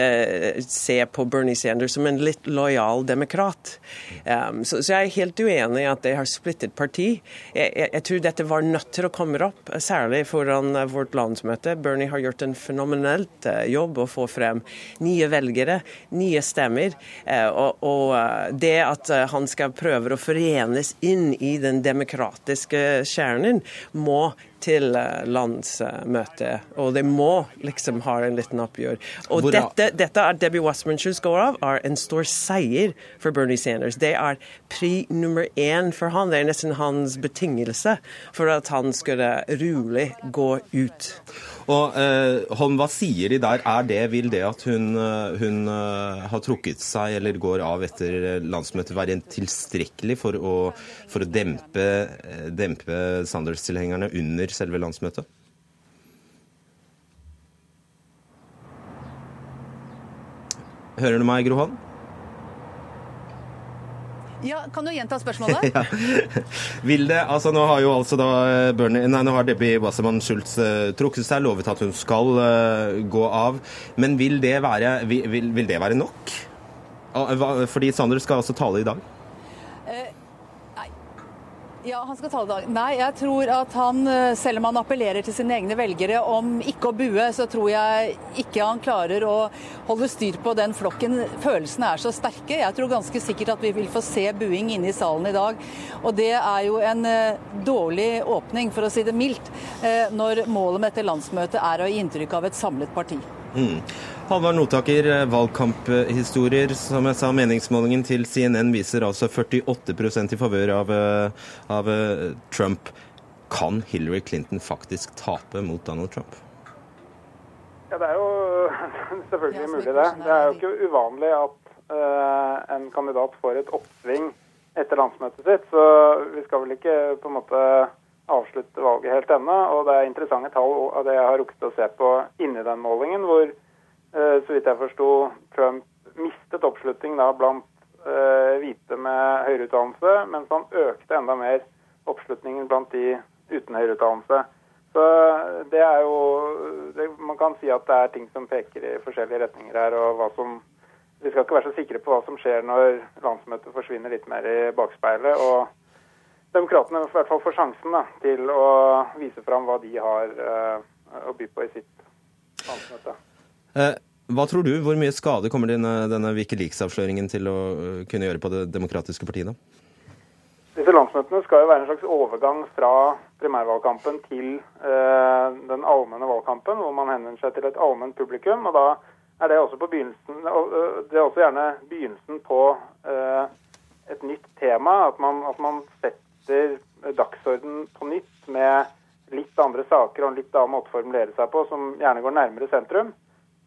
se 0.63 0.97
på 1.11 1.25
Bernie 1.29 1.57
Sanders 1.57 1.95
som 1.97 2.07
en 2.09 2.19
litt 2.21 2.47
lojal 2.47 3.05
demokrat. 3.07 3.77
Um, 4.25 4.63
så, 4.65 4.81
så 4.81 4.93
jeg 4.93 5.07
er 5.07 5.15
helt 5.17 5.41
uenig 5.41 5.83
i 5.83 5.89
at 5.89 6.03
det 6.05 6.15
har 6.17 6.29
splittet 6.29 6.75
parti. 6.77 7.09
Jeg, 7.53 7.71
jeg, 7.71 7.89
jeg, 7.93 8.03
tror 8.07 8.23
dette 8.25 8.47
var 8.49 8.65
nødt 8.65 8.91
til 8.95 9.07
å 9.07 9.13
komme 9.13 9.41
opp, 9.43 9.71
særlig 9.83 10.23
foran 10.29 10.75
eh, 10.75 10.87
vårt 10.91 11.15
landsmøte. 11.17 11.75
Bernie 11.83 12.09
har 12.11 12.23
gjort 12.23 12.45
en 12.45 12.55
fenomenelt 12.57 13.47
eh, 13.49 13.65
jobb 13.73 14.01
å 14.01 14.07
få 14.09 14.27
frem 14.31 14.63
nye 15.03 15.29
velgere, 15.31 15.79
nye 16.17 16.43
stemmer. 16.45 16.95
Eh, 17.25 17.47
og, 17.47 17.83
og 17.85 18.57
det 18.57 18.77
at 18.85 19.11
han 19.31 19.47
skal 19.49 19.75
prøve 19.77 20.15
å 20.15 20.19
forenes 20.19 20.95
inn 21.05 21.31
i 21.33 21.57
den 21.61 21.83
demokratiske 21.85 22.83
kjernen, 23.07 23.61
må 23.93 24.31
til 24.63 24.95
eh, 24.97 25.25
landsmøtet. 25.25 26.67
Og 26.77 26.93
det 26.97 27.03
må 27.05 27.47
liksom 27.63 28.01
ha 28.07 28.19
en 28.25 28.37
liten 28.39 28.61
oppgjør. 28.63 28.99
Og 29.33 29.49
dette, 29.53 29.89
dette 29.97 30.23
er 30.23 30.39
Debbie 30.39 30.63
Wasserman 30.63 30.97
går 30.97 31.39
av, 31.41 31.59
er 31.63 31.81
en 31.87 31.97
stor 31.99 32.27
seier 32.27 32.93
for 33.19 33.31
Bernie 33.35 33.57
Sanders. 33.57 33.99
Det 34.01 34.13
er 34.15 34.39
pri 34.69 35.07
nummer 35.09 35.47
én 35.55 35.93
for 35.95 36.13
han. 36.15 36.31
Det 36.31 36.41
er 36.41 36.49
nesten 36.49 36.77
hans 36.79 37.17
betingelse 37.21 37.97
for 38.35 38.51
at 38.51 38.71
han 38.73 38.93
skulle 38.93 39.43
rolig 39.61 40.11
gå 40.31 40.49
ut. 40.73 41.13
Og 41.67 41.95
eh, 41.99 42.45
Holm, 42.55 42.77
hva 42.79 42.87
sier 42.87 43.33
de 43.33 43.41
der? 43.43 43.59
Er 43.67 43.87
det, 43.87 43.99
Vil 44.13 44.29
det 44.31 44.43
at 44.47 44.61
hun, 44.69 44.93
eh, 44.95 45.35
hun 45.41 45.65
uh, 45.67 46.23
har 46.31 46.43
trukket 46.43 46.79
seg 46.83 47.17
eller 47.17 47.39
går 47.43 47.63
av 47.65 47.83
etter 47.83 48.39
landsmøtet 48.39 48.95
være 48.95 49.17
tilstrekkelig 49.27 50.15
for 50.21 50.37
å, 50.39 50.53
for 51.11 51.25
å 51.25 51.27
dempe, 51.27 51.87
dempe 52.55 53.01
Sanders-tilhengerne 53.27 54.07
under 54.15 54.55
selve 54.55 54.79
landsmøtet? 54.79 55.27
Hører 60.97 61.19
du 61.21 61.27
meg, 61.27 61.45
Grohan? 61.45 61.75
Ja, 64.45 64.63
Kan 64.73 64.85
du 64.85 64.93
gjenta 64.93 65.17
spørsmålet? 65.19 65.69
ja. 65.75 65.83
Vil 66.85 67.07
det, 67.09 67.19
altså 67.23 67.51
Nå 67.55 67.63
har 67.69 67.81
jo 67.81 67.93
altså 67.95 68.19
da 68.19 68.27
eh, 68.45 68.71
Bernie, 68.77 69.07
nei, 69.09 69.23
nå 69.25 69.33
har 69.33 69.47
Debbie 69.47 69.79
Wassermann 69.81 70.21
Schultz 70.21 70.57
uh, 70.61 70.93
trukket 70.97 71.25
seg, 71.25 71.41
lovet 71.45 71.67
at 71.71 71.81
hun 71.81 71.93
skal 71.95 72.33
uh, 72.37 72.99
gå 73.09 73.25
av. 73.25 73.57
Men 73.97 74.17
vil 74.19 74.37
det 74.43 74.57
være, 74.65 74.99
vil, 75.09 75.51
vil 75.55 75.69
det 75.69 75.81
være 75.81 75.97
nok? 75.97 76.35
Fordi 77.71 77.89
Sander 77.95 78.21
skal 78.21 78.43
altså 78.43 78.53
tale 78.57 78.83
i 78.83 78.85
dag? 78.85 79.01
Ja, 81.87 82.03
han 82.03 82.17
skal 82.17 82.29
tale 82.29 82.47
dag. 82.49 82.65
Nei, 82.67 82.97
jeg 82.99 83.13
tror 83.15 83.49
at 83.61 83.75
han, 83.79 84.01
eh, 84.11 84.33
selv 84.35 84.59
om 84.59 84.65
han 84.67 84.79
appellerer 84.81 85.23
til 85.23 85.31
sine 85.31 85.55
egne 85.55 85.75
velgere 85.79 86.19
om 86.19 86.57
ikke 86.59 86.89
å 86.89 86.95
bue, 86.99 87.27
så 87.31 87.45
tror 87.47 87.69
jeg 87.71 88.17
ikke 88.43 88.65
han 88.65 88.81
klarer 88.83 89.23
å 89.23 89.35
holde 89.87 90.09
styr 90.11 90.35
på 90.43 90.51
den 90.59 90.75
flokken. 90.75 91.15
Følelsene 91.39 91.93
er 91.93 92.03
så 92.03 92.11
sterke. 92.11 92.57
Jeg 92.59 92.75
tror 92.75 92.91
ganske 92.91 93.21
sikkert 93.23 93.53
at 93.53 93.63
vi 93.63 93.71
vil 93.71 93.87
få 93.87 94.03
se 94.03 94.25
buing 94.35 94.73
inne 94.75 94.91
i 94.91 94.97
salen 94.97 95.29
i 95.31 95.35
dag. 95.37 95.63
Og 96.03 96.11
det 96.17 96.33
er 96.35 96.67
jo 96.67 96.75
en 96.83 97.07
uh, 97.07 97.39
dårlig 97.63 98.19
åpning, 98.35 98.73
for 98.75 98.83
å 98.83 98.91
si 98.91 99.07
det 99.07 99.15
mildt, 99.15 99.47
uh, 99.79 100.11
når 100.11 100.43
målet 100.51 100.81
med 100.81 100.91
dette 100.91 101.07
landsmøtet 101.07 101.61
er 101.61 101.85
å 101.85 101.87
gi 101.87 102.03
inntrykk 102.03 102.35
av 102.35 102.51
et 102.51 102.59
samlet 102.65 102.91
parti. 102.91 103.21
Mm. 103.55 103.79
Halvard 104.27 104.55
Notaker, 104.55 105.21
eh, 105.21 105.25
valgkamphistorier. 105.25 106.67
Som 106.75 107.05
jeg 107.07 107.15
sa, 107.15 107.29
meningsmålingen 107.31 108.01
til 108.03 108.25
CNN 108.27 108.73
viser 108.73 109.05
altså 109.07 109.29
48% 109.31 110.33
i 110.35 110.39
favør 110.41 110.71
av, 110.81 110.89
eh, 110.91 111.45
av, 111.71 111.87
eh, 111.87 112.33
Trump. 112.51 112.89
Kan 113.49 113.81
Hillary 113.87 114.19
Clinton 114.19 114.59
faktisk 114.59 115.15
tape 115.15 115.61
mot 115.61 115.85
Donald 115.85 116.11
Trump? 116.11 116.35
Ja, 117.89 117.97
Det 117.97 118.07
er 118.09 118.13
jo 118.15 118.69
selvfølgelig 119.31 119.69
mulig, 119.69 119.93
det. 119.95 120.09
Det 120.19 120.33
er 120.35 120.43
jo 120.47 120.53
ikke 120.57 120.89
uvanlig 120.89 121.31
at 121.31 121.59
uh, 121.89 122.75
en 122.75 122.91
kandidat 122.91 123.31
får 123.41 123.61
et 123.61 123.71
oppsving 123.71 124.33
etter 124.75 124.97
landsmøtet 124.97 125.45
sitt. 125.45 125.63
Så 125.71 125.85
vi 126.35 126.43
skal 126.43 126.65
vel 126.65 126.75
ikke 126.75 127.15
på 127.21 127.31
en 127.31 127.37
måte 127.39 127.61
avslutte 128.27 128.83
valget 128.83 129.13
helt 129.13 129.31
ennå. 129.31 129.55
Og 129.71 129.87
det 129.87 129.95
er 129.95 130.09
interessante 130.09 130.51
tall 130.51 130.91
av 130.91 131.07
det 131.07 131.15
jeg 131.15 131.29
har 131.29 131.39
rukket 131.39 131.63
å 131.63 131.71
se 131.79 131.87
på 131.95 132.11
inni 132.43 132.63
den 132.67 132.83
målingen, 132.83 133.23
hvor 133.23 133.55
så 134.13 134.53
vidt 134.53 134.65
jeg 134.65 134.79
forsto, 134.79 135.07
Trump 135.55 135.83
mistet 136.17 136.63
oppslutning 136.63 137.17
da 137.19 137.31
blant 137.37 137.65
uh, 138.05 138.57
hvite 138.61 138.97
med 138.97 139.47
høyere 139.47 139.67
utdannelse, 139.67 140.13
mens 140.33 140.53
han 140.53 140.67
økte 140.85 141.17
enda 141.17 141.35
mer 141.37 141.65
oppslutningen 142.07 142.69
blant 142.69 142.93
de 142.95 143.17
uten 143.51 143.77
høyere 143.77 143.97
utdannelse. 143.97 144.43
Så 144.95 145.03
det 145.71 145.81
er 145.83 145.99
jo 146.01 146.15
det, 146.95 147.09
Man 147.19 147.37
kan 147.37 147.57
si 147.59 147.69
at 147.69 147.85
det 147.85 147.95
er 147.95 148.13
ting 148.13 148.29
som 148.33 148.47
peker 148.47 148.85
i 148.87 148.99
forskjellige 149.03 149.43
retninger 149.43 149.75
her. 149.75 149.93
og 149.93 150.15
hva 150.17 150.29
som 150.35 150.61
Vi 151.19 151.29
skal 151.29 151.43
ikke 151.43 151.55
være 151.55 151.69
så 151.69 151.75
sikre 151.75 151.99
på 151.99 152.13
hva 152.13 152.21
som 152.25 152.37
skjer 152.37 152.61
når 152.61 152.99
landsmøtet 153.25 153.73
forsvinner 153.73 154.09
litt 154.09 154.27
mer 154.27 154.45
i 154.45 154.71
bakspeilet. 154.71 155.37
og 155.37 155.67
Demokratene 156.53 157.01
i 157.03 157.13
hvert 157.13 157.27
fall 157.27 157.41
får 157.41 157.57
sjansen 157.57 157.91
da, 157.91 158.03
til 158.21 158.49
å 158.49 159.05
vise 159.17 159.41
fram 159.41 159.65
hva 159.65 159.77
de 159.81 159.97
har 159.97 160.29
uh, 160.37 160.77
å 161.27 161.33
by 161.33 161.47
på 161.47 161.65
i 161.65 161.73
sitt 161.73 162.05
landsmøte. 162.69 163.17
Eh, 163.77 163.95
hva 164.33 164.45
tror 164.49 164.63
du, 164.65 164.73
Hvor 164.81 164.97
mye 164.97 165.13
skade 165.13 165.49
kommer 165.53 165.69
denne, 165.69 166.07
denne 166.11 166.33
Wikileaks-avsløringen 166.35 167.29
til 167.29 167.47
å 167.47 167.57
eh, 167.73 168.05
kunne 168.09 168.25
gjøre 168.25 168.41
på 168.41 168.49
Det 168.53 168.63
demokratiske 168.73 169.27
partiet? 169.27 169.53
Disse 170.77 170.93
landsmøtene 170.93 171.41
skal 171.45 171.63
jo 171.63 171.69
være 171.71 171.83
en 171.83 171.87
slags 171.89 172.09
overgang 172.15 172.63
fra 172.77 172.91
primærvalgkampen 173.41 174.19
til 174.27 174.57
eh, 174.57 175.45
den 175.69 175.85
allmenne 175.85 176.29
valgkampen, 176.29 176.81
hvor 176.81 176.93
man 176.93 177.09
henvender 177.13 177.41
seg 177.41 177.55
til 177.55 177.69
et 177.69 177.79
allment 177.81 178.17
publikum. 178.17 178.65
og 178.69 178.75
Da 178.77 178.87
er 179.45 179.53
det 179.53 179.61
også 179.61 179.77
eh, 179.77 180.11
det 181.09 181.17
er 181.17 181.23
også 181.23 181.43
gjerne 181.43 181.67
begynnelsen 181.89 182.41
på 182.45 182.61
eh, 183.09 183.45
et 184.13 184.23
nytt 184.23 184.45
tema. 184.61 185.07
At 185.11 185.21
man, 185.21 185.43
at 185.49 185.61
man 185.61 185.83
setter 186.01 186.77
dagsorden 187.13 187.87
på 187.93 188.09
nytt 188.09 188.49
med 188.49 188.93
litt 189.33 189.59
andre 189.59 189.83
saker 189.89 190.23
og 190.23 190.29
en 190.31 190.37
litt 190.39 190.55
annen 190.55 190.77
måte 190.77 190.89
å 190.89 190.97
formulere 190.99 191.33
seg 191.37 191.49
på, 191.53 191.65
som 191.69 191.95
gjerne 192.01 192.25
går 192.25 192.37
nærmere 192.37 192.69
sentrum. 192.71 193.13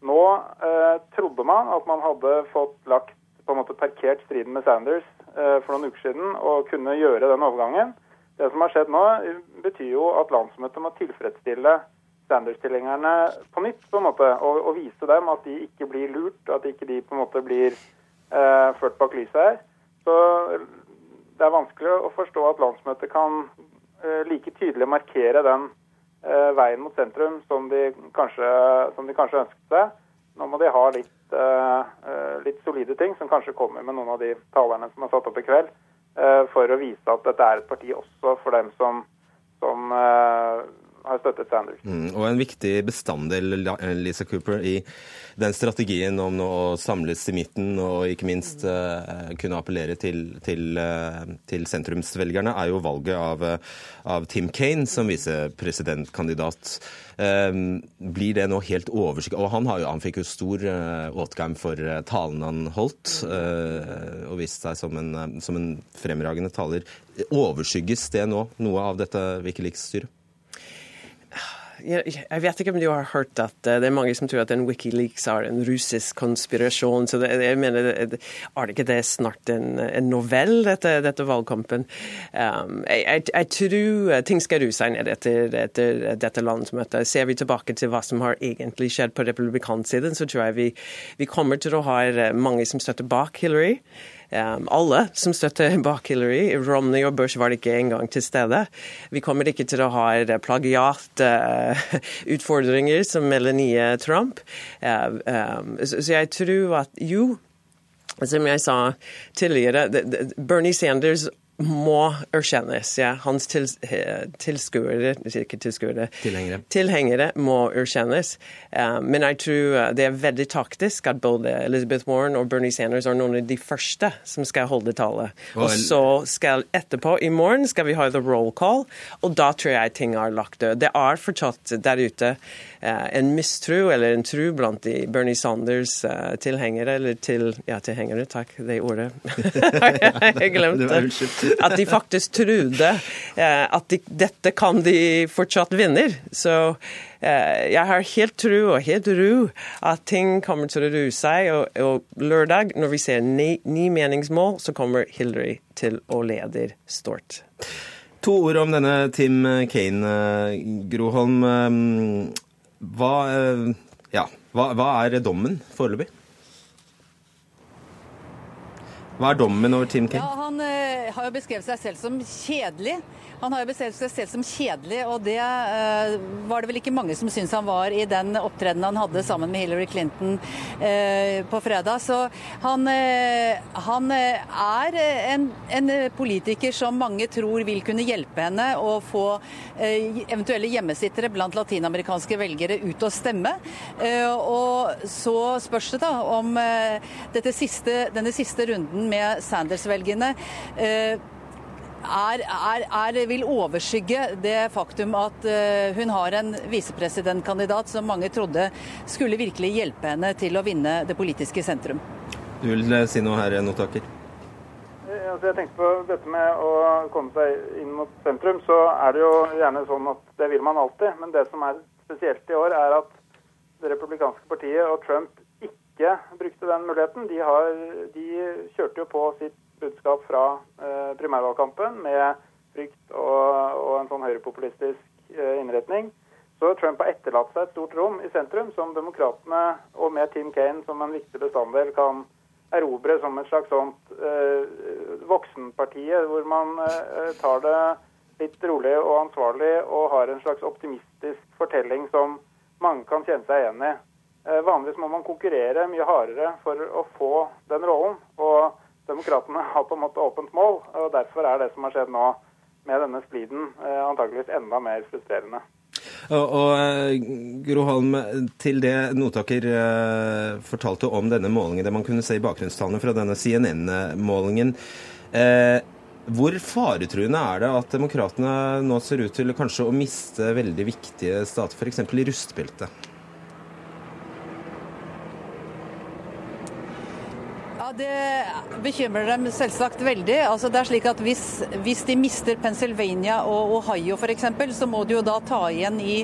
Nå 0.01 0.21
eh, 0.65 0.95
trodde 1.15 1.45
man 1.45 1.69
at 1.75 1.85
man 1.89 2.01
hadde 2.01 2.43
fått 2.53 2.77
lagt 2.89 3.13
på 3.45 3.53
en 3.53 3.61
måte 3.61 3.77
parkert 3.77 4.21
striden 4.25 4.53
med 4.53 4.65
Sanders 4.65 5.05
eh, 5.35 5.57
for 5.65 5.75
noen 5.75 5.91
uker 5.91 6.07
siden 6.07 6.35
og 6.37 6.69
kunne 6.71 6.97
gjøre 6.97 7.29
den 7.29 7.45
overgangen. 7.45 7.93
Det 8.39 8.49
som 8.49 8.63
har 8.63 8.73
skjedd 8.73 8.89
nå, 8.89 9.01
betyr 9.61 9.91
jo 9.91 10.07
at 10.17 10.31
landsmøtet 10.33 10.81
må 10.81 10.93
tilfredsstille 10.97 11.75
Sanders-tilhengerne 12.31 13.13
på 13.53 13.63
nytt 13.65 13.81
på 13.91 13.99
en 13.99 14.07
måte, 14.07 14.29
og, 14.39 14.61
og, 14.63 14.77
vise 14.79 15.09
dem 15.09 15.29
at 15.29 15.43
de 15.45 15.57
ikke 15.67 15.89
blir 15.91 16.13
lurt, 16.13 16.39
at 16.49 16.65
ikke 16.65 16.87
de 16.89 17.01
på 17.03 17.17
en 17.17 17.21
måte 17.21 17.43
blir 17.45 17.75
eh, 17.75 18.69
ført 18.79 18.97
bak 19.01 19.17
lyset 19.17 19.37
her. 19.41 19.59
Så 20.05 20.15
det 21.37 21.45
er 21.45 21.53
vanskelig 21.53 21.91
å 21.91 22.13
forstå 22.15 22.47
at 22.49 22.63
landsmøtet 22.63 23.11
kan 23.11 23.43
eh, 24.01 24.23
like 24.29 24.53
tydelig 24.57 24.87
markere 24.89 25.43
den 25.45 25.69
veien 26.21 26.81
mot 26.81 26.93
sentrum 26.95 27.39
som 27.49 27.69
de, 27.71 27.87
kanskje, 28.13 28.49
som 28.95 29.07
de 29.09 29.15
kanskje 29.17 29.39
ønsket 29.41 29.73
seg. 29.73 29.95
Nå 30.37 30.47
må 30.47 30.59
de 30.61 30.69
ha 30.71 30.83
litt, 30.93 31.33
uh, 31.33 32.37
litt, 32.45 32.59
solide 32.65 32.93
ting, 32.99 33.15
som 33.17 33.29
kanskje 33.31 33.55
kommer 33.57 33.81
med 33.81 33.97
noen 33.97 34.13
av 34.13 34.21
de 34.21 34.35
talerne 34.55 34.91
som 34.93 35.07
er 35.07 35.11
satt 35.11 35.27
opp 35.31 35.39
i 35.41 35.45
kveld, 35.47 35.71
for 36.51 36.67
å 36.67 36.75
vise 36.75 37.07
at 37.07 37.23
dette 37.23 37.45
er 37.47 37.61
et 37.61 37.67
parti 37.69 37.93
også 37.95 38.33
for 38.43 38.51
dem 38.51 38.67
som, 38.75 38.97
som 39.63 39.93
har 41.05 41.21
støttet 41.21 41.49
Sanders. 41.51 41.81
Mm, 41.83 42.09
og 42.13 42.27
en 42.27 42.39
viktig 42.39 42.73
bestanddel 42.87 43.57
Lisa 44.01 44.25
Cooper, 44.27 44.61
i 44.61 44.79
den 45.39 45.53
strategien 45.55 46.19
om 46.19 46.39
å 46.43 46.53
samles 46.79 47.23
i 47.31 47.35
midten 47.35 47.79
og 47.81 48.09
ikke 48.11 48.27
minst 48.27 48.65
uh, 48.67 49.31
kunne 49.39 49.59
appellere 49.61 49.95
til, 49.99 50.35
til, 50.43 50.77
uh, 50.77 51.23
til, 51.49 51.65
sentrumsvelgerne, 51.69 52.53
er 52.57 52.71
jo 52.71 52.81
valget 52.83 53.17
av, 53.17 53.45
uh, 53.45 53.79
av 54.15 54.27
Tim 54.31 54.51
Kane 54.53 54.87
som 54.89 55.09
visepresidentkandidat. 55.11 56.77
blir 57.21 58.33
det 58.33 58.47
nå 58.49 58.57
helt 58.65 58.89
oversikt... 58.89 59.35
Og 59.37 59.51
han, 59.53 59.67
jo, 59.67 59.85
han, 59.85 60.01
fikk 60.01 60.21
jo 60.21 60.23
stor 60.25 60.63
åtgang 61.21 61.53
for 61.59 61.77
talen 62.09 62.41
han 62.41 62.63
holdt, 62.73 63.19
og 63.27 64.39
viste 64.39 64.71
seg 64.71 64.79
som 64.79 64.97
en, 64.97 65.37
som 65.43 65.59
en 65.59 65.67
fremragende 66.01 66.49
taler. 66.49 66.87
Overskygges 67.29 68.07
det 68.15 68.25
nå, 68.31 68.47
noe 68.57 68.87
av 68.89 68.97
dette 69.03 69.21
Wikileaks-styret? 69.45 70.09
Jeg 71.81 72.41
vet 72.43 72.61
ikke 72.61 72.73
om 72.73 72.79
du 72.81 72.87
har 72.89 73.09
hørt 73.13 73.39
at 73.41 73.67
eh, 73.67 73.79
det 73.81 73.89
er 73.89 73.95
mange 73.95 74.13
som 74.17 74.29
tror 74.29 74.43
at 74.43 74.51
en 74.53 74.65
Wikileaks 74.67 75.27
er 75.31 75.47
en 75.47 75.61
russisk 75.65 76.15
konspirasjon. 76.19 77.07
så 77.07 77.17
det, 77.21 77.31
jeg 77.41 77.57
mener, 77.57 77.89
Er 78.55 78.65
det 78.65 78.75
ikke 78.75 78.87
det 78.87 79.05
snart 79.05 79.49
en, 79.49 79.79
en 79.79 80.09
novell, 80.09 80.63
dette, 80.65 80.99
dette 81.01 81.25
valgkampen? 81.27 81.85
Um, 82.33 82.83
jeg, 82.87 83.03
jeg, 83.07 83.23
jeg, 83.33 83.49
tror 83.57 84.21
ting 84.21 84.41
skal 84.41 84.61
ruse 84.61 84.77
seg 84.81 84.93
ned 84.95 85.09
etter, 85.09 85.53
etter, 85.55 86.15
dette 86.21 86.45
landsmøtet. 86.45 87.07
Ser 87.07 87.25
vi 87.25 87.35
tilbake 87.35 87.73
til 87.73 87.91
hva 87.91 88.03
som 88.05 88.21
har 88.21 88.37
egentlig 88.41 88.91
skjedd 88.93 89.15
på 89.17 89.25
republikansiden, 89.27 90.15
så 90.15 90.29
tror 90.29 90.49
jeg 90.49 90.57
vi, 90.59 90.69
vi 91.17 91.29
kommer 91.29 91.61
til 91.61 91.77
å 91.77 91.85
ha 91.87 92.01
mange 92.33 92.65
som 92.69 92.81
støtter 92.81 93.07
bak 93.07 93.41
Hillary. 93.41 93.79
Um, 94.31 94.63
alle 94.71 95.07
som 95.13 95.33
støtter 95.35 95.77
bak 95.87 96.07
Hillary. 96.07 96.55
Romney 96.55 97.03
og 97.07 97.15
Bush 97.19 97.39
var 97.39 97.49
ikke 97.51 97.79
engang 97.79 98.11
til 98.11 98.23
stede. 98.23 98.65
Vi 99.11 99.19
kommer 99.23 99.47
ikke 99.51 99.65
til 99.67 99.81
å 99.83 99.89
ha 99.91 100.25
plagiatutfordringer 100.45 102.99
uh, 103.03 103.07
som 103.07 103.23
Melanie 103.27 103.97
Trump. 103.99 104.39
Um, 104.79 105.77
så, 105.83 105.99
så 105.99 106.13
jeg 106.15 106.29
tror 106.37 106.75
at 106.85 106.89
jo, 107.01 107.37
som 108.23 108.47
jeg 108.47 108.59
sa 108.63 108.91
tidligere, 109.35 109.89
Bernie 110.37 110.73
Sanders 110.73 111.27
må 111.65 112.13
erkjennes. 112.35 112.93
Ja. 112.99 113.13
Hans 113.23 113.47
tils, 113.51 113.77
tilskuere, 114.41 115.15
ikke 115.27 115.59
tilskuere, 115.61 116.07
tilhengere. 116.21 116.61
tilhengere 116.73 117.29
må 117.39 117.59
erkjennes. 117.77 118.35
Uh, 118.73 118.99
men 119.03 119.25
jeg 119.27 119.39
tror 119.45 119.77
uh, 119.77 119.85
det 119.97 120.07
er 120.07 120.17
veldig 120.23 120.47
taktisk 120.51 121.07
at 121.11 121.21
både 121.23 121.53
Elizabeth 121.65 122.07
Warren 122.09 122.37
og 122.39 122.49
Bernie 122.51 122.73
Sanders 122.73 123.07
er 123.09 123.17
noen 123.17 123.39
av 123.41 123.47
de 123.49 123.57
første 123.59 124.11
som 124.27 124.47
skal 124.47 124.69
holde 124.71 124.95
tale. 124.97 125.29
Og 125.55 125.71
så 125.71 126.01
skal 126.29 126.65
etterpå, 126.75 127.17
i 127.21 127.31
morgen, 127.33 127.67
skal 127.69 127.87
vi 127.87 127.97
ha 127.97 128.09
the 128.11 128.21
roll 128.23 128.51
call, 128.51 128.85
og 129.21 129.37
da 129.39 129.51
tror 129.55 129.75
jeg 129.75 129.95
ting 129.99 130.15
er 130.19 130.33
lagt 130.35 130.61
død. 130.61 130.81
Det 130.83 130.91
er 130.95 131.21
fortsatt 131.21 131.75
der 131.83 132.01
ute 132.01 132.35
en 132.81 133.35
mistro 133.35 133.91
eller 133.93 134.13
en 134.13 134.23
tro 134.25 134.47
blant 134.57 134.81
de 134.81 135.05
Bernie 135.07 135.35
Sanders-tilhengere, 135.37 136.95
eller 136.97 137.13
til, 137.21 137.51
ja, 137.69 137.77
tilhengere, 137.83 138.25
takk, 138.25 138.55
det 138.57 138.79
ordet. 138.81 139.11
jeg 140.41 140.53
glemte 140.55 141.01
at 141.65 141.77
de 141.77 141.85
faktisk 141.85 142.33
trodde 142.41 142.89
eh, 143.35 143.65
at 143.69 143.87
de, 143.93 144.01
dette 144.05 144.53
kan 144.57 144.81
de 144.85 145.27
fortsatt 145.29 145.75
vinne. 145.77 146.07
Så 146.33 146.55
eh, 147.21 147.69
jeg 147.75 147.85
har 147.91 148.09
helt 148.15 148.37
tro 148.41 148.61
og 148.73 148.81
helt 148.89 149.13
ro 149.21 149.31
at 149.93 150.05
ting 150.09 150.39
kommer 150.45 150.71
til 150.71 150.87
å 150.87 150.91
roe 150.93 151.13
seg. 151.13 151.53
Og, 151.53 151.81
og, 151.85 152.05
lørdag, 152.17 152.75
når 152.75 152.93
vi 152.95 153.05
ser 153.05 153.23
ni, 153.25 153.51
ni 153.63 153.89
meningsmål, 153.93 154.57
så 154.63 154.73
kommer 154.77 155.05
Hillary 155.13 155.59
til 155.77 156.01
å 156.09 156.25
lede 156.25 156.71
stort. 156.89 157.43
To 158.25 158.41
ord 158.45 158.57
om 158.61 158.73
denne 158.73 159.09
Tim 159.13 159.43
Kane, 159.69 160.15
Groholm. 160.89 161.41
Hva, 162.81 163.13
ja, 164.09 164.23
hva, 164.57 164.71
hva 164.73 164.87
er 165.05 165.19
dommen 165.21 165.59
foreløpig? 165.75 166.09
Hva 169.21 169.35
er 169.35 169.37
dommen 169.37 169.75
over 169.77 169.85
Tim 169.85 170.07
Kane? 170.09 170.23
Ja, 170.25 170.47
Han 170.47 170.55
uh, 170.57 171.09
har 171.13 171.27
jo 171.27 171.33
beskrevet 171.35 171.67
seg 171.67 171.77
selv 171.77 171.99
som 172.01 172.15
kjedelig. 172.25 172.95
Han 173.41 173.53
har 173.53 173.61
jo 173.61 173.67
beskrevet 173.69 173.93
seg 173.97 174.09
selv 174.13 174.29
som 174.31 174.43
kjedelig, 174.45 175.01
og 175.09 175.21
det 175.25 175.37
uh, 175.37 176.15
var 176.49 176.61
det 176.61 176.69
vel 176.71 176.79
ikke 176.79 176.93
mange 176.93 177.13
som 177.17 177.29
syntes 177.29 177.53
han 177.53 177.67
var 177.67 177.93
i 177.93 178.07
den 178.09 178.33
opptredenen 178.39 178.87
han 178.89 178.97
hadde 179.03 179.21
sammen 179.25 179.53
med 179.53 179.61
Hillary 179.61 179.85
Clinton 179.91 180.39
uh, 180.81 181.37
på 181.51 181.61
fredag. 181.61 182.01
Så 182.01 182.17
han, 182.63 182.89
han 183.85 184.11
er 184.15 184.97
en, 185.35 185.47
en 185.69 185.91
politiker 186.17 186.73
som 186.73 186.97
mange 186.97 187.27
tror 187.29 187.65
vil 187.67 187.83
kunne 187.85 188.05
hjelpe 188.05 188.41
henne 188.41 188.71
å 188.81 188.97
få 189.05 189.25
eventuelle 189.81 190.69
hjemmesittere 190.71 191.29
blant 191.33 191.55
latinamerikanske 191.57 192.37
velgere 192.41 192.79
ut 192.83 193.05
og 193.05 193.13
stemme. 193.13 193.53
Og 194.41 195.05
så 195.09 195.35
spørs 195.63 195.91
det 195.95 196.01
da 196.03 196.11
om 196.37 196.53
dette 197.33 197.53
siste, 197.55 197.97
denne 198.15 198.33
siste 198.35 198.67
runden 198.69 199.10
med 199.11 199.43
Sanders-velgerne 199.45 200.33
eh, 200.79 201.19
er, 202.01 202.41
er, 202.41 202.85
er, 202.87 203.19
vil 203.29 203.43
overskygge 203.45 204.23
det 204.41 204.71
faktum 204.73 205.13
at 205.17 205.45
uh, 205.45 205.97
hun 205.97 206.09
har 206.09 206.37
en 206.39 206.55
visepresidentkandidat 206.71 207.91
som 207.91 208.07
mange 208.07 208.31
trodde 208.33 208.69
skulle 209.05 209.37
virkelig 209.37 209.69
hjelpe 209.75 210.13
henne 210.13 210.33
til 210.39 210.57
å 210.57 210.65
vinne 210.65 211.01
det 211.07 211.17
politiske 211.17 211.63
sentrum. 211.65 212.01
Du 212.61 212.71
vil 212.71 212.85
eh, 212.93 213.07
si 213.09 213.21
noe 213.25 213.37
her, 213.39 213.59
Notaker? 213.65 214.03
Altså, 215.31 215.47
jeg 215.47 215.55
tenkte 215.57 215.77
på 215.79 215.89
dette 216.09 216.29
med 216.29 216.59
å 216.61 216.71
komme 217.13 217.31
seg 217.33 217.79
inn 217.81 217.93
mot 217.95 218.11
sentrum, 218.25 218.59
så 218.67 218.77
er 218.93 219.15
det 219.15 219.23
jo 219.23 219.31
gjerne 219.57 219.85
sånn 219.89 220.09
at 220.11 220.21
det 220.41 220.49
vil 220.51 220.63
man 220.65 220.77
alltid. 220.77 221.15
Men 221.21 221.33
det 221.33 221.47
som 221.49 221.63
er 221.65 221.79
spesielt 222.05 222.51
i 222.51 222.57
år, 222.57 222.75
er 222.75 222.97
at 222.99 223.09
det 223.81 223.93
republikanske 223.93 224.45
partiet 224.51 224.85
og 224.85 225.01
Trump 225.07 225.40
ikke 225.91 226.15
brukte 226.39 226.69
den 226.69 226.87
muligheten. 226.87 227.27
De, 227.27 227.39
har, 227.39 227.69
de 228.15 228.25
kjørte 228.77 229.03
jo 229.03 229.09
på 229.11 229.25
sitt 229.39 229.57
budskap 229.81 230.23
fra 230.27 230.45
eh, 230.81 231.11
primærvalgkampen 231.19 232.01
med 232.03 232.41
frykt 232.75 233.13
og, 233.13 233.77
og 233.81 233.95
en 233.99 234.09
sånn 234.11 234.25
høyrepopulistisk 234.25 235.01
eh, 235.35 235.55
innretning. 235.61 236.11
Så 236.61 236.75
Trump 236.77 237.01
har 237.01 237.09
etterlatt 237.15 237.49
seg 237.55 237.65
et 237.65 237.73
stort 237.73 237.95
rom 237.97 238.19
i 238.21 238.29
sentrum 238.29 238.69
som 238.75 238.93
demokratene, 238.93 239.79
og 239.97 240.13
med 240.13 240.29
Tim 240.33 240.51
Kaine 240.53 240.83
som 240.85 241.01
en 241.01 241.15
viktig 241.15 241.41
bestanddel, 241.41 241.89
kan 241.95 242.21
erobre 242.77 243.17
som 243.19 243.39
et 243.41 243.49
slags 243.49 243.71
sånt 243.73 244.13
eh, 244.21 244.69
voksenpartiet, 245.27 246.27
hvor 246.29 246.45
man 246.47 246.77
eh, 246.85 247.33
tar 247.41 247.65
det 247.65 247.79
litt 248.43 248.63
rolig 248.69 248.93
og 248.99 249.17
ansvarlig 249.25 249.73
og 249.83 250.13
har 250.13 250.31
en 250.31 250.41
slags 250.45 250.63
optimistisk 250.65 251.41
fortelling 251.57 252.07
som 252.13 252.39
mange 252.81 253.05
kan 253.09 253.25
kjenne 253.27 253.45
seg 253.49 253.65
igjen 253.65 253.83
i. 253.89 253.91
Eh, 254.45 254.61
vanligvis 254.65 254.97
må 254.97 255.09
man 255.11 255.25
konkurrere 255.25 255.85
mye 255.91 256.07
hardere 256.07 256.55
for 256.63 256.79
å 256.81 257.03
få 257.17 257.33
den 257.69 257.85
rollen. 257.85 258.17
og 258.37 258.79
Demokratene 259.09 259.65
har 259.73 259.83
på 259.83 259.97
en 259.97 260.03
måte 260.05 260.23
åpent 260.23 260.53
mål, 260.55 260.79
og 260.95 261.11
derfor 261.13 261.45
er 261.45 261.59
det 261.59 261.71
som 261.73 261.85
har 261.85 261.93
skjedd 261.95 262.11
nå 262.13 262.31
med 262.89 263.01
denne 263.03 263.21
spliden, 263.27 263.69
eh, 263.83 264.01
antageligvis 264.05 264.51
enda 264.55 264.79
mer 264.81 265.05
frustrerende. 265.09 265.61
Og, 266.31 266.45
og 266.45 266.69
eh, 266.79 267.15
Gro 267.65 267.85
Holm, 267.85 268.15
til 268.61 268.81
det 268.83 268.95
Notaker 269.17 269.67
eh, 269.67 270.61
fortalte 270.65 271.09
om 271.11 271.29
denne 271.31 271.51
målingen, 271.51 271.85
det 271.85 271.93
man 271.93 272.05
kunne 272.07 272.25
se 272.25 272.39
i 272.39 272.43
bakgrunnstallene 272.43 273.01
fra 273.03 273.13
denne 273.17 273.37
CNN-målingen. 273.37 274.73
Eh, 275.35 275.79
hvor 276.31 276.55
faretruende 276.63 277.39
er 277.51 277.63
det 277.63 277.71
at 277.81 277.95
demokratene 277.97 278.55
nå 278.85 278.99
ser 279.03 279.25
ut 279.25 279.33
til 279.35 279.53
kanskje 279.57 279.87
å 279.89 279.95
miste 279.95 280.51
veldig 280.55 280.85
viktige 280.87 281.41
stater, 281.49 281.77
f.eks. 281.77 282.05
i 282.05 282.27
rustbeltet? 282.29 283.10
Det 288.01 288.81
bekymrer 288.81 289.27
dem 289.29 289.45
selvsagt 289.53 290.01
veldig. 290.03 290.37
Altså, 290.47 290.69
det 290.71 290.79
er 290.79 290.87
slik 290.89 291.07
at 291.09 291.21
hvis, 291.21 291.43
hvis 291.85 292.03
de 292.07 292.15
mister 292.17 292.57
Pennsylvania 292.61 293.41
og 293.47 293.75
Ohio 293.77 294.17
f.eks., 294.17 294.47
så 294.77 294.87
må 294.89 295.03
de 295.05 295.17
jo 295.17 295.23
da 295.25 295.37
ta 295.45 295.61
igjen 295.69 295.99
i 296.01 296.21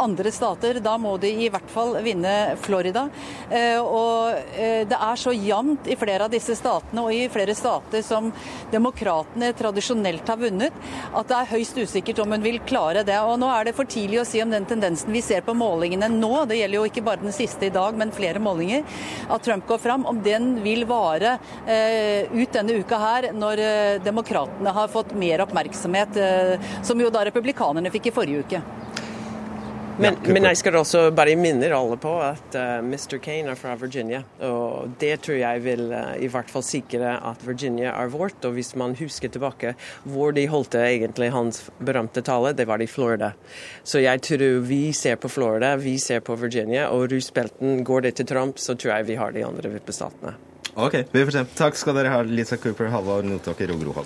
andre 0.00 0.32
stater. 0.34 0.80
Da 0.82 0.96
må 1.00 1.16
de 1.22 1.30
i 1.46 1.50
hvert 1.52 1.70
fall 1.70 1.94
vinne 2.04 2.56
Florida. 2.64 3.06
Eh, 3.50 3.78
og 3.78 4.40
eh, 4.56 4.82
det 4.90 4.98
er 4.98 5.20
så 5.20 5.34
jevnt 5.36 5.90
i 5.90 5.98
flere 6.00 6.26
av 6.26 6.34
disse 6.34 6.56
statene, 6.58 7.04
og 7.04 7.14
i 7.14 7.28
flere 7.32 7.54
stater 7.58 8.02
som 8.06 8.32
demokratene 8.72 9.52
tradisjonelt 9.58 10.26
har 10.30 10.40
vunnet, 10.40 10.82
at 11.14 11.30
det 11.30 11.38
er 11.38 11.52
høyst 11.54 11.78
usikkert 11.78 12.24
om 12.24 12.34
hun 12.34 12.46
vil 12.46 12.60
klare 12.66 13.04
det. 13.06 13.20
Og 13.22 13.38
nå 13.40 13.50
er 13.54 13.68
det 13.68 13.76
for 13.78 13.88
tidlig 13.90 14.22
å 14.22 14.26
si 14.28 14.42
om 14.42 14.50
den 14.50 14.66
tendensen 14.68 15.14
vi 15.14 15.22
ser 15.24 15.46
på 15.46 15.54
målingene 15.56 16.10
nå, 16.10 16.32
det 16.50 16.58
gjelder 16.60 16.80
jo 16.80 16.88
ikke 16.90 17.06
bare 17.06 17.22
den 17.22 17.34
siste 17.34 17.68
i 17.68 17.74
dag, 17.74 17.94
men 17.98 18.14
flere 18.14 18.42
målinger, 18.42 18.82
at 19.30 19.46
Trump 19.46 19.68
går 19.68 19.82
fram, 19.82 20.06
om 20.10 20.18
den 20.24 20.56
vil 20.64 20.86
vare 20.90 21.19
vare 21.20 21.38
eh, 21.66 22.32
ut 22.32 22.52
denne 22.52 22.80
uka 22.80 22.98
her, 22.98 23.30
når 23.32 23.64
eh, 23.64 24.02
demokratene 24.04 24.74
har 24.74 24.92
fått 24.92 25.14
mer 25.18 25.44
oppmerksomhet, 25.46 26.16
eh, 26.16 26.70
som 26.82 27.00
jo 27.00 27.10
da 27.12 27.24
republikanerne 27.28 27.92
fikk 27.92 28.10
i 28.10 28.14
forrige 28.14 28.46
uke. 28.46 28.62
Men, 30.00 30.14
men, 30.24 30.46
jeg 30.48 30.56
skal 30.56 30.78
også 30.78 31.00
bare 31.12 31.34
minne 31.36 31.68
alle 31.76 31.98
på 32.00 32.14
at 32.24 32.54
uh, 32.56 32.78
Mr. 32.80 33.18
Kane 33.20 33.52
er 33.52 33.58
fra 33.58 33.74
Virginia. 33.76 34.22
Og 34.48 34.94
det 35.02 35.18
tror 35.26 35.36
jeg 35.36 35.60
vil 35.60 35.90
uh, 35.92 36.14
i 36.16 36.30
hvert 36.32 36.48
fall 36.48 36.64
sikre 36.64 37.18
at 37.18 37.44
Virginia 37.44 37.92
er 37.92 38.08
vårt. 38.08 38.38
Og 38.48 38.56
hvis 38.56 38.72
man 38.80 38.96
husker 38.96 39.28
tilbake 39.28 39.74
hvor 40.08 40.32
de 40.32 40.46
holdt 40.48 40.78
egentlig 40.80 41.28
hans 41.34 41.66
berømte 41.84 42.24
tale, 42.24 42.54
det 42.56 42.64
var 42.70 42.80
i 42.80 42.88
Florida. 42.88 43.34
Så 43.84 44.00
jeg 44.00 44.24
tror 44.24 44.62
vi 44.64 44.86
ser 44.96 45.20
på 45.20 45.28
Florida, 45.28 45.74
vi 45.76 45.98
ser 46.00 46.24
på 46.24 46.38
Virginia, 46.40 46.88
og 46.88 47.10
rusbelten 47.12 47.84
går 47.84 48.08
det 48.08 48.16
til 48.16 48.32
Trump, 48.32 48.56
så 48.56 48.80
tror 48.80 48.96
jeg 48.96 49.12
vi 49.12 49.20
har 49.20 49.36
de 49.36 49.44
andre 49.44 49.76
vippestatene. 49.76 50.38
Ok, 50.86 50.96
vi 51.12 51.24
får 51.24 51.34
se. 51.34 51.44
Takk 51.58 51.76
skal 51.76 51.98
dere 51.98 52.12
ha, 52.14 52.22
Lisa 52.24 52.56
Cooper, 52.60 52.88
Halvard 52.94 53.28
Notaker 53.28 53.74
og 53.74 53.82
Gro 53.84 54.04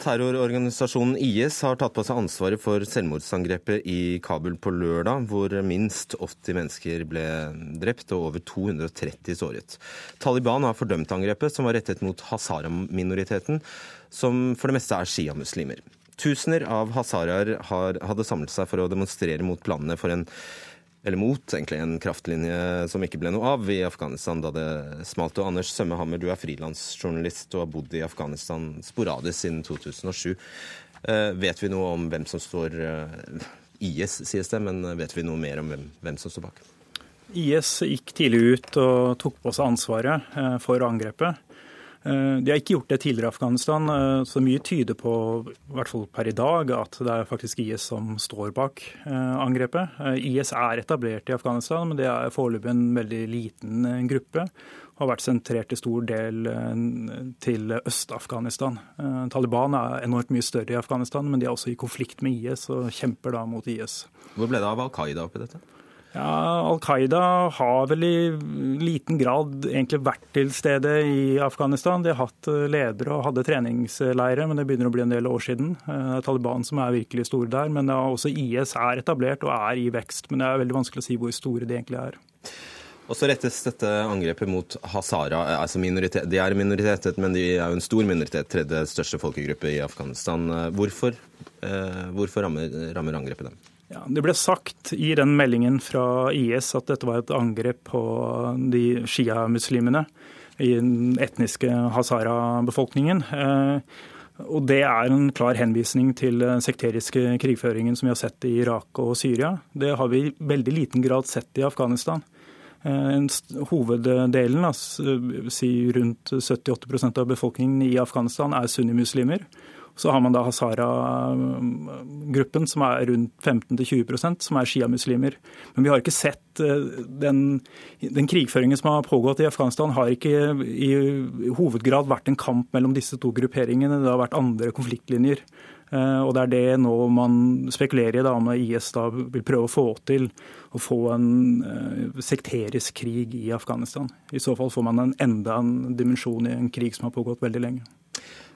Terrororganisasjonen 0.00 1.18
IS 1.20 1.58
har 1.66 1.76
tatt 1.80 1.92
på 1.96 2.02
seg 2.06 2.22
ansvaret 2.22 2.60
for 2.62 2.84
selvmordsangrepet 2.88 3.84
i 3.84 4.16
Kabul 4.24 4.56
på 4.56 4.72
lørdag, 4.72 5.26
hvor 5.28 5.52
minst 5.66 6.16
80 6.16 6.56
mennesker 6.56 7.04
ble 7.10 7.24
drept 7.82 8.14
og 8.16 8.30
over 8.30 8.44
230 8.48 9.36
såret. 9.42 9.76
Taliban 10.22 10.64
har 10.64 10.78
fordømt 10.78 11.12
angrepet, 11.12 11.52
som 11.52 11.68
var 11.68 11.76
rettet 11.76 12.00
mot 12.04 12.24
hazara-minoriteten, 12.30 13.60
som 14.08 14.54
for 14.56 14.70
det 14.70 14.78
meste 14.80 14.96
er 14.96 15.12
sjiamuslimer. 15.12 15.84
Tusener 16.20 16.64
av 16.68 16.92
hazaraer 16.96 17.54
hadde 17.68 18.26
samlet 18.28 18.52
seg 18.52 18.68
for 18.68 18.82
å 18.82 18.90
demonstrere 18.92 19.44
mot 19.44 19.60
planene 19.64 19.96
for 20.00 20.12
en 20.12 20.26
eller 21.02 21.16
mot 21.16 21.54
egentlig 21.54 21.78
en 21.80 21.98
kraftlinje 22.02 22.88
som 22.92 23.04
ikke 23.04 23.20
ble 23.22 23.32
noe 23.32 23.54
av 23.54 23.70
i 23.72 23.78
Afghanistan 23.86 24.42
da 24.44 24.50
det 24.52 24.66
smalt. 25.08 25.38
Og 25.40 25.48
Anders 25.48 25.72
Sømmehammer, 25.72 26.20
du 26.20 26.28
er 26.28 26.40
frilansjournalist 26.40 27.56
og 27.56 27.64
har 27.64 27.70
bodd 27.72 27.96
i 27.96 28.04
Afghanistan 28.04 28.74
sporadisk 28.84 29.46
siden 29.46 29.62
2007. 29.64 30.34
Eh, 31.08 31.30
vet 31.40 31.62
vi 31.62 31.70
noe 31.72 31.94
om 31.94 32.10
hvem 32.12 32.26
som 32.28 32.42
står 32.42 32.76
eh, 32.84 33.46
IS, 33.80 34.20
sies 34.28 34.52
det, 34.52 34.60
men 34.60 34.84
vet 34.98 35.16
vi 35.16 35.24
noe 35.24 35.40
mer 35.40 35.62
om 35.62 35.72
hvem, 35.72 35.88
hvem 36.04 36.20
som 36.20 36.32
står 36.32 36.50
bak? 36.50 36.60
IS 37.32 37.70
gikk 37.86 38.12
tidlig 38.18 38.40
ut 38.42 38.76
og 38.82 39.16
tok 39.22 39.38
på 39.40 39.54
seg 39.54 39.70
ansvaret 39.70 40.34
eh, 40.36 40.56
for 40.60 40.84
angrepet. 40.84 41.40
Eh, 42.02 42.36
de 42.40 42.48
har 42.50 42.60
ikke 42.60 42.78
gjort 42.78 42.88
det 42.88 43.00
tidligere 43.02 43.28
i 43.28 43.34
Afghanistan, 43.34 43.88
eh, 43.92 44.24
så 44.24 44.40
mye 44.40 44.60
tyder 44.64 44.96
på, 44.96 45.12
i 45.52 45.74
hvert 45.76 45.90
fall 45.90 46.06
per 46.08 46.28
i 46.28 46.32
dag, 46.36 46.70
at 46.72 46.96
det 46.96 47.12
er 47.12 47.28
faktisk 47.28 47.60
IS 47.60 47.90
som 47.92 48.14
står 48.16 48.54
bak 48.56 48.80
eh, 49.04 49.34
angrepet. 49.36 49.98
IS 50.16 50.54
er 50.56 50.80
etablert 50.80 51.28
i 51.28 51.36
Afghanistan, 51.36 51.88
men 51.88 52.00
det 52.00 52.08
er 52.08 52.32
foreløpig 52.32 52.72
en 52.72 52.86
veldig 52.96 53.24
liten 53.28 53.90
gruppe. 54.08 54.46
Har 55.00 55.08
vært 55.08 55.24
sentrert 55.24 55.72
i 55.72 55.78
stor 55.80 56.04
del 56.04 56.44
til 57.40 57.72
Øst-Afghanistan. 57.72 58.76
Taliban 59.32 59.72
er 59.72 60.04
enormt 60.04 60.28
mye 60.28 60.44
større 60.44 60.74
i 60.74 60.76
Afghanistan, 60.76 61.24
men 61.24 61.40
de 61.40 61.48
er 61.48 61.54
også 61.54 61.72
i 61.72 61.78
konflikt 61.80 62.20
med 62.20 62.36
IS 62.36 62.66
og 62.68 62.90
kjemper 62.92 63.32
da 63.32 63.46
mot 63.48 63.64
IS. 63.64 64.02
Hvor 64.36 64.50
ble 64.50 64.60
det 64.60 64.68
av 64.68 64.84
Al 64.84 64.92
Qaida 64.92 65.24
oppi 65.24 65.40
dette? 65.40 65.62
Ja, 66.12 66.66
Al 66.66 66.80
Qaida 66.82 67.20
har 67.54 67.86
vel 67.86 68.02
i 68.02 68.16
liten 68.82 69.18
grad 69.20 69.68
egentlig 69.68 70.00
vært 70.02 70.24
til 70.34 70.50
stede 70.54 70.96
i 71.06 71.22
Afghanistan. 71.42 72.02
De 72.02 72.10
har 72.10 72.18
hatt 72.24 72.50
eh, 72.50 72.66
ledere 72.70 73.14
og 73.14 73.28
hadde 73.28 73.44
treningsleirer, 73.46 74.50
men 74.50 74.58
det 74.58 74.66
begynner 74.66 74.90
å 74.90 74.94
bli 74.96 75.04
en 75.04 75.14
del 75.14 75.30
år 75.30 75.46
siden. 75.46 75.76
Det 75.84 75.94
eh, 75.94 76.10
er 76.16 76.26
Taliban 76.26 76.66
som 76.66 76.82
er 76.82 76.96
virkelig 76.98 77.28
store 77.30 77.52
der, 77.52 77.70
men 77.70 77.94
også 77.94 78.32
IS 78.32 78.74
er 78.74 79.04
etablert 79.04 79.46
og 79.46 79.54
er 79.54 79.78
i 79.78 79.86
vekst. 79.94 80.32
Men 80.32 80.42
det 80.42 80.50
er 80.50 80.62
veldig 80.64 80.78
vanskelig 80.80 81.04
å 81.04 81.08
si 81.12 81.20
hvor 81.20 81.34
store 81.36 81.70
de 81.70 81.78
egentlig 81.78 82.02
er. 82.02 82.20
Og 83.10 83.18
så 83.18 83.26
rettes 83.30 83.62
dette 83.66 83.88
angrepet 84.02 84.50
mot 84.50 84.80
hazara. 84.90 85.44
Eh, 85.46 85.62
altså. 85.62 85.78
De 86.26 86.42
er 86.42 86.58
minoritet, 86.58 87.10
men 87.22 87.38
de 87.38 87.52
er 87.52 87.68
jo 87.68 87.78
en 87.78 87.86
stor 87.86 88.02
minoritet, 88.02 88.50
tredje 88.50 88.82
største 88.90 89.22
folkegruppe 89.22 89.76
i 89.76 89.82
Afghanistan. 89.86 90.74
Hvorfor, 90.74 91.14
hvorfor 92.18 92.48
rammer, 92.48 92.80
rammer 92.98 93.22
angrepet 93.22 93.52
dem? 93.52 93.60
Ja, 93.90 94.04
det 94.06 94.22
ble 94.22 94.34
sagt 94.38 94.92
i 94.94 95.14
den 95.18 95.32
meldingen 95.38 95.80
fra 95.82 96.30
IS 96.30 96.68
at 96.78 96.86
dette 96.92 97.08
var 97.08 97.24
et 97.24 97.32
angrep 97.34 97.82
på 97.90 98.02
de 98.70 99.02
sjiamuslimene. 99.10 100.06
i 100.60 100.74
den 100.76 101.16
etniske 101.16 101.70
hazara-befolkningen. 101.94 103.22
Og 104.40 104.66
Det 104.66 104.82
er 104.82 105.08
en 105.08 105.30
klar 105.32 105.56
henvisning 105.56 106.14
til 106.16 106.38
den 106.40 106.60
sekteriske 106.60 107.38
krigføringen 107.40 107.96
som 107.96 108.06
vi 108.06 108.12
har 108.14 108.20
sett 108.20 108.44
i 108.44 108.60
Irak 108.60 108.98
og 108.98 109.16
Syria. 109.16 109.58
Det 109.72 109.96
har 109.96 110.08
vi 110.08 110.26
i 110.26 110.34
veldig 110.38 110.72
liten 110.72 111.02
grad 111.02 111.26
sett 111.26 111.58
i 111.58 111.64
Afghanistan. 111.64 112.22
Hoveddelen, 113.70 114.64
si 115.52 115.92
rundt 115.92 116.32
78% 116.32 117.18
av 117.18 117.26
befolkningen 117.26 117.82
i 117.82 117.98
Afghanistan, 118.00 118.52
er 118.56 118.66
sunnimuslimer. 118.66 119.44
Så 120.00 120.08
har 120.14 120.20
man 120.24 120.32
da 120.32 120.40
Hazara-gruppen, 120.46 122.64
som 122.70 122.80
er 122.86 123.02
rundt 123.10 123.34
15-20% 123.44 124.46
som 124.46 124.56
er 124.56 124.68
sjiamuslimer. 124.68 125.32
Men 125.74 125.84
vi 125.84 125.90
har 125.92 125.98
ikke 126.00 126.14
sett 126.14 126.60
eh, 126.64 126.84
den, 127.20 127.38
den, 128.00 128.26
krigføringen 128.30 128.78
som 128.80 128.88
har 128.94 129.08
pågått 129.08 129.42
i 129.44 129.50
Afghanistan, 129.50 129.96
har 129.96 130.06
ikke 130.14 130.34
i 130.64 130.92
hovedgrad 131.58 132.04
vært 132.08 132.26
en 132.32 132.40
kamp 132.40 132.66
mellom 132.76 132.92
disse 132.96 133.16
to 133.20 133.28
grupperingene. 133.36 134.00
Det 134.00 134.08
har 134.08 134.22
vært 134.22 134.40
andre 134.40 134.68
konfliktlinjer. 134.76 135.38
Eh, 135.90 136.20
og 136.22 136.34
Det 136.34 136.42
er 136.42 136.50
det 136.54 136.80
nå 136.80 136.94
man 137.12 137.34
spekulerer 137.74 138.20
i, 138.20 138.24
da, 138.24 138.32
om 138.38 138.50
IS 138.54 138.92
da 138.96 139.08
vil 139.12 139.44
prøve 139.44 139.66
å 139.66 139.72
få 139.72 139.86
til 140.06 140.30
å 140.70 140.78
få 140.78 141.00
en 141.16 141.30
uh, 141.66 142.20
sekterisk 142.22 143.00
krig 143.02 143.34
i 143.34 143.50
Afghanistan. 143.50 144.06
I 144.30 144.38
så 144.38 144.54
fall 144.54 144.70
får 144.70 144.84
man 144.86 145.02
en 145.02 145.14
enda 145.18 145.56
en 145.58 145.96
dimensjon 145.98 146.46
i 146.46 146.54
en 146.54 146.68
krig 146.70 146.94
som 146.94 147.08
har 147.08 147.16
pågått 147.16 147.42
veldig 147.42 147.62
lenge. 147.64 147.82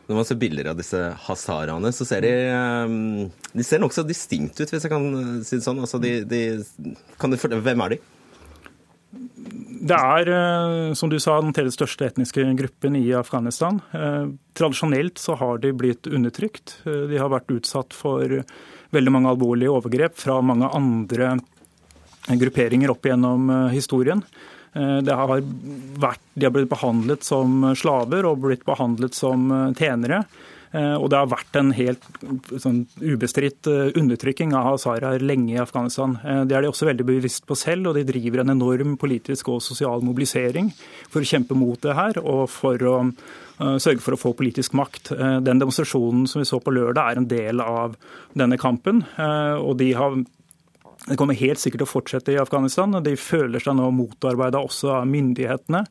Når 0.04 0.18
man 0.18 0.26
ser 0.28 0.40
bilder 0.40 0.68
av 0.72 0.80
disse 0.80 0.98
hazaraene, 1.26 1.92
så 1.96 2.04
ser 2.08 2.26
de, 2.26 2.32
um, 2.52 3.30
de 3.54 3.64
ser 3.64 3.80
nokså 3.80 4.04
distinkt 4.04 4.58
ut, 4.60 4.68
hvis 4.68 4.84
jeg 4.84 4.92
kan 4.92 5.06
uh, 5.14 5.38
si 5.46 5.56
det 5.56 5.64
sånn. 5.64 5.80
Altså, 5.80 6.00
de, 6.02 6.18
de, 6.28 6.42
du, 6.60 7.38
hvem 7.64 7.84
er 7.86 7.94
de? 7.94 8.00
Det 9.84 9.96
er, 9.96 10.28
uh, 10.28 10.92
som 10.98 11.08
du 11.12 11.16
sa, 11.22 11.38
den 11.40 11.56
tredje 11.56 11.76
største 11.78 12.10
etniske 12.10 12.44
gruppen 12.60 13.00
i 13.00 13.06
Afghanistan. 13.16 13.80
Tradisjonelt 14.56 15.22
så 15.22 15.38
har 15.40 15.64
de 15.64 15.72
blitt 15.72 16.10
undertrykt. 16.10 16.82
De 16.84 17.20
har 17.20 17.32
vært 17.32 17.56
utsatt 17.56 17.96
for 17.96 18.42
veldig 18.94 19.12
mange 19.12 19.32
alvorlige 19.32 19.72
overgrep 19.72 20.20
fra 20.20 20.38
mange 20.44 20.68
andre 20.76 21.34
grupperinger 22.28 22.92
opp 22.92 23.06
gjennom 23.06 23.50
historien. 23.72 24.22
Eh, 24.74 25.14
har 25.14 25.44
vært, 26.02 26.24
de 26.34 26.48
har 26.48 26.54
blitt 26.54 26.72
behandlet 26.72 27.22
som 27.26 27.62
slaver 27.78 28.26
og 28.26 28.42
blitt 28.42 28.66
behandlet 28.66 29.14
som 29.14 29.46
eh, 29.54 29.70
tjenere. 29.78 30.24
Eh, 30.74 30.96
og 30.98 31.06
det 31.12 31.20
har 31.20 31.30
vært 31.30 31.58
en 31.60 31.70
helt 31.76 32.08
sånn, 32.58 32.80
ubestridt 32.98 33.70
undertrykking 33.70 34.56
av 34.58 34.72
hazaraer 34.72 35.22
lenge 35.22 35.54
i 35.54 35.62
Afghanistan. 35.62 36.16
Det 36.48 36.56
er 36.56 36.66
de 36.66 36.72
også 36.72 36.90
veldig 36.90 37.06
bevisst 37.06 37.46
på 37.46 37.54
selv, 37.58 37.92
og 37.92 38.00
de 38.00 38.06
driver 38.08 38.42
en 38.42 38.56
enorm 38.56 38.98
politisk 38.98 39.52
og 39.54 39.62
sosial 39.62 40.02
mobilisering 40.02 40.72
for 41.06 41.22
å 41.22 41.30
kjempe 41.30 41.54
mot 41.58 41.78
det 41.78 41.94
her 41.94 42.18
og 42.24 42.48
for 42.50 42.90
å 42.90 42.98
sørge 43.54 44.02
for 44.02 44.16
å 44.16 44.18
få 44.18 44.32
politisk 44.34 44.74
makt. 44.74 45.12
Den 45.46 45.60
demonstrasjonen 45.62 46.24
som 46.26 46.40
vi 46.42 46.48
så 46.48 46.58
på 46.58 46.74
lørdag 46.74 47.12
er 47.12 47.20
en 47.20 47.28
del 47.30 47.62
av 47.62 47.94
denne 48.34 48.58
kampen. 48.58 49.04
og 49.14 49.76
de 49.78 49.92
har 49.94 50.16
det 51.04 51.18
kommer 51.20 51.36
helt 51.36 51.60
sikkert 51.60 51.82
til 51.82 51.88
å 51.88 51.92
fortsette 51.92 52.32
i 52.32 52.40
Afghanistan. 52.40 52.94
og 52.96 53.04
De 53.04 53.16
føler 53.20 53.60
seg 53.60 53.76
nå 53.76 53.90
motarbeida 53.92 54.62
også 54.64 54.94
av 55.00 55.08
myndighetene 55.10 55.84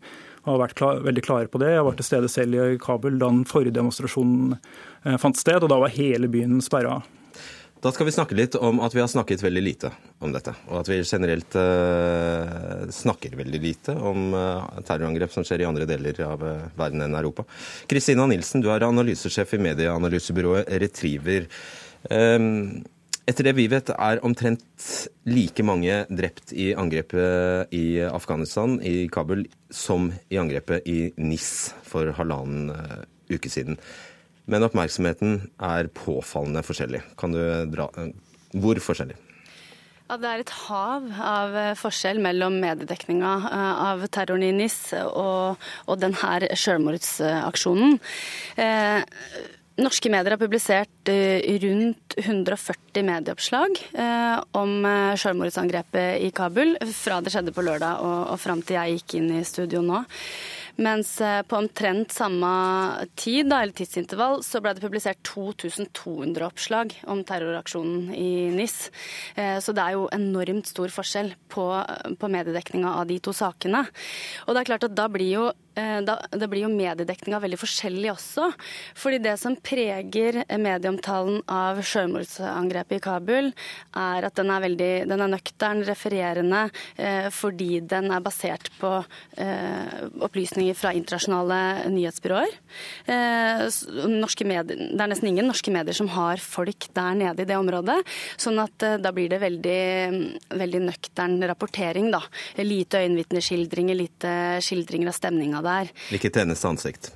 og 0.43 0.49
har 0.49 0.61
vært 0.65 0.77
klar, 0.79 1.01
veldig 1.05 1.23
klare 1.23 1.51
på 1.51 1.59
det. 1.61 1.71
Jeg 1.75 1.83
var 1.87 1.97
til 1.99 2.07
stede 2.07 2.29
selv 2.31 2.57
i 2.59 2.79
Kabul 2.81 3.19
da 3.19 3.29
den 3.31 3.45
forrige 3.47 3.77
demonstrasjonen 3.77 4.57
eh, 4.57 5.19
fant 5.21 5.39
sted, 5.39 5.61
og 5.63 5.69
da 5.71 5.77
var 5.79 5.93
hele 5.93 6.27
byen 6.31 6.57
sperra. 6.65 6.97
Da 7.83 7.91
skal 7.91 8.07
vi 8.07 8.13
snakke 8.15 8.35
litt 8.35 8.55
om 8.55 8.79
at 8.83 8.93
vi 8.95 9.01
har 9.03 9.09
snakket 9.11 9.41
veldig 9.43 9.63
lite 9.63 9.89
om 10.23 10.31
dette. 10.31 10.53
Og 10.71 10.77
at 10.79 10.87
vi 10.87 11.01
generelt 11.03 11.55
uh, 11.59 12.85
snakker 12.95 13.35
veldig 13.35 13.59
lite 13.59 13.95
om 13.99 14.29
uh, 14.31 14.63
terrorangrep 14.87 15.33
som 15.33 15.43
skjer 15.43 15.65
i 15.65 15.67
andre 15.67 15.87
deler 15.89 16.21
av 16.23 16.45
uh, 16.47 16.61
verden 16.79 17.03
enn 17.03 17.17
Europa. 17.19 17.43
Kristina 17.91 18.23
Nilsen, 18.31 18.63
du 18.63 18.69
er 18.71 18.87
analysesjef 18.87 19.57
i 19.57 19.59
medieanalysebyrået 19.65 20.71
Retriever. 20.79 21.49
Um, 22.07 22.85
etter 23.29 23.47
det 23.47 23.55
vi 23.57 23.67
vet, 23.71 23.89
er 23.93 24.21
omtrent 24.25 24.87
like 25.29 25.63
mange 25.65 26.03
drept 26.11 26.53
i 26.55 26.71
angrepet 26.75 27.71
i 27.75 28.01
Afghanistan, 28.05 28.77
i 28.83 29.07
Kabul, 29.11 29.45
som 29.71 30.11
i 30.29 30.39
angrepet 30.41 30.87
i 30.89 31.13
NIS 31.17 31.73
for 31.87 32.11
halvannen 32.17 32.73
eh, 32.73 33.03
uke 33.35 33.51
siden. 33.51 33.79
Men 34.51 34.65
oppmerksomheten 34.67 35.37
er 35.63 35.91
påfallende 35.95 36.65
forskjellig. 36.67 37.03
Kan 37.19 37.35
du 37.35 37.43
dra 37.71 37.87
eh, 37.97 38.11
Hvor 38.59 38.79
forskjellig? 38.83 39.15
Ja, 40.09 40.17
Det 40.19 40.29
er 40.29 40.43
et 40.43 40.55
hav 40.67 41.07
av 41.15 41.55
eh, 41.55 41.73
forskjell 41.79 42.19
mellom 42.21 42.59
mediedekninga 42.59 43.33
av 43.87 44.03
terroren 44.11 44.43
i 44.43 44.51
NIS 44.51 44.77
og, 44.99 45.63
og 45.87 45.99
denne 46.03 46.51
selvmordsaksjonen. 46.59 47.99
Eh, 48.59 48.99
Norske 49.73 50.05
medier 50.13 50.35
har 50.35 50.37
publisert 50.37 51.09
eh, 51.09 51.41
rundt 51.63 52.13
140 52.19 53.05
medieoppslag 53.07 53.79
eh, 53.97 54.35
om 54.53 54.85
eh, 54.85 55.15
selvmordsangrepet 55.17 56.21
i 56.21 56.29
Kabul 56.35 56.75
fra 56.93 57.17
det 57.25 57.33
skjedde 57.33 57.55
på 57.55 57.63
lørdag 57.65 58.03
og, 58.05 58.19
og 58.35 58.37
fram 58.41 58.61
til 58.61 58.77
jeg 58.77 58.99
gikk 58.99 59.15
inn 59.17 59.31
i 59.39 59.41
studio 59.47 59.81
nå. 59.81 60.03
Mens 60.77 61.15
på 61.21 61.57
omtrent 61.57 62.13
samme 62.13 62.49
tid, 63.13 63.45
eller 63.45 63.73
tidsintervall, 63.77 64.39
så 64.41 64.57
ble 64.57 64.71
det 64.73 64.81
publisert 64.81 65.19
2200 65.29 66.47
oppslag 66.47 66.95
om 67.13 67.21
terroraksjonen 67.29 68.07
i 68.17 68.49
NIS. 68.49 68.79
Så 69.37 69.75
det 69.77 69.83
er 69.83 69.93
jo 69.93 70.07
enormt 70.17 70.71
stor 70.71 70.89
forskjell 70.95 71.29
på, 71.53 71.67
på 72.17 72.31
mediedekninga 72.33 72.95
av 73.03 73.05
de 73.05 73.19
to 73.21 73.35
sakene. 73.37 73.83
Og 74.47 74.57
det 74.57 74.63
er 74.63 74.71
klart 74.71 74.87
at 74.89 74.97
da 74.97 75.05
blir 75.13 75.29
jo 75.29 75.45
det 75.73 76.47
blir 76.51 76.65
jo 76.65 76.71
mediedekninga 76.71 77.39
veldig 77.43 77.59
forskjellig 77.61 78.11
også. 78.13 78.49
Fordi 78.99 79.21
det 79.23 79.35
som 79.41 79.55
preger 79.57 80.43
medieomtalen 80.61 81.41
av 81.49 81.81
selvmordsangrepet 81.87 82.99
i 82.99 83.03
Kabul, 83.03 83.51
er 83.97 84.27
at 84.27 84.37
den 84.37 84.51
er 84.53 84.63
veldig 84.63 84.91
den 85.09 85.23
er 85.23 85.31
nøktern, 85.31 85.83
refererende, 85.87 86.65
eh, 86.97 87.29
fordi 87.33 87.79
den 87.89 88.11
er 88.13 88.23
basert 88.23 88.69
på 88.79 88.91
eh, 89.37 90.03
opplysninger 90.23 90.77
fra 90.77 90.93
internasjonale 90.95 91.89
nyhetsbyråer. 91.93 92.57
Eh, 93.07 93.65
medier, 94.43 94.77
det 94.77 95.01
er 95.01 95.11
nesten 95.11 95.29
ingen 95.29 95.47
norske 95.49 95.71
medier 95.73 95.95
som 95.95 96.09
har 96.13 96.41
folk 96.41 96.89
der 96.95 97.17
nede 97.19 97.43
i 97.43 97.49
det 97.49 97.57
området. 97.59 97.99
Sånn 98.41 98.59
at 98.63 98.85
eh, 98.85 98.99
da 99.01 99.13
blir 99.15 99.31
det 99.31 99.41
veldig, 99.43 99.81
veldig 100.53 100.83
nøktern 100.87 101.39
rapportering, 101.49 102.11
da. 102.13 102.21
Lite 102.63 103.03
øyenvitneskildringer, 103.03 103.97
lite 103.97 104.33
skildringer 104.63 105.11
av 105.11 105.17
stemninga 105.17 105.62
der. 105.65 105.91
Ikke 106.15 106.31
et 106.31 106.39
eneste 106.43 106.69
ansikt? 106.69 107.11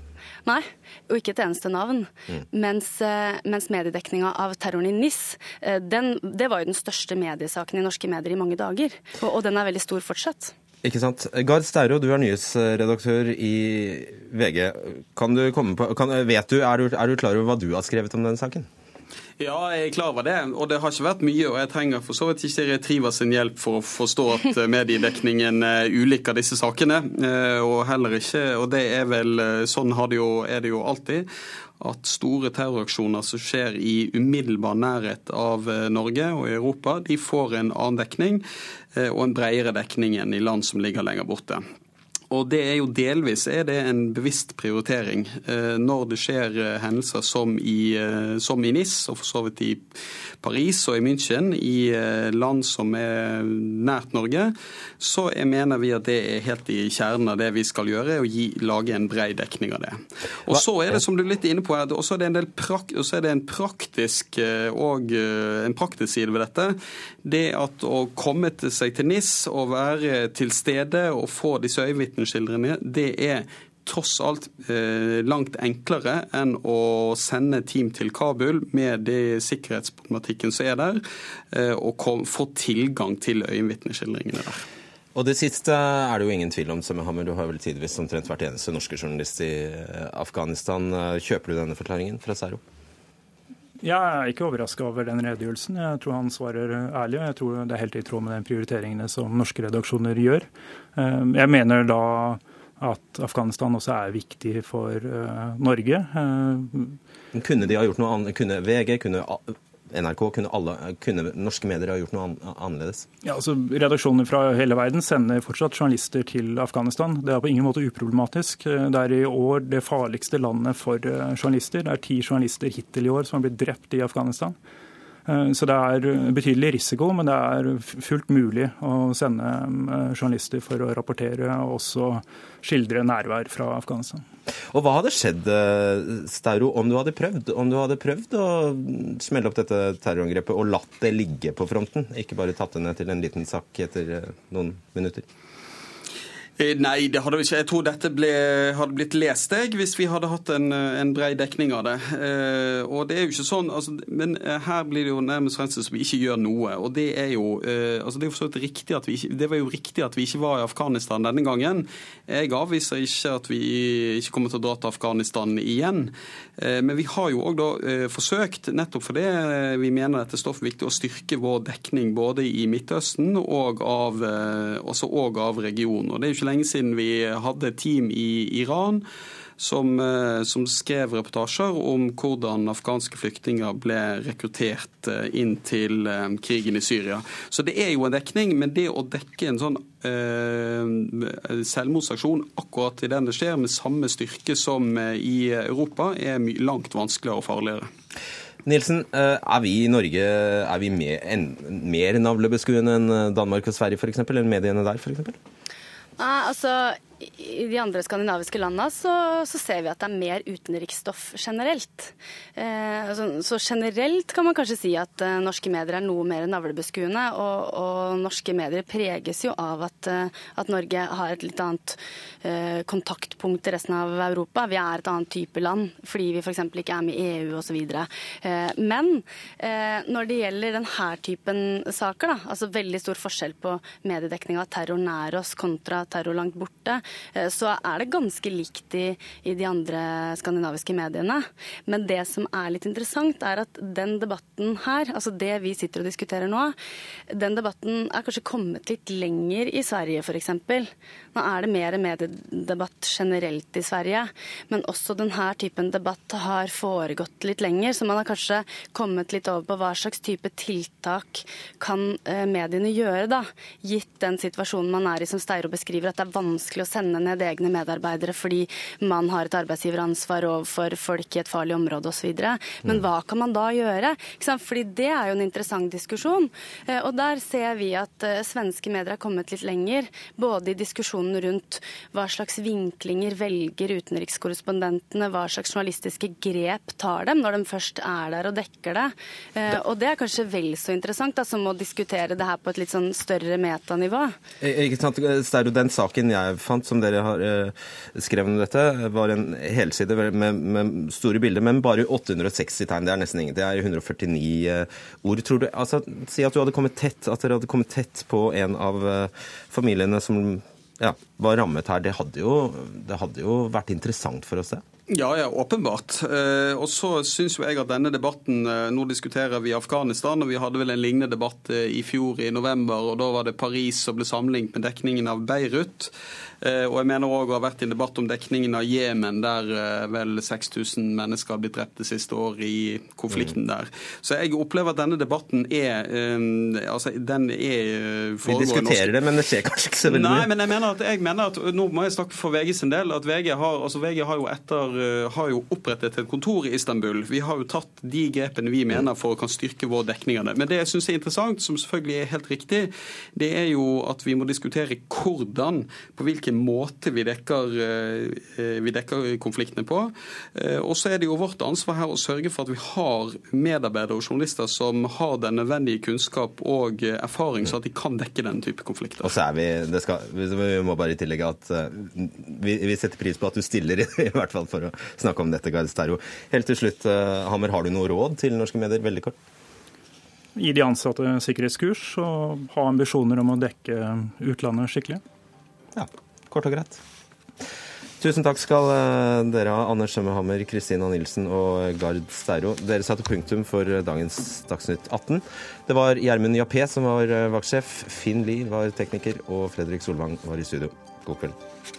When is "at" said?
24.33-24.47, 31.85-32.09, 55.95-56.05, 67.57-67.87, 102.77-103.21, 158.97-159.05, 160.07-160.17, 163.37-163.51, 209.89-209.99, 214.99-215.23, 219.87-220.09, 220.61-220.69, 243.63-243.81, 266.11-266.19, 277.97-278.25, 306.47-306.55, 307.27-307.43, 317.79-317.87, 334.95-334.97, 340.97-341.05, 341.53-341.61, 343.13-343.29, 354.09-354.23, 362.67-362.73, 367.79-367.87, 371.53-371.71, 373.49-373.57